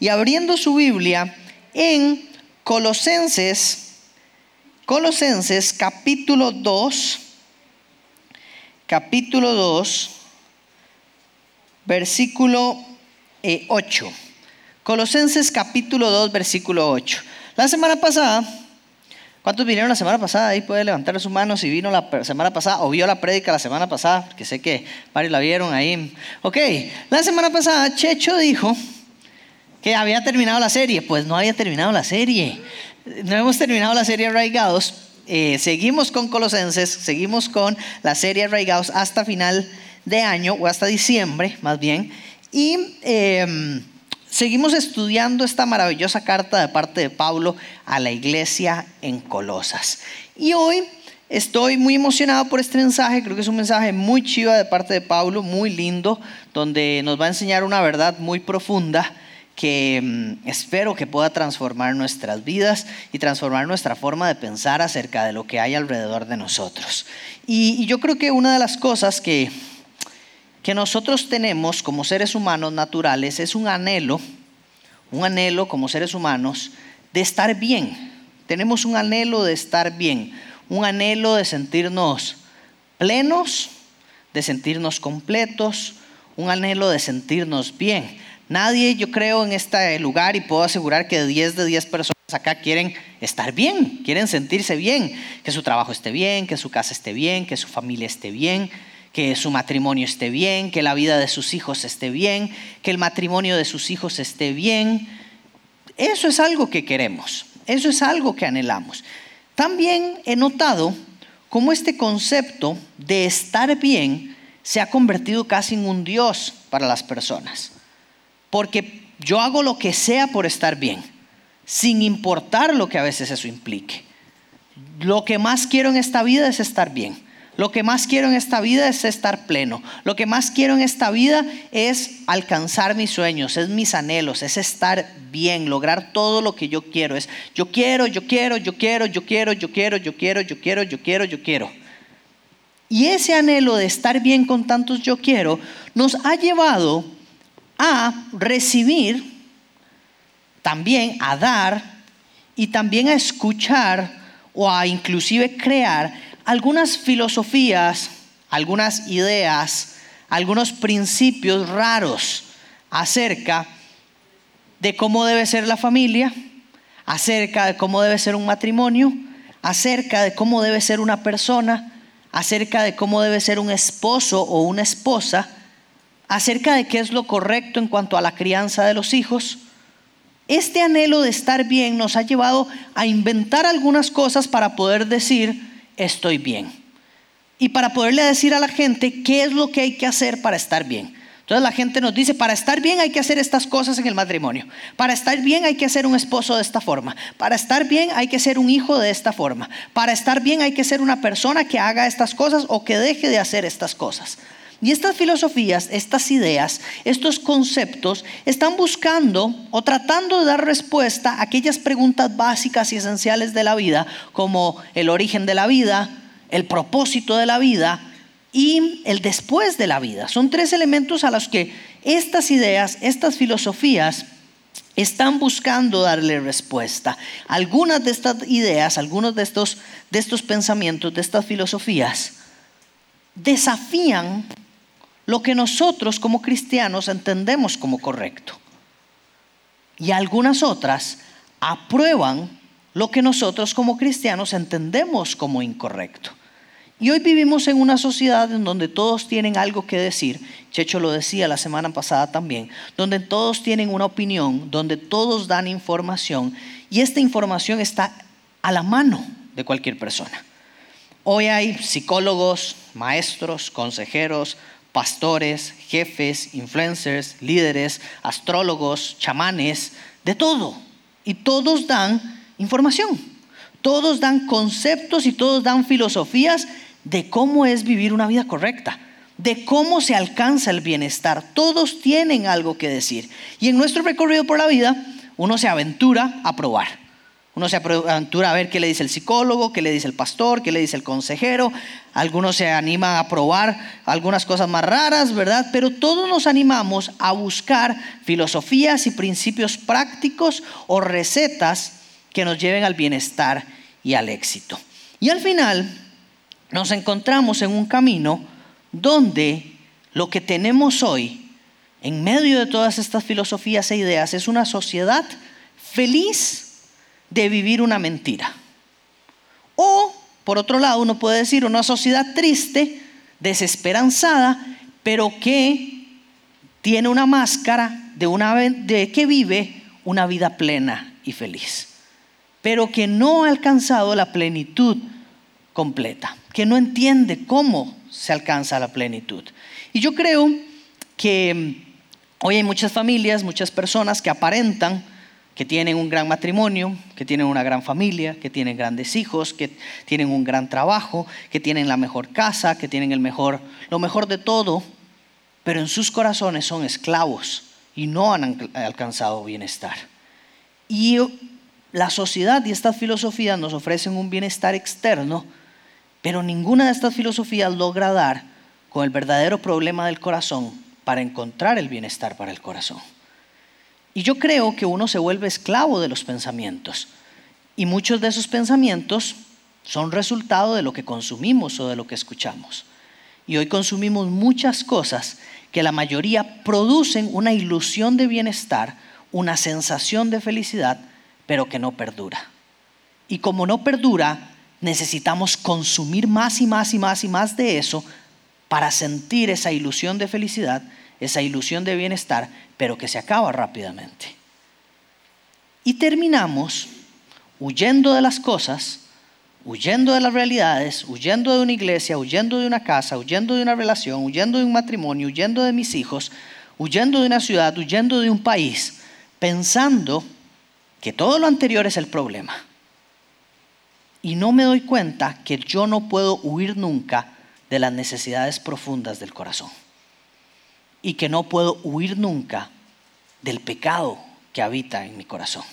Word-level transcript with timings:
y 0.00 0.08
abriendo 0.08 0.56
su 0.56 0.74
Biblia 0.74 1.34
en 1.74 2.28
Colosenses, 2.64 3.94
Colosenses 4.86 5.72
capítulo 5.72 6.52
2, 6.52 7.18
capítulo 8.86 9.52
2, 9.52 10.10
versículo 11.84 12.78
8. 13.68 14.06
Eh, 14.06 14.12
Colosenses 14.82 15.50
capítulo 15.50 16.10
2, 16.10 16.32
versículo 16.32 16.90
8. 16.90 17.22
La 17.56 17.68
semana 17.68 17.96
pasada, 17.96 18.42
¿cuántos 19.42 19.66
vinieron 19.66 19.88
la 19.88 19.96
semana 19.96 20.18
pasada? 20.18 20.48
Ahí 20.48 20.62
puede 20.62 20.84
levantar 20.84 21.18
su 21.20 21.28
mano 21.28 21.56
si 21.56 21.68
vino 21.68 21.90
la 21.90 22.08
semana 22.24 22.52
pasada 22.52 22.80
o 22.80 22.90
vio 22.90 23.06
la 23.06 23.20
prédica 23.20 23.52
la 23.52 23.58
semana 23.58 23.88
pasada, 23.88 24.28
que 24.36 24.44
sé 24.44 24.60
que 24.60 24.86
varios 25.12 25.32
la 25.32 25.40
vieron 25.40 25.74
ahí. 25.74 26.14
Ok, 26.42 26.56
la 27.10 27.22
semana 27.22 27.50
pasada 27.50 27.94
Checho 27.94 28.36
dijo 28.38 28.74
que 29.88 29.94
había 29.94 30.22
terminado 30.22 30.60
la 30.60 30.68
serie. 30.68 31.00
Pues 31.00 31.24
no 31.26 31.36
había 31.36 31.54
terminado 31.54 31.92
la 31.92 32.04
serie. 32.04 32.60
No 33.24 33.36
hemos 33.36 33.56
terminado 33.56 33.94
la 33.94 34.04
serie 34.04 34.26
Arraigados. 34.26 34.94
Eh, 35.26 35.58
seguimos 35.58 36.12
con 36.12 36.28
Colosenses, 36.28 36.90
seguimos 36.90 37.48
con 37.48 37.76
la 38.02 38.14
serie 38.14 38.44
Arraigados 38.44 38.90
hasta 38.90 39.24
final 39.24 39.66
de 40.04 40.20
año 40.20 40.54
o 40.54 40.66
hasta 40.66 40.86
diciembre, 40.86 41.56
más 41.62 41.78
bien. 41.78 42.12
Y. 42.52 42.76
Em, 43.02 43.82
Seguimos 44.30 44.74
estudiando 44.74 45.42
esta 45.42 45.64
maravillosa 45.64 46.22
carta 46.22 46.60
de 46.60 46.68
parte 46.68 47.00
de 47.00 47.08
Pablo 47.08 47.56
a 47.86 47.98
la 47.98 48.10
iglesia 48.10 48.84
en 49.00 49.20
Colosas. 49.20 50.00
Y 50.36 50.52
hoy 50.52 50.84
estoy 51.30 51.78
muy 51.78 51.94
emocionado 51.94 52.44
por 52.44 52.60
este 52.60 52.76
mensaje, 52.76 53.22
creo 53.22 53.34
que 53.34 53.40
es 53.40 53.48
un 53.48 53.56
mensaje 53.56 53.90
muy 53.94 54.22
chiva 54.22 54.54
de 54.54 54.66
parte 54.66 54.92
de 54.92 55.00
Pablo, 55.00 55.42
muy 55.42 55.70
lindo, 55.70 56.20
donde 56.52 57.00
nos 57.06 57.18
va 57.18 57.24
a 57.24 57.28
enseñar 57.28 57.64
una 57.64 57.80
verdad 57.80 58.18
muy 58.18 58.38
profunda 58.38 59.10
que 59.58 60.00
mm, 60.00 60.48
espero 60.48 60.94
que 60.94 61.08
pueda 61.08 61.30
transformar 61.30 61.96
nuestras 61.96 62.44
vidas 62.44 62.86
y 63.12 63.18
transformar 63.18 63.66
nuestra 63.66 63.96
forma 63.96 64.28
de 64.28 64.36
pensar 64.36 64.80
acerca 64.82 65.24
de 65.24 65.32
lo 65.32 65.48
que 65.48 65.58
hay 65.58 65.74
alrededor 65.74 66.26
de 66.26 66.36
nosotros. 66.36 67.06
Y, 67.44 67.84
yo 67.86 67.98
creo 67.98 68.16
que 68.16 68.30
una 68.30 68.52
de 68.52 68.60
las 68.60 68.76
cosas 68.76 69.20
que 69.20 69.50
que 70.62 70.74
nosotros 70.74 71.28
tenemos 71.28 71.82
como 71.82 72.04
seres 72.04 72.34
humanos 72.34 72.72
naturales 72.72 73.40
es 73.40 73.54
un 73.54 73.66
anhelo, 73.66 74.20
un 75.10 75.24
anhelo 75.24 75.66
como 75.66 75.88
seres 75.88 76.14
humanos 76.14 76.72
de 77.12 77.20
estar 77.20 77.54
bien. 77.58 78.12
Tenemos 78.46 78.84
un 78.84 78.94
anhelo 78.94 79.42
de 79.42 79.54
estar 79.54 79.96
bien, 79.96 80.32
un 80.68 80.84
anhelo 80.84 81.34
de 81.34 81.44
sentirnos 81.44 82.36
plenos, 82.98 83.70
de 84.34 84.42
sentirnos 84.42 85.00
completos, 85.00 85.94
un 86.36 86.50
anhelo 86.50 86.90
de 86.90 86.98
sentirnos 86.98 87.76
bien. 87.76 88.18
Nadie, 88.48 88.94
yo 88.94 89.10
creo, 89.10 89.44
en 89.44 89.52
este 89.52 89.98
lugar 89.98 90.34
y 90.34 90.40
puedo 90.40 90.62
asegurar 90.62 91.06
que 91.06 91.24
10 91.24 91.56
de 91.56 91.66
10 91.66 91.86
personas 91.86 92.14
acá 92.32 92.56
quieren 92.56 92.94
estar 93.20 93.52
bien, 93.52 94.00
quieren 94.04 94.26
sentirse 94.26 94.76
bien, 94.76 95.12
que 95.42 95.50
su 95.50 95.62
trabajo 95.62 95.92
esté 95.92 96.10
bien, 96.10 96.46
que 96.46 96.56
su 96.56 96.70
casa 96.70 96.92
esté 96.92 97.12
bien, 97.12 97.46
que 97.46 97.56
su 97.56 97.68
familia 97.68 98.06
esté 98.06 98.30
bien, 98.30 98.70
que 99.12 99.34
su 99.36 99.50
matrimonio 99.50 100.04
esté 100.04 100.30
bien, 100.30 100.70
que 100.70 100.82
la 100.82 100.94
vida 100.94 101.18
de 101.18 101.28
sus 101.28 101.54
hijos 101.54 101.84
esté 101.84 102.10
bien, 102.10 102.50
que 102.82 102.90
el 102.90 102.98
matrimonio 102.98 103.56
de 103.56 103.64
sus 103.64 103.90
hijos 103.90 104.18
esté 104.18 104.52
bien. 104.52 105.08
Eso 105.96 106.28
es 106.28 106.40
algo 106.40 106.70
que 106.70 106.84
queremos, 106.84 107.46
eso 107.66 107.88
es 107.88 108.02
algo 108.02 108.34
que 108.34 108.46
anhelamos. 108.46 109.04
También 109.54 110.20
he 110.24 110.36
notado 110.36 110.94
cómo 111.48 111.72
este 111.72 111.96
concepto 111.96 112.78
de 112.96 113.26
estar 113.26 113.76
bien 113.78 114.36
se 114.62 114.80
ha 114.80 114.90
convertido 114.90 115.44
casi 115.44 115.74
en 115.74 115.86
un 115.86 116.04
Dios 116.04 116.54
para 116.70 116.86
las 116.86 117.02
personas. 117.02 117.72
Porque 118.50 119.02
yo 119.18 119.40
hago 119.40 119.62
lo 119.62 119.78
que 119.78 119.92
sea 119.92 120.28
por 120.28 120.46
estar 120.46 120.76
bien, 120.76 121.02
sin 121.64 122.02
importar 122.02 122.74
lo 122.74 122.88
que 122.88 122.98
a 122.98 123.02
veces 123.02 123.30
eso 123.30 123.48
implique. 123.48 124.02
Lo 125.00 125.24
que 125.24 125.38
más 125.38 125.66
quiero 125.66 125.90
en 125.90 125.96
esta 125.96 126.22
vida 126.22 126.48
es 126.48 126.60
estar 126.60 126.92
bien. 126.92 127.28
Lo 127.58 127.72
que 127.72 127.82
más 127.82 128.06
quiero 128.06 128.28
en 128.28 128.34
esta 128.34 128.60
vida 128.60 128.88
es 128.88 129.04
estar 129.04 129.48
pleno. 129.48 129.82
Lo 130.04 130.14
que 130.14 130.26
más 130.26 130.52
quiero 130.52 130.74
en 130.74 130.80
esta 130.80 131.10
vida 131.10 131.44
es 131.72 132.20
alcanzar 132.28 132.94
mis 132.94 133.10
sueños, 133.10 133.56
es 133.56 133.68
mis 133.68 133.94
anhelos, 133.94 134.44
es 134.44 134.56
estar 134.56 135.12
bien, 135.32 135.68
lograr 135.68 136.12
todo 136.12 136.40
lo 136.40 136.54
que 136.54 136.68
yo 136.68 136.82
quiero. 136.82 137.16
Es 137.16 137.28
yo 137.56 137.72
quiero, 137.72 138.06
yo 138.06 138.28
quiero, 138.28 138.56
yo 138.58 138.76
quiero, 138.76 139.06
yo 139.06 139.26
quiero, 139.26 139.52
yo 139.52 139.72
quiero, 139.72 139.96
yo 139.96 140.16
quiero, 140.16 140.40
yo 140.40 140.60
quiero, 140.60 140.82
yo 140.84 141.02
quiero, 141.02 141.24
yo 141.24 141.42
quiero. 141.42 141.68
Y 142.88 143.06
ese 143.06 143.34
anhelo 143.34 143.74
de 143.74 143.86
estar 143.86 144.20
bien 144.20 144.44
con 144.44 144.64
tantos 144.64 145.02
yo 145.02 145.16
quiero 145.16 145.58
nos 145.94 146.14
ha 146.24 146.36
llevado 146.36 147.04
a 147.78 148.12
recibir, 148.32 149.38
también 150.62 151.16
a 151.20 151.36
dar 151.36 151.82
y 152.56 152.66
también 152.66 153.08
a 153.08 153.14
escuchar 153.14 154.18
o 154.52 154.70
a 154.70 154.86
inclusive 154.86 155.56
crear 155.56 156.12
algunas 156.44 156.98
filosofías, 156.98 158.10
algunas 158.50 159.06
ideas, 159.08 159.94
algunos 160.28 160.72
principios 160.72 161.68
raros 161.68 162.44
acerca 162.90 163.66
de 164.80 164.96
cómo 164.96 165.24
debe 165.24 165.46
ser 165.46 165.66
la 165.66 165.76
familia, 165.76 166.32
acerca 167.06 167.66
de 167.66 167.76
cómo 167.76 168.02
debe 168.02 168.18
ser 168.18 168.34
un 168.34 168.46
matrimonio, 168.46 169.12
acerca 169.62 170.22
de 170.22 170.34
cómo 170.34 170.62
debe 170.62 170.80
ser 170.80 171.00
una 171.00 171.22
persona, 171.22 171.92
acerca 172.32 172.82
de 172.82 172.94
cómo 172.94 173.22
debe 173.22 173.40
ser 173.40 173.58
un 173.58 173.70
esposo 173.70 174.42
o 174.42 174.62
una 174.62 174.82
esposa, 174.82 175.48
acerca 176.28 176.74
de 176.74 176.86
qué 176.86 176.98
es 176.98 177.10
lo 177.10 177.24
correcto 177.24 177.80
en 177.80 177.88
cuanto 177.88 178.16
a 178.16 178.20
la 178.20 178.34
crianza 178.34 178.84
de 178.84 178.94
los 178.94 179.14
hijos. 179.14 179.58
Este 180.46 180.82
anhelo 180.82 181.20
de 181.20 181.30
estar 181.30 181.64
bien 181.64 181.98
nos 181.98 182.16
ha 182.16 182.22
llevado 182.22 182.68
a 182.94 183.06
inventar 183.06 183.66
algunas 183.66 184.10
cosas 184.10 184.48
para 184.48 184.76
poder 184.76 185.06
decir, 185.06 185.60
estoy 185.96 186.38
bien. 186.38 186.70
Y 187.58 187.70
para 187.70 187.92
poderle 187.92 188.22
decir 188.22 188.54
a 188.54 188.60
la 188.60 188.68
gente 188.68 189.22
qué 189.22 189.42
es 189.42 189.52
lo 189.52 189.72
que 189.72 189.80
hay 189.80 189.96
que 189.96 190.06
hacer 190.06 190.40
para 190.40 190.56
estar 190.56 190.84
bien. 190.84 191.14
Entonces 191.40 191.62
la 191.62 191.72
gente 191.72 192.02
nos 192.02 192.14
dice, 192.14 192.34
para 192.34 192.52
estar 192.52 192.82
bien 192.82 193.00
hay 193.00 193.08
que 193.08 193.20
hacer 193.20 193.38
estas 193.38 193.66
cosas 193.66 193.98
en 193.98 194.06
el 194.06 194.14
matrimonio. 194.14 194.66
Para 194.96 195.14
estar 195.14 195.40
bien 195.40 195.64
hay 195.64 195.76
que 195.76 195.88
ser 195.88 196.06
un 196.06 196.14
esposo 196.14 196.54
de 196.54 196.60
esta 196.62 196.82
forma. 196.82 197.16
Para 197.38 197.56
estar 197.56 197.88
bien 197.88 198.10
hay 198.14 198.28
que 198.28 198.38
ser 198.38 198.58
un 198.58 198.68
hijo 198.68 198.98
de 198.98 199.08
esta 199.08 199.32
forma. 199.32 199.70
Para 199.94 200.12
estar 200.12 200.42
bien 200.42 200.60
hay 200.60 200.72
que 200.72 200.84
ser 200.84 201.00
una 201.00 201.22
persona 201.22 201.64
que 201.64 201.78
haga 201.78 202.06
estas 202.06 202.34
cosas 202.34 202.66
o 202.68 202.84
que 202.84 202.98
deje 202.98 203.30
de 203.30 203.38
hacer 203.38 203.64
estas 203.64 203.94
cosas. 203.94 204.36
Y 204.80 204.92
estas 204.92 205.16
filosofías, 205.16 205.88
estas 205.90 206.30
ideas, 206.30 206.80
estos 207.04 207.40
conceptos 207.40 208.24
están 208.44 208.76
buscando 208.76 209.52
o 209.72 209.82
tratando 209.82 210.38
de 210.38 210.46
dar 210.46 210.64
respuesta 210.64 211.34
a 211.34 211.42
aquellas 211.42 211.78
preguntas 211.78 212.36
básicas 212.36 212.92
y 212.92 212.96
esenciales 212.96 213.54
de 213.54 213.64
la 213.64 213.74
vida, 213.74 214.06
como 214.32 214.76
el 214.94 215.08
origen 215.08 215.46
de 215.46 215.54
la 215.54 215.66
vida, 215.66 216.08
el 216.50 216.64
propósito 216.64 217.36
de 217.36 217.46
la 217.46 217.58
vida 217.58 218.00
y 218.52 219.02
el 219.04 219.20
después 219.20 219.78
de 219.78 219.88
la 219.88 219.98
vida. 219.98 220.28
Son 220.28 220.48
tres 220.48 220.72
elementos 220.72 221.24
a 221.24 221.32
los 221.32 221.48
que 221.48 221.74
estas 222.04 222.52
ideas, 222.52 222.98
estas 223.00 223.36
filosofías, 223.36 224.26
están 224.94 225.38
buscando 225.40 226.02
darle 226.02 226.40
respuesta. 226.40 227.18
Algunas 227.48 228.04
de 228.04 228.12
estas 228.12 228.36
ideas, 228.48 228.96
algunos 228.96 229.34
de 229.34 229.42
estos, 229.42 229.78
de 230.10 230.18
estos 230.18 230.42
pensamientos, 230.42 231.14
de 231.14 231.20
estas 231.20 231.44
filosofías, 231.46 232.34
desafían 233.34 234.44
lo 235.28 235.42
que 235.42 235.54
nosotros 235.54 236.18
como 236.18 236.40
cristianos 236.40 237.06
entendemos 237.06 237.76
como 237.76 237.98
correcto. 237.98 238.54
Y 239.98 240.12
algunas 240.12 240.62
otras 240.62 241.18
aprueban 241.60 242.48
lo 242.94 243.10
que 243.10 243.20
nosotros 243.20 243.74
como 243.74 243.98
cristianos 243.98 244.54
entendemos 244.54 245.36
como 245.36 245.60
incorrecto. 245.60 246.30
Y 246.98 247.10
hoy 247.10 247.18
vivimos 247.18 247.68
en 247.68 247.78
una 247.78 247.98
sociedad 247.98 248.50
en 248.50 248.64
donde 248.64 248.88
todos 248.88 249.28
tienen 249.28 249.58
algo 249.58 249.86
que 249.86 249.98
decir, 249.98 250.40
Checho 250.72 250.98
lo 250.98 251.10
decía 251.10 251.46
la 251.46 251.58
semana 251.58 251.90
pasada 251.90 252.32
también, 252.32 252.70
donde 252.96 253.20
todos 253.20 253.62
tienen 253.62 253.92
una 253.92 254.06
opinión, 254.06 254.70
donde 254.70 254.96
todos 254.96 255.46
dan 255.46 255.66
información 255.66 256.54
y 256.88 257.02
esta 257.02 257.20
información 257.20 257.80
está 257.80 258.14
a 258.62 258.72
la 258.72 258.82
mano 258.82 259.22
de 259.54 259.64
cualquier 259.66 259.98
persona. 259.98 260.42
Hoy 261.22 261.48
hay 261.48 261.74
psicólogos, 261.74 262.76
maestros, 262.94 263.70
consejeros, 263.70 264.56
pastores, 264.98 265.72
jefes, 265.86 266.56
influencers, 266.56 267.36
líderes, 267.40 268.00
astrólogos, 268.24 269.16
chamanes, 269.20 269.92
de 270.24 270.34
todo. 270.34 270.74
Y 271.22 271.34
todos 271.34 271.86
dan 271.86 272.20
información, 272.58 273.16
todos 273.80 274.18
dan 274.18 274.48
conceptos 274.48 275.24
y 275.24 275.30
todos 275.30 275.62
dan 275.62 275.84
filosofías 275.84 276.66
de 277.04 277.30
cómo 277.30 277.64
es 277.64 277.84
vivir 277.84 278.12
una 278.12 278.26
vida 278.26 278.48
correcta, 278.48 278.98
de 279.36 279.64
cómo 279.64 280.00
se 280.00 280.16
alcanza 280.16 280.72
el 280.72 280.80
bienestar. 280.80 281.44
Todos 281.54 282.00
tienen 282.00 282.48
algo 282.48 282.76
que 282.76 282.88
decir. 282.88 283.30
Y 283.60 283.68
en 283.68 283.78
nuestro 283.78 284.02
recorrido 284.02 284.42
por 284.42 284.58
la 284.58 284.66
vida, 284.66 284.96
uno 285.36 285.58
se 285.58 285.68
aventura 285.68 286.40
a 286.42 286.56
probar. 286.56 286.88
Uno 287.58 287.68
se 287.68 287.74
aventura 287.74 288.52
a 288.52 288.54
ver 288.54 288.70
qué 288.70 288.78
le 288.78 288.86
dice 288.86 289.02
el 289.02 289.08
psicólogo, 289.08 289.72
qué 289.72 289.82
le 289.82 289.90
dice 289.90 290.06
el 290.06 290.12
pastor, 290.12 290.62
qué 290.62 290.70
le 290.70 290.78
dice 290.78 290.94
el 290.94 291.02
consejero. 291.02 291.72
Algunos 292.14 292.54
se 292.54 292.70
animan 292.70 293.16
a 293.16 293.26
probar 293.26 294.00
algunas 294.04 294.46
cosas 294.46 294.68
más 294.68 294.84
raras, 294.84 295.34
¿verdad? 295.34 295.66
Pero 295.72 295.90
todos 295.90 296.28
nos 296.28 296.46
animamos 296.46 297.10
a 297.18 297.32
buscar 297.32 297.96
filosofías 298.22 299.08
y 299.08 299.10
principios 299.10 299.76
prácticos 299.76 300.62
o 300.86 301.00
recetas 301.00 301.94
que 302.32 302.44
nos 302.44 302.58
lleven 302.58 302.84
al 302.84 302.94
bienestar 302.94 303.64
y 304.04 304.14
al 304.14 304.28
éxito. 304.28 304.78
Y 305.18 305.30
al 305.30 305.40
final 305.40 305.98
nos 306.70 306.92
encontramos 306.92 307.60
en 307.62 307.72
un 307.72 307.86
camino 307.86 308.40
donde 308.92 309.72
lo 310.12 310.30
que 310.30 310.40
tenemos 310.40 311.02
hoy, 311.02 311.50
en 312.02 312.22
medio 312.22 312.60
de 312.60 312.66
todas 312.66 313.00
estas 313.00 313.24
filosofías 313.24 313.90
e 313.90 313.96
ideas, 313.96 314.32
es 314.32 314.46
una 314.46 314.64
sociedad 314.64 315.24
feliz 315.76 316.67
de 317.30 317.48
vivir 317.48 317.82
una 317.82 317.98
mentira. 317.98 318.52
O, 319.76 320.14
por 320.44 320.58
otro 320.58 320.78
lado, 320.78 321.00
uno 321.00 321.18
puede 321.18 321.38
decir 321.38 321.64
una 321.64 321.82
sociedad 321.82 322.34
triste, 322.34 323.00
desesperanzada, 323.40 324.78
pero 325.02 325.32
que 325.40 326.06
tiene 326.82 327.08
una 327.08 327.26
máscara 327.26 328.12
de, 328.16 328.26
una, 328.26 328.54
de 328.54 329.12
que 329.12 329.26
vive 329.26 329.82
una 330.04 330.26
vida 330.26 330.56
plena 330.56 331.14
y 331.24 331.32
feliz, 331.32 331.88
pero 332.62 332.90
que 332.90 333.06
no 333.06 333.44
ha 333.44 333.50
alcanzado 333.50 334.14
la 334.14 334.32
plenitud 334.32 334.96
completa, 335.72 336.36
que 336.52 336.66
no 336.66 336.76
entiende 336.76 337.44
cómo 337.46 337.94
se 338.10 338.32
alcanza 338.32 338.80
la 338.80 338.88
plenitud. 338.88 339.44
Y 339.92 340.00
yo 340.00 340.14
creo 340.14 340.50
que 341.16 341.84
hoy 342.40 342.56
hay 342.56 342.62
muchas 342.62 342.90
familias, 342.90 343.42
muchas 343.44 343.70
personas 343.70 344.22
que 344.22 344.30
aparentan 344.30 345.04
que 345.58 345.64
tienen 345.64 345.96
un 345.96 346.08
gran 346.08 346.28
matrimonio, 346.28 346.96
que 347.16 347.24
tienen 347.24 347.44
una 347.44 347.64
gran 347.64 347.82
familia, 347.82 348.38
que 348.38 348.48
tienen 348.48 348.76
grandes 348.76 349.16
hijos, 349.16 349.52
que 349.52 349.76
tienen 350.04 350.30
un 350.30 350.44
gran 350.44 350.70
trabajo, 350.70 351.26
que 351.50 351.58
tienen 351.58 351.88
la 351.88 351.96
mejor 351.96 352.28
casa, 352.28 352.78
que 352.78 352.86
tienen 352.86 353.10
el 353.10 353.18
mejor, 353.18 353.58
lo 353.90 353.98
mejor 353.98 354.28
de 354.28 354.38
todo, 354.38 354.84
pero 355.64 355.80
en 355.80 355.88
sus 355.88 356.12
corazones 356.12 356.64
son 356.64 356.84
esclavos 356.84 357.64
y 357.96 358.06
no 358.06 358.32
han 358.32 358.70
alcanzado 358.72 359.42
bienestar. 359.42 359.96
Y 360.86 361.18
la 361.90 362.10
sociedad 362.10 362.64
y 362.64 362.70
estas 362.70 362.96
filosofías 362.96 363.58
nos 363.58 363.72
ofrecen 363.72 364.16
un 364.16 364.30
bienestar 364.30 364.76
externo, 364.76 365.44
pero 366.22 366.44
ninguna 366.44 366.84
de 366.84 366.92
estas 366.92 367.16
filosofías 367.16 367.74
logra 367.74 368.12
dar 368.12 368.44
con 368.90 369.02
el 369.02 369.10
verdadero 369.10 369.58
problema 369.58 370.06
del 370.06 370.20
corazón 370.20 370.70
para 371.02 371.20
encontrar 371.20 371.78
el 371.78 371.88
bienestar 371.88 372.36
para 372.36 372.52
el 372.52 372.60
corazón. 372.60 373.00
Y 374.18 374.24
yo 374.24 374.34
creo 374.34 374.74
que 374.74 374.84
uno 374.84 375.06
se 375.06 375.20
vuelve 375.20 375.46
esclavo 375.46 376.00
de 376.00 376.08
los 376.08 376.24
pensamientos. 376.24 377.06
Y 377.76 377.86
muchos 377.86 378.20
de 378.20 378.26
esos 378.26 378.48
pensamientos 378.48 379.36
son 379.84 380.10
resultado 380.10 380.74
de 380.74 380.82
lo 380.82 380.92
que 380.92 381.04
consumimos 381.04 381.78
o 381.78 381.88
de 381.88 381.94
lo 381.94 382.04
que 382.08 382.16
escuchamos. 382.16 382.84
Y 383.46 383.58
hoy 383.58 383.66
consumimos 383.66 384.26
muchas 384.26 384.82
cosas 384.82 385.38
que 385.70 385.84
la 385.84 385.92
mayoría 385.92 386.64
producen 386.64 387.30
una 387.30 387.52
ilusión 387.52 388.16
de 388.16 388.26
bienestar, 388.26 388.96
una 389.30 389.56
sensación 389.56 390.30
de 390.30 390.40
felicidad, 390.40 390.98
pero 391.46 391.68
que 391.68 391.78
no 391.78 391.92
perdura. 391.92 392.50
Y 393.28 393.38
como 393.38 393.68
no 393.68 393.84
perdura, 393.84 394.50
necesitamos 394.80 395.56
consumir 395.56 396.26
más 396.26 396.60
y 396.60 396.66
más 396.66 396.92
y 396.92 396.98
más 396.98 397.22
y 397.22 397.28
más 397.28 397.56
de 397.56 397.78
eso 397.78 398.04
para 398.66 398.90
sentir 398.90 399.48
esa 399.48 399.70
ilusión 399.70 400.18
de 400.18 400.26
felicidad, 400.26 400.82
esa 401.20 401.42
ilusión 401.42 401.84
de 401.84 401.96
bienestar, 401.96 402.48
pero 402.76 402.96
que 402.96 403.08
se 403.08 403.18
acaba 403.18 403.52
rápidamente. 403.52 404.34
Y 405.84 405.94
terminamos 405.94 406.88
huyendo 407.58 408.14
de 408.14 408.22
las 408.22 408.38
cosas, 408.40 409.00
huyendo 409.64 410.12
de 410.12 410.20
las 410.20 410.32
realidades, 410.32 411.04
huyendo 411.04 411.54
de 411.54 411.62
una 411.62 411.72
iglesia, 411.72 412.18
huyendo 412.18 412.58
de 412.58 412.66
una 412.66 412.84
casa, 412.84 413.18
huyendo 413.18 413.54
de 413.54 413.62
una 413.62 413.74
relación, 413.74 414.24
huyendo 414.24 414.58
de 414.58 414.64
un 414.64 414.72
matrimonio, 414.72 415.28
huyendo 415.28 415.62
de 415.62 415.72
mis 415.72 415.94
hijos, 415.94 416.30
huyendo 416.78 417.20
de 417.20 417.26
una 417.26 417.40
ciudad, 417.40 417.76
huyendo 417.76 418.20
de 418.20 418.30
un 418.30 418.38
país, 418.38 419.00
pensando 419.38 420.22
que 421.00 421.12
todo 421.12 421.38
lo 421.38 421.46
anterior 421.46 421.86
es 421.86 421.96
el 421.96 422.06
problema. 422.06 422.54
Y 424.22 424.34
no 424.34 424.52
me 424.52 424.64
doy 424.64 424.82
cuenta 424.82 425.38
que 425.44 425.58
yo 425.58 425.86
no 425.86 426.08
puedo 426.08 426.36
huir 426.42 426.76
nunca 426.76 427.32
de 427.70 427.78
las 427.78 427.92
necesidades 427.92 428.60
profundas 428.60 429.20
del 429.20 429.32
corazón 429.32 429.70
y 431.02 431.14
que 431.14 431.28
no 431.28 431.44
puedo 431.44 431.78
huir 431.82 432.18
nunca 432.18 432.70
del 433.42 433.60
pecado 433.60 434.18
que 434.52 434.62
habita 434.62 435.04
en 435.04 435.16
mi 435.16 435.24
corazón. 435.24 435.64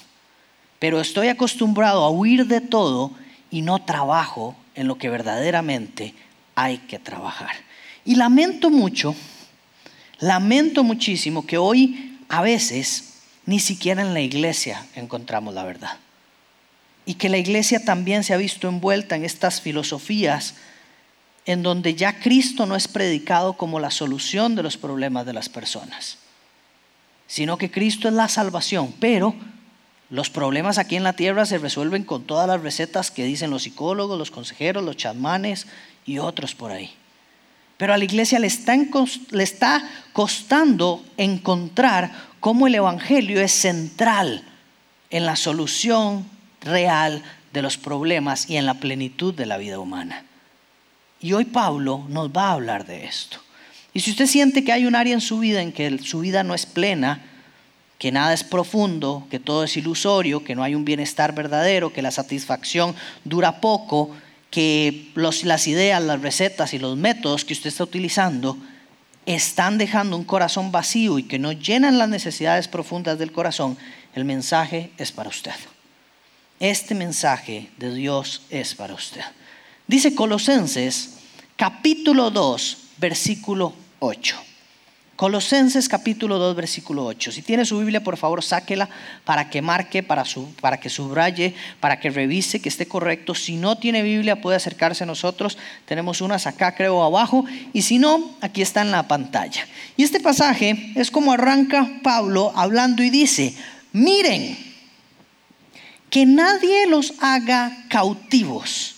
Pero 0.80 1.00
estoy 1.00 1.30
acostumbrado 1.30 2.04
a 2.04 2.10
huir 2.10 2.46
de 2.48 2.62
todo 2.62 3.12
y 3.50 3.62
no 3.62 3.84
trabajo 3.84 4.56
en 4.76 4.88
lo 4.88 4.98
que 4.98 5.10
verdaderamente 5.10 6.14
hay 6.54 6.78
que 6.80 7.00
trabajar. 7.00 7.56
Y 8.04 8.16
lamento 8.16 8.70
mucho, 8.70 9.16
lamento 10.20 10.84
muchísimo 10.84 11.46
que 11.46 11.58
hoy 11.58 12.20
a 12.30 12.42
veces 12.42 13.22
ni 13.46 13.60
siquiera 13.60 14.02
en 14.02 14.14
la 14.14 14.22
iglesia 14.22 14.86
encontramos 14.96 15.54
la 15.54 15.64
verdad. 15.64 15.98
Y 17.06 17.16
que 17.16 17.30
la 17.30 17.38
iglesia 17.38 17.84
también 17.84 18.24
se 18.24 18.34
ha 18.34 18.38
visto 18.38 18.68
envuelta 18.68 19.16
en 19.16 19.26
estas 19.26 19.62
filosofías 19.62 20.56
en 21.46 21.62
donde 21.62 21.96
ya 21.96 22.20
Cristo 22.20 22.66
no 22.66 22.76
es 22.76 22.88
predicado 22.88 23.54
como 23.54 23.80
la 23.80 23.92
solución 23.92 24.56
de 24.56 24.64
los 24.64 24.78
problemas 24.78 25.26
de 25.26 25.34
las 25.34 25.50
personas, 25.50 26.18
sino 27.28 27.58
que 27.58 27.72
Cristo 27.72 28.08
es 28.08 28.14
la 28.14 28.28
salvación, 28.28 28.94
pero 29.00 29.36
los 30.10 30.30
problemas 30.30 30.78
aquí 30.78 30.96
en 30.96 31.04
la 31.04 31.14
tierra 31.14 31.46
se 31.46 31.58
resuelven 31.58 32.04
con 32.04 32.24
todas 32.24 32.48
las 32.48 32.62
recetas 32.62 33.12
que 33.12 33.26
dicen 33.26 33.50
los 33.50 33.64
psicólogos, 33.64 34.18
los 34.18 34.32
consejeros, 34.32 34.84
los 34.84 34.98
chamanes 34.98 35.68
y 36.06 36.20
otros 36.20 36.56
por 36.56 36.72
ahí. 36.72 36.92
Pero 37.78 37.94
a 37.94 37.98
la 37.98 38.06
iglesia 38.06 38.40
le 38.40 38.50
le 39.32 39.44
está 39.44 39.90
costando 40.14 41.04
encontrar 41.18 42.12
cómo 42.40 42.68
el 42.68 42.76
Evangelio 42.76 43.42
es 43.42 43.52
central 43.52 44.44
en 45.10 45.26
la 45.26 45.36
solución 45.36 46.26
real 46.62 47.24
de 47.54 47.62
los 47.62 47.78
problemas 47.78 48.50
y 48.50 48.58
en 48.58 48.66
la 48.66 48.76
plenitud 48.76 49.34
de 49.34 49.46
la 49.46 49.58
vida 49.58 49.80
humana. 49.80 50.25
Y 51.26 51.34
hoy 51.34 51.46
Pablo 51.46 52.06
nos 52.08 52.30
va 52.30 52.50
a 52.50 52.52
hablar 52.52 52.86
de 52.86 53.06
esto. 53.06 53.40
Y 53.96 54.02
si 54.02 54.12
usted 54.12 54.28
siente 54.28 54.64
que 54.64 54.72
hay 54.72 54.86
un 54.86 54.94
área 54.94 55.16
en 55.16 55.22
su 55.22 55.40
vida 55.40 55.64
en 55.64 55.72
que 55.72 55.98
su 55.98 56.20
vida 56.20 56.44
no 56.44 56.54
es 56.54 56.68
plena, 56.68 57.20
que 57.98 58.12
nada 58.12 58.32
es 58.32 58.44
profundo, 58.44 59.26
que 59.32 59.40
todo 59.40 59.64
es 59.64 59.76
ilusorio, 59.76 60.44
que 60.44 60.54
no 60.54 60.62
hay 60.62 60.76
un 60.76 60.86
bienestar 60.86 61.34
verdadero, 61.34 61.92
que 61.92 62.04
la 62.04 62.12
satisfacción 62.12 62.94
dura 63.24 63.60
poco, 63.60 64.12
que 64.52 65.10
las 65.16 65.68
ideas, 65.68 66.04
las 66.04 66.22
recetas 66.22 66.76
y 66.76 66.78
los 66.78 66.96
métodos 66.96 67.44
que 67.44 67.54
usted 67.54 67.70
está 67.70 67.86
utilizando 67.86 68.56
están 69.26 69.80
dejando 69.80 70.18
un 70.18 70.26
corazón 70.26 70.72
vacío 70.72 71.18
y 71.18 71.24
que 71.24 71.40
no 71.40 71.54
llenan 71.54 71.98
las 71.98 72.10
necesidades 72.10 72.68
profundas 72.68 73.18
del 73.18 73.32
corazón, 73.32 73.80
el 74.14 74.26
mensaje 74.26 74.92
es 75.00 75.12
para 75.12 75.30
usted. 75.30 75.56
Este 76.60 76.94
mensaje 76.94 77.72
de 77.78 77.96
Dios 77.96 78.44
es 78.52 78.76
para 78.76 78.94
usted. 78.94 79.24
Dice 79.88 80.14
Colosenses 80.14 81.15
capítulo 81.56 82.32
2, 82.32 82.78
versículo 82.98 83.74
8. 84.00 84.36
Colosenses 85.16 85.88
capítulo 85.88 86.38
2, 86.38 86.58
versículo 86.58 87.06
8. 87.06 87.32
Si 87.32 87.42
tiene 87.42 87.64
su 87.64 87.80
Biblia, 87.80 88.04
por 88.04 88.18
favor, 88.18 88.44
sáquela 88.44 88.90
para 89.24 89.50
que 89.50 89.62
marque, 89.62 90.04
para, 90.04 90.26
para 90.60 90.78
que 90.78 90.90
subraye, 90.90 91.56
para 91.80 92.02
que 92.02 92.10
revise 92.10 92.60
que 92.60 92.68
esté 92.68 92.86
correcto. 92.86 93.34
Si 93.34 93.56
no 93.56 93.78
tiene 93.78 94.04
Biblia, 94.04 94.42
puede 94.42 94.58
acercarse 94.58 95.06
a 95.06 95.08
nosotros. 95.08 95.58
Tenemos 95.86 96.20
unas 96.20 96.48
acá, 96.48 96.76
creo, 96.76 97.02
abajo. 97.02 97.46
Y 97.72 97.84
si 97.84 97.98
no, 97.98 98.36
aquí 98.42 98.62
está 98.62 98.82
en 98.82 98.92
la 98.92 99.08
pantalla. 99.08 99.66
Y 99.96 100.04
este 100.04 100.20
pasaje 100.20 100.92
es 100.96 101.10
como 101.10 101.32
arranca 101.32 101.90
Pablo 102.04 102.52
hablando 102.54 103.02
y 103.02 103.10
dice, 103.10 103.56
miren, 103.94 104.58
que 106.10 106.26
nadie 106.26 106.88
los 106.88 107.14
haga 107.22 107.86
cautivos 107.88 108.95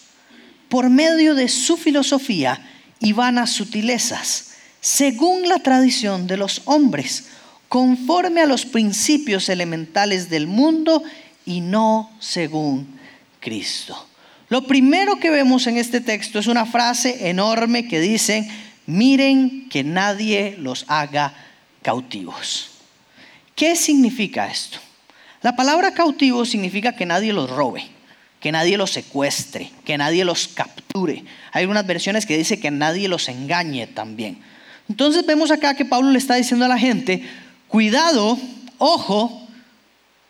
por 0.69 0.89
medio 0.89 1.35
de 1.35 1.47
su 1.47 1.77
filosofía 1.77 2.61
y 2.99 3.13
vanas 3.13 3.51
sutilezas, 3.51 4.51
según 4.81 5.47
la 5.47 5.59
tradición 5.59 6.27
de 6.27 6.37
los 6.37 6.61
hombres, 6.65 7.25
conforme 7.69 8.41
a 8.41 8.45
los 8.45 8.65
principios 8.65 9.49
elementales 9.49 10.29
del 10.29 10.47
mundo 10.47 11.03
y 11.45 11.61
no 11.61 12.11
según 12.19 12.87
Cristo. 13.39 14.07
Lo 14.49 14.65
primero 14.65 15.19
que 15.19 15.29
vemos 15.29 15.67
en 15.67 15.77
este 15.77 15.99
texto 15.99 16.39
es 16.39 16.47
una 16.47 16.65
frase 16.65 17.29
enorme 17.29 17.87
que 17.87 17.99
dice, 17.99 18.49
miren 18.85 19.67
que 19.69 19.83
nadie 19.83 20.55
los 20.57 20.85
haga 20.87 21.33
cautivos. 21.81 22.71
¿Qué 23.55 23.75
significa 23.75 24.47
esto? 24.47 24.79
La 25.41 25.55
palabra 25.55 25.93
cautivo 25.93 26.45
significa 26.45 26.95
que 26.95 27.05
nadie 27.05 27.33
los 27.33 27.49
robe 27.49 27.96
que 28.39 28.51
nadie 28.51 28.77
los 28.77 28.91
secuestre, 28.91 29.71
que 29.83 29.97
nadie 29.97 30.23
los 30.23 30.47
capture. 30.47 31.23
Hay 31.51 31.65
unas 31.65 31.87
versiones 31.87 32.25
que 32.25 32.37
dice 32.37 32.59
que 32.59 32.71
nadie 32.71 33.07
los 33.07 33.29
engañe 33.29 33.87
también. 33.87 34.39
Entonces 34.89 35.25
vemos 35.25 35.51
acá 35.51 35.75
que 35.75 35.85
Pablo 35.85 36.11
le 36.11 36.17
está 36.17 36.35
diciendo 36.35 36.65
a 36.65 36.69
la 36.69 36.77
gente, 36.77 37.23
cuidado, 37.67 38.37
ojo, 38.77 39.47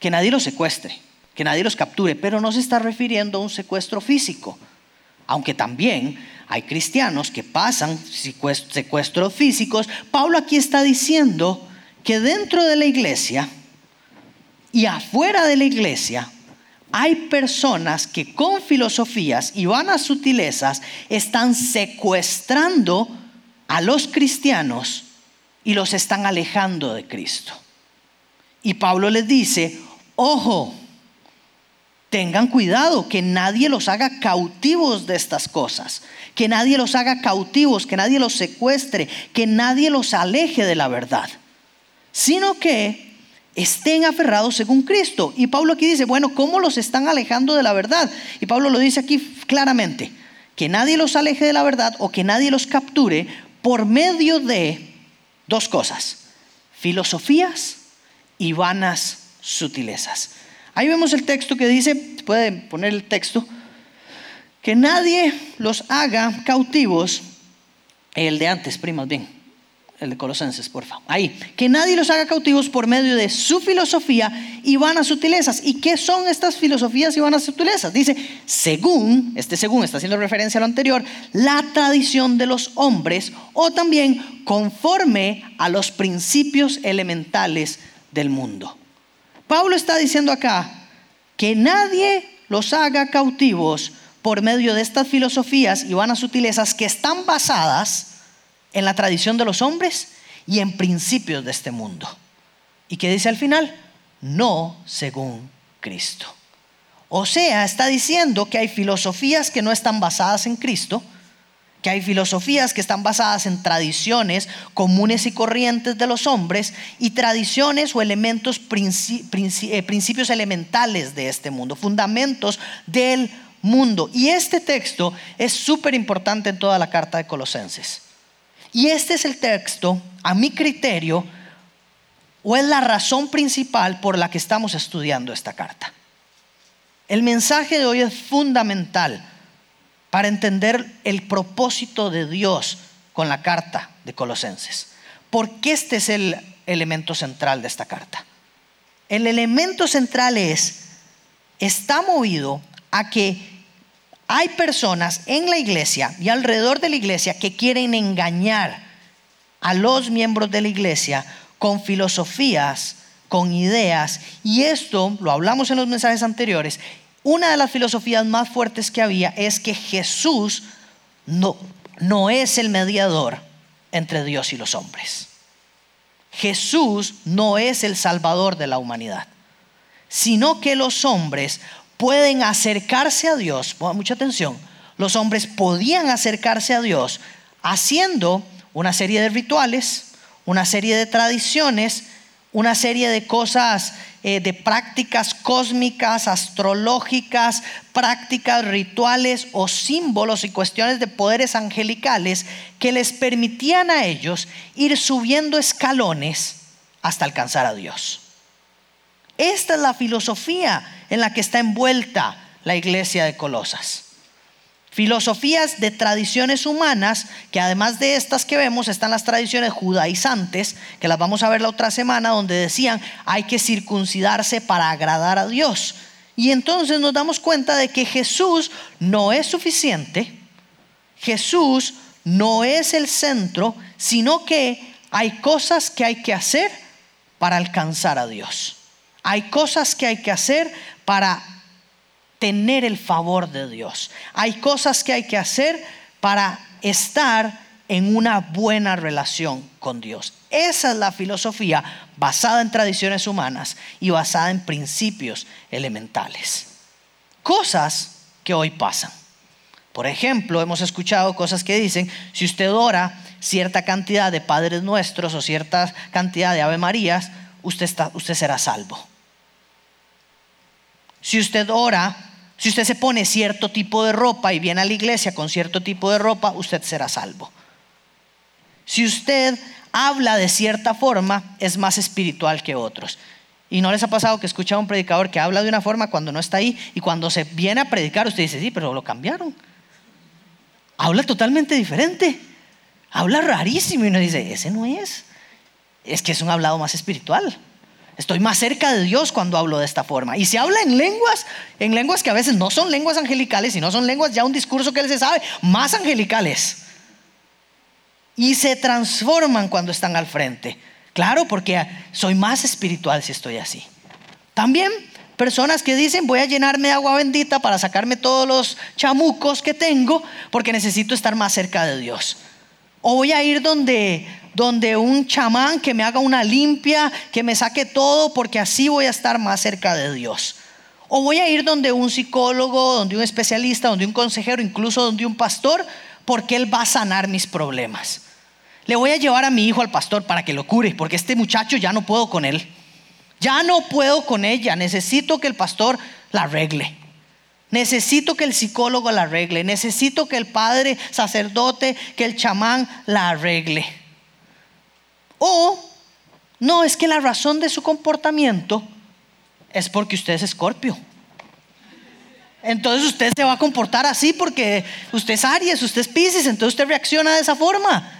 que 0.00 0.10
nadie 0.10 0.30
los 0.30 0.42
secuestre, 0.42 0.98
que 1.34 1.44
nadie 1.44 1.64
los 1.64 1.76
capture, 1.76 2.14
pero 2.14 2.40
no 2.40 2.50
se 2.50 2.60
está 2.60 2.78
refiriendo 2.78 3.38
a 3.38 3.42
un 3.42 3.50
secuestro 3.50 4.00
físico, 4.00 4.58
aunque 5.26 5.54
también 5.54 6.18
hay 6.48 6.62
cristianos 6.62 7.30
que 7.30 7.44
pasan 7.44 7.98
secuestros 7.98 9.34
físicos. 9.34 9.88
Pablo 10.10 10.38
aquí 10.38 10.56
está 10.56 10.82
diciendo 10.82 11.68
que 12.02 12.20
dentro 12.20 12.64
de 12.64 12.76
la 12.76 12.86
iglesia 12.86 13.48
y 14.72 14.86
afuera 14.86 15.44
de 15.46 15.56
la 15.56 15.64
iglesia 15.64 16.30
hay 16.92 17.14
personas 17.28 18.06
que 18.06 18.34
con 18.34 18.62
filosofías 18.62 19.52
y 19.54 19.66
vanas 19.66 20.02
sutilezas 20.02 20.82
están 21.08 21.54
secuestrando 21.54 23.08
a 23.66 23.80
los 23.80 24.08
cristianos 24.08 25.04
y 25.64 25.74
los 25.74 25.92
están 25.92 26.24
alejando 26.24 26.94
de 26.94 27.06
Cristo. 27.06 27.52
Y 28.62 28.74
Pablo 28.74 29.10
les 29.10 29.28
dice, 29.28 29.78
ojo, 30.16 30.74
tengan 32.10 32.46
cuidado, 32.46 33.08
que 33.08 33.20
nadie 33.20 33.68
los 33.68 33.88
haga 33.88 34.18
cautivos 34.20 35.06
de 35.06 35.16
estas 35.16 35.48
cosas, 35.48 36.02
que 36.34 36.48
nadie 36.48 36.78
los 36.78 36.94
haga 36.94 37.20
cautivos, 37.20 37.86
que 37.86 37.96
nadie 37.96 38.18
los 38.18 38.34
secuestre, 38.34 39.08
que 39.32 39.46
nadie 39.46 39.90
los 39.90 40.14
aleje 40.14 40.64
de 40.64 40.74
la 40.74 40.88
verdad, 40.88 41.28
sino 42.12 42.54
que 42.54 43.17
estén 43.58 44.04
aferrados 44.04 44.54
según 44.54 44.82
Cristo. 44.82 45.34
Y 45.36 45.48
Pablo 45.48 45.72
aquí 45.72 45.86
dice, 45.86 46.04
bueno, 46.04 46.32
¿cómo 46.32 46.60
los 46.60 46.78
están 46.78 47.08
alejando 47.08 47.54
de 47.54 47.64
la 47.64 47.72
verdad? 47.72 48.08
Y 48.40 48.46
Pablo 48.46 48.70
lo 48.70 48.78
dice 48.78 49.00
aquí 49.00 49.18
claramente, 49.46 50.12
que 50.54 50.68
nadie 50.68 50.96
los 50.96 51.16
aleje 51.16 51.44
de 51.44 51.52
la 51.52 51.64
verdad 51.64 51.94
o 51.98 52.10
que 52.10 52.22
nadie 52.22 52.52
los 52.52 52.68
capture 52.68 53.26
por 53.60 53.84
medio 53.84 54.38
de 54.38 54.94
dos 55.48 55.68
cosas, 55.68 56.18
filosofías 56.72 57.78
y 58.38 58.52
vanas 58.52 59.24
sutilezas. 59.40 60.30
Ahí 60.74 60.86
vemos 60.86 61.12
el 61.12 61.24
texto 61.24 61.56
que 61.56 61.66
dice, 61.66 61.96
pueden 62.24 62.68
poner 62.68 62.94
el 62.94 63.04
texto, 63.04 63.44
que 64.62 64.76
nadie 64.76 65.34
los 65.58 65.84
haga 65.88 66.44
cautivos, 66.44 67.22
el 68.14 68.38
de 68.38 68.46
antes, 68.46 68.78
primas, 68.78 69.08
bien 69.08 69.37
el 70.00 70.10
de 70.10 70.16
Colosenses, 70.16 70.68
por 70.68 70.84
favor. 70.84 71.02
Ahí. 71.08 71.36
Que 71.56 71.68
nadie 71.68 71.96
los 71.96 72.08
haga 72.10 72.26
cautivos 72.26 72.68
por 72.68 72.86
medio 72.86 73.16
de 73.16 73.28
su 73.28 73.60
filosofía 73.60 74.60
y 74.62 74.76
vanas 74.76 75.08
sutilezas. 75.08 75.60
¿Y 75.64 75.74
qué 75.74 75.96
son 75.96 76.28
estas 76.28 76.56
filosofías 76.56 77.16
y 77.16 77.20
vanas 77.20 77.42
sutilezas? 77.42 77.92
Dice, 77.92 78.16
según, 78.46 79.32
este 79.34 79.56
según 79.56 79.82
está 79.82 79.96
haciendo 79.96 80.16
referencia 80.16 80.58
a 80.58 80.60
lo 80.60 80.66
anterior, 80.66 81.02
la 81.32 81.64
tradición 81.74 82.38
de 82.38 82.46
los 82.46 82.70
hombres 82.76 83.32
o 83.54 83.72
también 83.72 84.42
conforme 84.44 85.42
a 85.58 85.68
los 85.68 85.90
principios 85.90 86.78
elementales 86.84 87.80
del 88.12 88.30
mundo. 88.30 88.76
Pablo 89.48 89.74
está 89.74 89.96
diciendo 89.96 90.30
acá 90.30 90.70
que 91.36 91.56
nadie 91.56 92.24
los 92.48 92.72
haga 92.72 93.08
cautivos 93.08 93.92
por 94.22 94.42
medio 94.42 94.74
de 94.74 94.82
estas 94.82 95.08
filosofías 95.08 95.84
y 95.84 95.94
vanas 95.94 96.20
sutilezas 96.20 96.74
que 96.74 96.84
están 96.84 97.26
basadas 97.26 98.17
en 98.72 98.84
la 98.84 98.94
tradición 98.94 99.36
de 99.36 99.44
los 99.44 99.62
hombres 99.62 100.08
y 100.46 100.60
en 100.60 100.76
principios 100.76 101.44
de 101.44 101.50
este 101.50 101.70
mundo. 101.70 102.08
¿Y 102.88 102.96
qué 102.96 103.10
dice 103.10 103.28
al 103.28 103.36
final? 103.36 103.74
No 104.20 104.76
según 104.86 105.50
Cristo. 105.80 106.26
O 107.08 107.24
sea, 107.24 107.64
está 107.64 107.86
diciendo 107.86 108.46
que 108.46 108.58
hay 108.58 108.68
filosofías 108.68 109.50
que 109.50 109.62
no 109.62 109.72
están 109.72 110.00
basadas 110.00 110.46
en 110.46 110.56
Cristo, 110.56 111.02
que 111.82 111.90
hay 111.90 112.02
filosofías 112.02 112.74
que 112.74 112.80
están 112.80 113.02
basadas 113.02 113.46
en 113.46 113.62
tradiciones 113.62 114.48
comunes 114.74 115.26
y 115.26 115.32
corrientes 115.32 115.96
de 115.96 116.06
los 116.06 116.26
hombres 116.26 116.74
y 116.98 117.10
tradiciones 117.10 117.94
o 117.94 118.02
elementos, 118.02 118.60
eh, 118.60 119.82
principios 119.82 120.30
elementales 120.30 121.14
de 121.14 121.28
este 121.28 121.50
mundo, 121.50 121.76
fundamentos 121.76 122.58
del 122.86 123.30
mundo. 123.62 124.10
Y 124.12 124.28
este 124.28 124.60
texto 124.60 125.14
es 125.38 125.52
súper 125.52 125.94
importante 125.94 126.50
en 126.50 126.58
toda 126.58 126.78
la 126.78 126.90
carta 126.90 127.18
de 127.18 127.26
Colosenses. 127.26 128.07
Y 128.78 128.90
este 128.90 129.14
es 129.14 129.24
el 129.24 129.38
texto, 129.38 130.00
a 130.22 130.34
mi 130.34 130.52
criterio, 130.52 131.26
o 132.44 132.56
es 132.56 132.64
la 132.64 132.80
razón 132.80 133.28
principal 133.28 133.98
por 133.98 134.16
la 134.16 134.30
que 134.30 134.38
estamos 134.38 134.72
estudiando 134.74 135.32
esta 135.32 135.52
carta. 135.52 135.92
El 137.08 137.24
mensaje 137.24 137.80
de 137.80 137.86
hoy 137.86 138.02
es 138.02 138.14
fundamental 138.14 139.20
para 140.10 140.28
entender 140.28 140.92
el 141.02 141.22
propósito 141.22 142.10
de 142.10 142.28
Dios 142.28 142.78
con 143.14 143.28
la 143.28 143.42
carta 143.42 143.90
de 144.04 144.14
Colosenses. 144.14 144.90
Porque 145.28 145.72
este 145.72 145.96
es 145.96 146.08
el 146.08 146.36
elemento 146.64 147.16
central 147.16 147.62
de 147.62 147.66
esta 147.66 147.84
carta. 147.84 148.24
El 149.08 149.26
elemento 149.26 149.88
central 149.88 150.38
es, 150.38 150.82
está 151.58 152.02
movido 152.02 152.60
a 152.92 153.10
que 153.10 153.57
hay 154.28 154.50
personas 154.50 155.22
en 155.26 155.48
la 155.48 155.58
iglesia 155.58 156.14
y 156.20 156.28
alrededor 156.28 156.80
de 156.80 156.90
la 156.90 156.96
iglesia 156.96 157.38
que 157.38 157.56
quieren 157.56 157.94
engañar 157.94 158.86
a 159.60 159.72
los 159.72 160.10
miembros 160.10 160.50
de 160.50 160.60
la 160.60 160.68
iglesia 160.68 161.24
con 161.58 161.82
filosofías, 161.82 162.96
con 163.28 163.52
ideas. 163.52 164.20
Y 164.44 164.64
esto, 164.64 165.16
lo 165.20 165.32
hablamos 165.32 165.70
en 165.70 165.78
los 165.78 165.88
mensajes 165.88 166.22
anteriores, 166.22 166.78
una 167.22 167.50
de 167.50 167.56
las 167.56 167.70
filosofías 167.70 168.24
más 168.26 168.50
fuertes 168.50 168.90
que 168.90 169.02
había 169.02 169.30
es 169.30 169.60
que 169.60 169.74
Jesús 169.74 170.62
no, 171.26 171.56
no 171.98 172.30
es 172.30 172.58
el 172.58 172.68
mediador 172.68 173.38
entre 173.92 174.24
Dios 174.24 174.52
y 174.52 174.58
los 174.58 174.74
hombres. 174.74 175.28
Jesús 176.32 177.14
no 177.24 177.58
es 177.58 177.82
el 177.82 177.96
salvador 177.96 178.56
de 178.56 178.66
la 178.66 178.78
humanidad, 178.78 179.26
sino 180.08 180.60
que 180.60 180.76
los 180.76 181.04
hombres 181.04 181.60
pueden 181.98 182.42
acercarse 182.42 183.28
a 183.28 183.36
Dios, 183.36 183.74
pongan 183.74 183.96
mucha 183.96 184.14
atención, 184.14 184.56
los 184.96 185.16
hombres 185.16 185.46
podían 185.46 186.08
acercarse 186.08 186.72
a 186.72 186.80
Dios 186.80 187.20
haciendo 187.62 188.42
una 188.72 188.92
serie 188.92 189.20
de 189.20 189.28
rituales, 189.28 190.12
una 190.46 190.64
serie 190.64 190.96
de 190.96 191.06
tradiciones, 191.06 192.04
una 192.52 192.74
serie 192.74 193.08
de 193.08 193.26
cosas, 193.26 193.94
eh, 194.22 194.40
de 194.40 194.54
prácticas 194.54 195.34
cósmicas, 195.34 196.26
astrológicas, 196.26 197.62
prácticas, 197.92 198.64
rituales 198.64 199.48
o 199.52 199.68
símbolos 199.68 200.44
y 200.44 200.50
cuestiones 200.50 201.00
de 201.00 201.06
poderes 201.06 201.54
angelicales 201.54 202.46
que 202.78 202.92
les 202.92 203.12
permitían 203.12 203.90
a 203.90 204.06
ellos 204.06 204.48
ir 204.74 204.96
subiendo 204.96 205.58
escalones 205.58 206.56
hasta 207.02 207.24
alcanzar 207.24 207.66
a 207.66 207.74
Dios. 207.74 208.27
Esta 209.38 209.74
es 209.74 209.80
la 209.80 209.94
filosofía 209.94 210.84
en 211.08 211.20
la 211.20 211.32
que 211.32 211.40
está 211.40 211.60
envuelta 211.60 212.36
la 212.64 212.74
iglesia 212.74 213.24
de 213.24 213.36
Colosas. 213.36 214.04
Filosofías 214.90 215.78
de 215.78 215.92
tradiciones 215.92 216.66
humanas, 216.66 217.26
que 217.52 217.60
además 217.60 218.00
de 218.00 218.16
estas 218.16 218.44
que 218.44 218.56
vemos 218.56 218.88
están 218.88 219.12
las 219.12 219.22
tradiciones 219.22 219.72
judaizantes, 219.72 220.74
que 220.98 221.06
las 221.06 221.18
vamos 221.18 221.44
a 221.44 221.48
ver 221.48 221.60
la 221.60 221.68
otra 221.68 221.92
semana, 221.92 222.30
donde 222.30 222.56
decían 222.56 223.00
hay 223.24 223.44
que 223.44 223.60
circuncidarse 223.60 224.60
para 224.60 224.90
agradar 224.90 225.38
a 225.38 225.46
Dios. 225.46 225.94
Y 226.34 226.50
entonces 226.50 226.98
nos 227.00 227.12
damos 227.12 227.38
cuenta 227.38 227.76
de 227.76 227.88
que 227.88 228.04
Jesús 228.04 228.72
no 228.98 229.32
es 229.32 229.46
suficiente, 229.46 230.36
Jesús 231.16 231.94
no 232.24 232.64
es 232.64 232.92
el 232.92 233.06
centro, 233.06 233.76
sino 233.96 234.44
que 234.44 234.94
hay 235.10 235.38
cosas 235.38 235.90
que 235.90 236.04
hay 236.04 236.22
que 236.22 236.34
hacer 236.34 236.72
para 237.38 237.56
alcanzar 237.56 238.18
a 238.18 238.26
Dios. 238.26 238.77
Hay 239.30 239.42
cosas 239.50 239.94
que 239.94 240.06
hay 240.06 240.22
que 240.22 240.30
hacer 240.30 240.72
para 241.04 241.42
tener 242.38 242.82
el 242.82 242.96
favor 242.96 243.50
de 243.50 243.68
Dios. 243.68 244.10
Hay 244.32 244.54
cosas 244.54 245.04
que 245.04 245.12
hay 245.12 245.26
que 245.26 245.36
hacer 245.36 245.84
para 246.20 246.58
estar 246.80 247.60
en 247.88 248.16
una 248.16 248.40
buena 248.40 248.96
relación 248.96 249.68
con 249.80 250.00
Dios. 250.00 250.32
Esa 250.48 250.92
es 250.92 250.96
la 250.96 251.12
filosofía 251.12 251.84
basada 252.16 252.62
en 252.62 252.70
tradiciones 252.70 253.26
humanas 253.26 253.76
y 254.00 254.08
basada 254.08 254.50
en 254.50 254.64
principios 254.64 255.46
elementales. 255.70 256.68
Cosas 257.42 258.22
que 258.44 258.54
hoy 258.54 258.70
pasan. 258.70 259.10
Por 259.92 260.06
ejemplo, 260.06 260.62
hemos 260.62 260.80
escuchado 260.80 261.36
cosas 261.36 261.64
que 261.64 261.78
dicen, 261.78 262.10
si 262.32 262.46
usted 262.46 262.72
ora 262.72 263.20
cierta 263.40 263.84
cantidad 263.84 264.32
de 264.32 264.40
Padres 264.40 264.82
Nuestros 264.82 265.34
o 265.34 265.42
cierta 265.42 265.92
cantidad 266.12 266.54
de 266.54 266.62
Ave 266.62 266.78
Marías, 266.78 267.30
usted, 267.62 267.84
está, 267.84 268.10
usted 268.14 268.32
será 268.32 268.56
salvo. 268.56 269.06
Si 271.28 271.38
usted 271.38 271.68
ora, 271.68 272.16
si 272.56 272.70
usted 272.70 272.84
se 272.84 272.94
pone 272.94 273.26
cierto 273.26 273.70
tipo 273.70 274.02
de 274.02 274.12
ropa 274.12 274.54
y 274.54 274.60
viene 274.60 274.80
a 274.80 274.86
la 274.86 274.94
iglesia 274.94 275.34
con 275.34 275.50
cierto 275.50 275.82
tipo 275.82 276.10
de 276.10 276.16
ropa, 276.16 276.52
usted 276.52 276.80
será 276.80 277.06
salvo. 277.06 277.52
Si 278.86 279.04
usted 279.04 279.58
habla 279.92 280.38
de 280.38 280.48
cierta 280.48 280.94
forma, 280.94 281.54
es 281.58 281.76
más 281.76 281.98
espiritual 281.98 282.62
que 282.62 282.76
otros. 282.76 283.18
¿Y 283.68 283.82
no 283.82 283.92
les 283.92 284.02
ha 284.02 284.08
pasado 284.08 284.40
que 284.40 284.46
escucha 284.46 284.76
a 284.76 284.78
un 284.78 284.86
predicador 284.86 285.30
que 285.30 285.38
habla 285.38 285.62
de 285.62 285.68
una 285.68 285.82
forma 285.82 286.08
cuando 286.08 286.32
no 286.32 286.40
está 286.40 286.56
ahí 286.56 286.78
y 286.94 287.00
cuando 287.00 287.28
se 287.28 287.44
viene 287.44 287.82
a 287.82 287.90
predicar 287.90 288.26
usted 288.26 288.44
dice, 288.44 288.58
sí, 288.58 288.70
pero 288.70 288.94
lo 288.94 289.04
cambiaron? 289.04 289.54
Habla 290.96 291.24
totalmente 291.24 291.74
diferente. 291.74 292.40
Habla 293.10 293.42
rarísimo 293.42 294.06
y 294.06 294.08
uno 294.08 294.18
dice, 294.18 294.50
ese 294.50 294.70
no 294.70 294.86
es. 294.86 295.26
Es 296.04 296.22
que 296.22 296.32
es 296.32 296.40
un 296.40 296.48
hablado 296.48 296.78
más 296.78 296.94
espiritual. 296.94 297.58
Estoy 298.18 298.40
más 298.40 298.58
cerca 298.58 298.92
de 298.92 299.04
Dios 299.04 299.30
cuando 299.30 299.56
hablo 299.56 299.78
de 299.78 299.84
esta 299.84 300.02
forma. 300.02 300.36
Y 300.36 300.44
se 300.44 300.58
habla 300.58 300.82
en 300.82 300.98
lenguas, 300.98 301.46
en 301.78 301.94
lenguas 301.94 302.24
que 302.24 302.30
a 302.30 302.34
veces 302.34 302.56
no 302.56 302.68
son 302.68 302.90
lenguas 302.90 303.16
angelicales, 303.16 303.72
sino 303.72 303.92
son 303.92 304.08
lenguas 304.08 304.32
ya 304.32 304.44
un 304.44 304.52
discurso 304.52 304.92
que 304.92 304.98
él 304.98 305.08
se 305.08 305.20
sabe, 305.20 305.40
más 305.62 305.94
angelicales. 305.94 306.78
Y 308.34 308.56
se 308.56 308.74
transforman 308.74 309.68
cuando 309.68 309.92
están 309.92 310.16
al 310.16 310.26
frente. 310.26 310.76
Claro, 311.12 311.46
porque 311.46 311.86
soy 312.10 312.34
más 312.34 312.64
espiritual 312.64 313.22
si 313.22 313.30
estoy 313.30 313.58
así. 313.58 313.84
También 314.52 314.90
personas 315.36 315.84
que 315.84 315.94
dicen 315.94 316.26
voy 316.26 316.40
a 316.40 316.46
llenarme 316.46 316.88
de 316.88 316.94
agua 316.94 317.14
bendita 317.14 317.60
para 317.60 317.78
sacarme 317.78 318.16
todos 318.16 318.48
los 318.48 318.76
chamucos 318.96 319.62
que 319.62 319.74
tengo 319.74 320.24
porque 320.50 320.72
necesito 320.72 321.14
estar 321.14 321.36
más 321.36 321.52
cerca 321.52 321.86
de 321.86 321.98
Dios. 321.98 322.38
O 323.00 323.14
voy 323.14 323.30
a 323.30 323.44
ir 323.44 323.62
donde, 323.62 324.26
donde 324.58 324.96
un 324.96 325.24
chamán 325.24 325.78
que 325.78 325.94
me 325.94 326.02
haga 326.02 326.18
una 326.18 326.42
limpia, 326.42 327.12
que 327.30 327.44
me 327.44 327.54
saque 327.54 327.86
todo, 327.86 328.34
porque 328.34 328.58
así 328.58 328.88
voy 328.88 329.06
a 329.06 329.10
estar 329.10 329.38
más 329.38 329.60
cerca 329.60 329.94
de 329.94 330.12
Dios. 330.12 330.56
O 331.06 331.22
voy 331.22 331.38
a 331.38 331.48
ir 331.48 331.62
donde 331.62 331.92
un 331.92 332.10
psicólogo, 332.10 332.96
donde 332.96 333.16
un 333.16 333.22
especialista, 333.22 333.86
donde 333.86 334.04
un 334.04 334.12
consejero, 334.12 334.60
incluso 334.60 335.04
donde 335.04 335.24
un 335.24 335.36
pastor, 335.36 335.86
porque 336.24 336.56
él 336.56 336.74
va 336.74 336.82
a 336.82 336.86
sanar 336.86 337.28
mis 337.28 337.46
problemas. 337.46 338.22
Le 338.84 338.96
voy 338.96 339.12
a 339.12 339.16
llevar 339.16 339.44
a 339.44 339.50
mi 339.50 339.64
hijo 339.64 339.80
al 339.80 339.92
pastor 339.92 340.24
para 340.24 340.44
que 340.44 340.52
lo 340.52 340.66
cure, 340.66 340.92
porque 340.92 341.14
este 341.14 341.36
muchacho 341.36 341.76
ya 341.76 341.92
no 341.92 342.02
puedo 342.02 342.28
con 342.28 342.44
él. 342.44 342.66
Ya 343.38 343.62
no 343.62 343.82
puedo 343.82 344.26
con 344.26 344.44
ella, 344.44 344.74
necesito 344.74 345.38
que 345.38 345.46
el 345.46 345.54
pastor 345.54 346.00
la 346.32 346.42
arregle. 346.42 346.96
Necesito 347.70 348.34
que 348.34 348.42
el 348.42 348.54
psicólogo 348.54 349.12
la 349.12 349.22
arregle. 349.22 349.62
Necesito 349.62 350.26
que 350.26 350.36
el 350.36 350.46
padre 350.46 350.98
sacerdote, 351.12 351.96
que 352.16 352.24
el 352.24 352.34
chamán 352.34 352.88
la 353.06 353.28
arregle. 353.28 353.86
O, 355.38 355.78
no, 356.60 356.84
es 356.84 356.96
que 356.96 357.08
la 357.08 357.20
razón 357.20 357.60
de 357.60 357.68
su 357.68 357.82
comportamiento 357.82 358.82
es 359.72 359.88
porque 359.88 360.16
usted 360.16 360.34
es 360.34 360.42
escorpio. 360.42 360.96
Entonces 362.62 363.06
usted 363.06 363.32
se 363.36 363.44
va 363.44 363.52
a 363.52 363.58
comportar 363.58 364.04
así 364.06 364.32
porque 364.32 364.84
usted 365.12 365.34
es 365.34 365.44
Aries, 365.44 365.82
usted 365.82 366.00
es 366.00 366.08
Pisces, 366.08 366.46
entonces 366.46 366.74
usted 366.74 366.88
reacciona 366.88 367.34
de 367.34 367.40
esa 367.40 367.54
forma. 367.54 368.12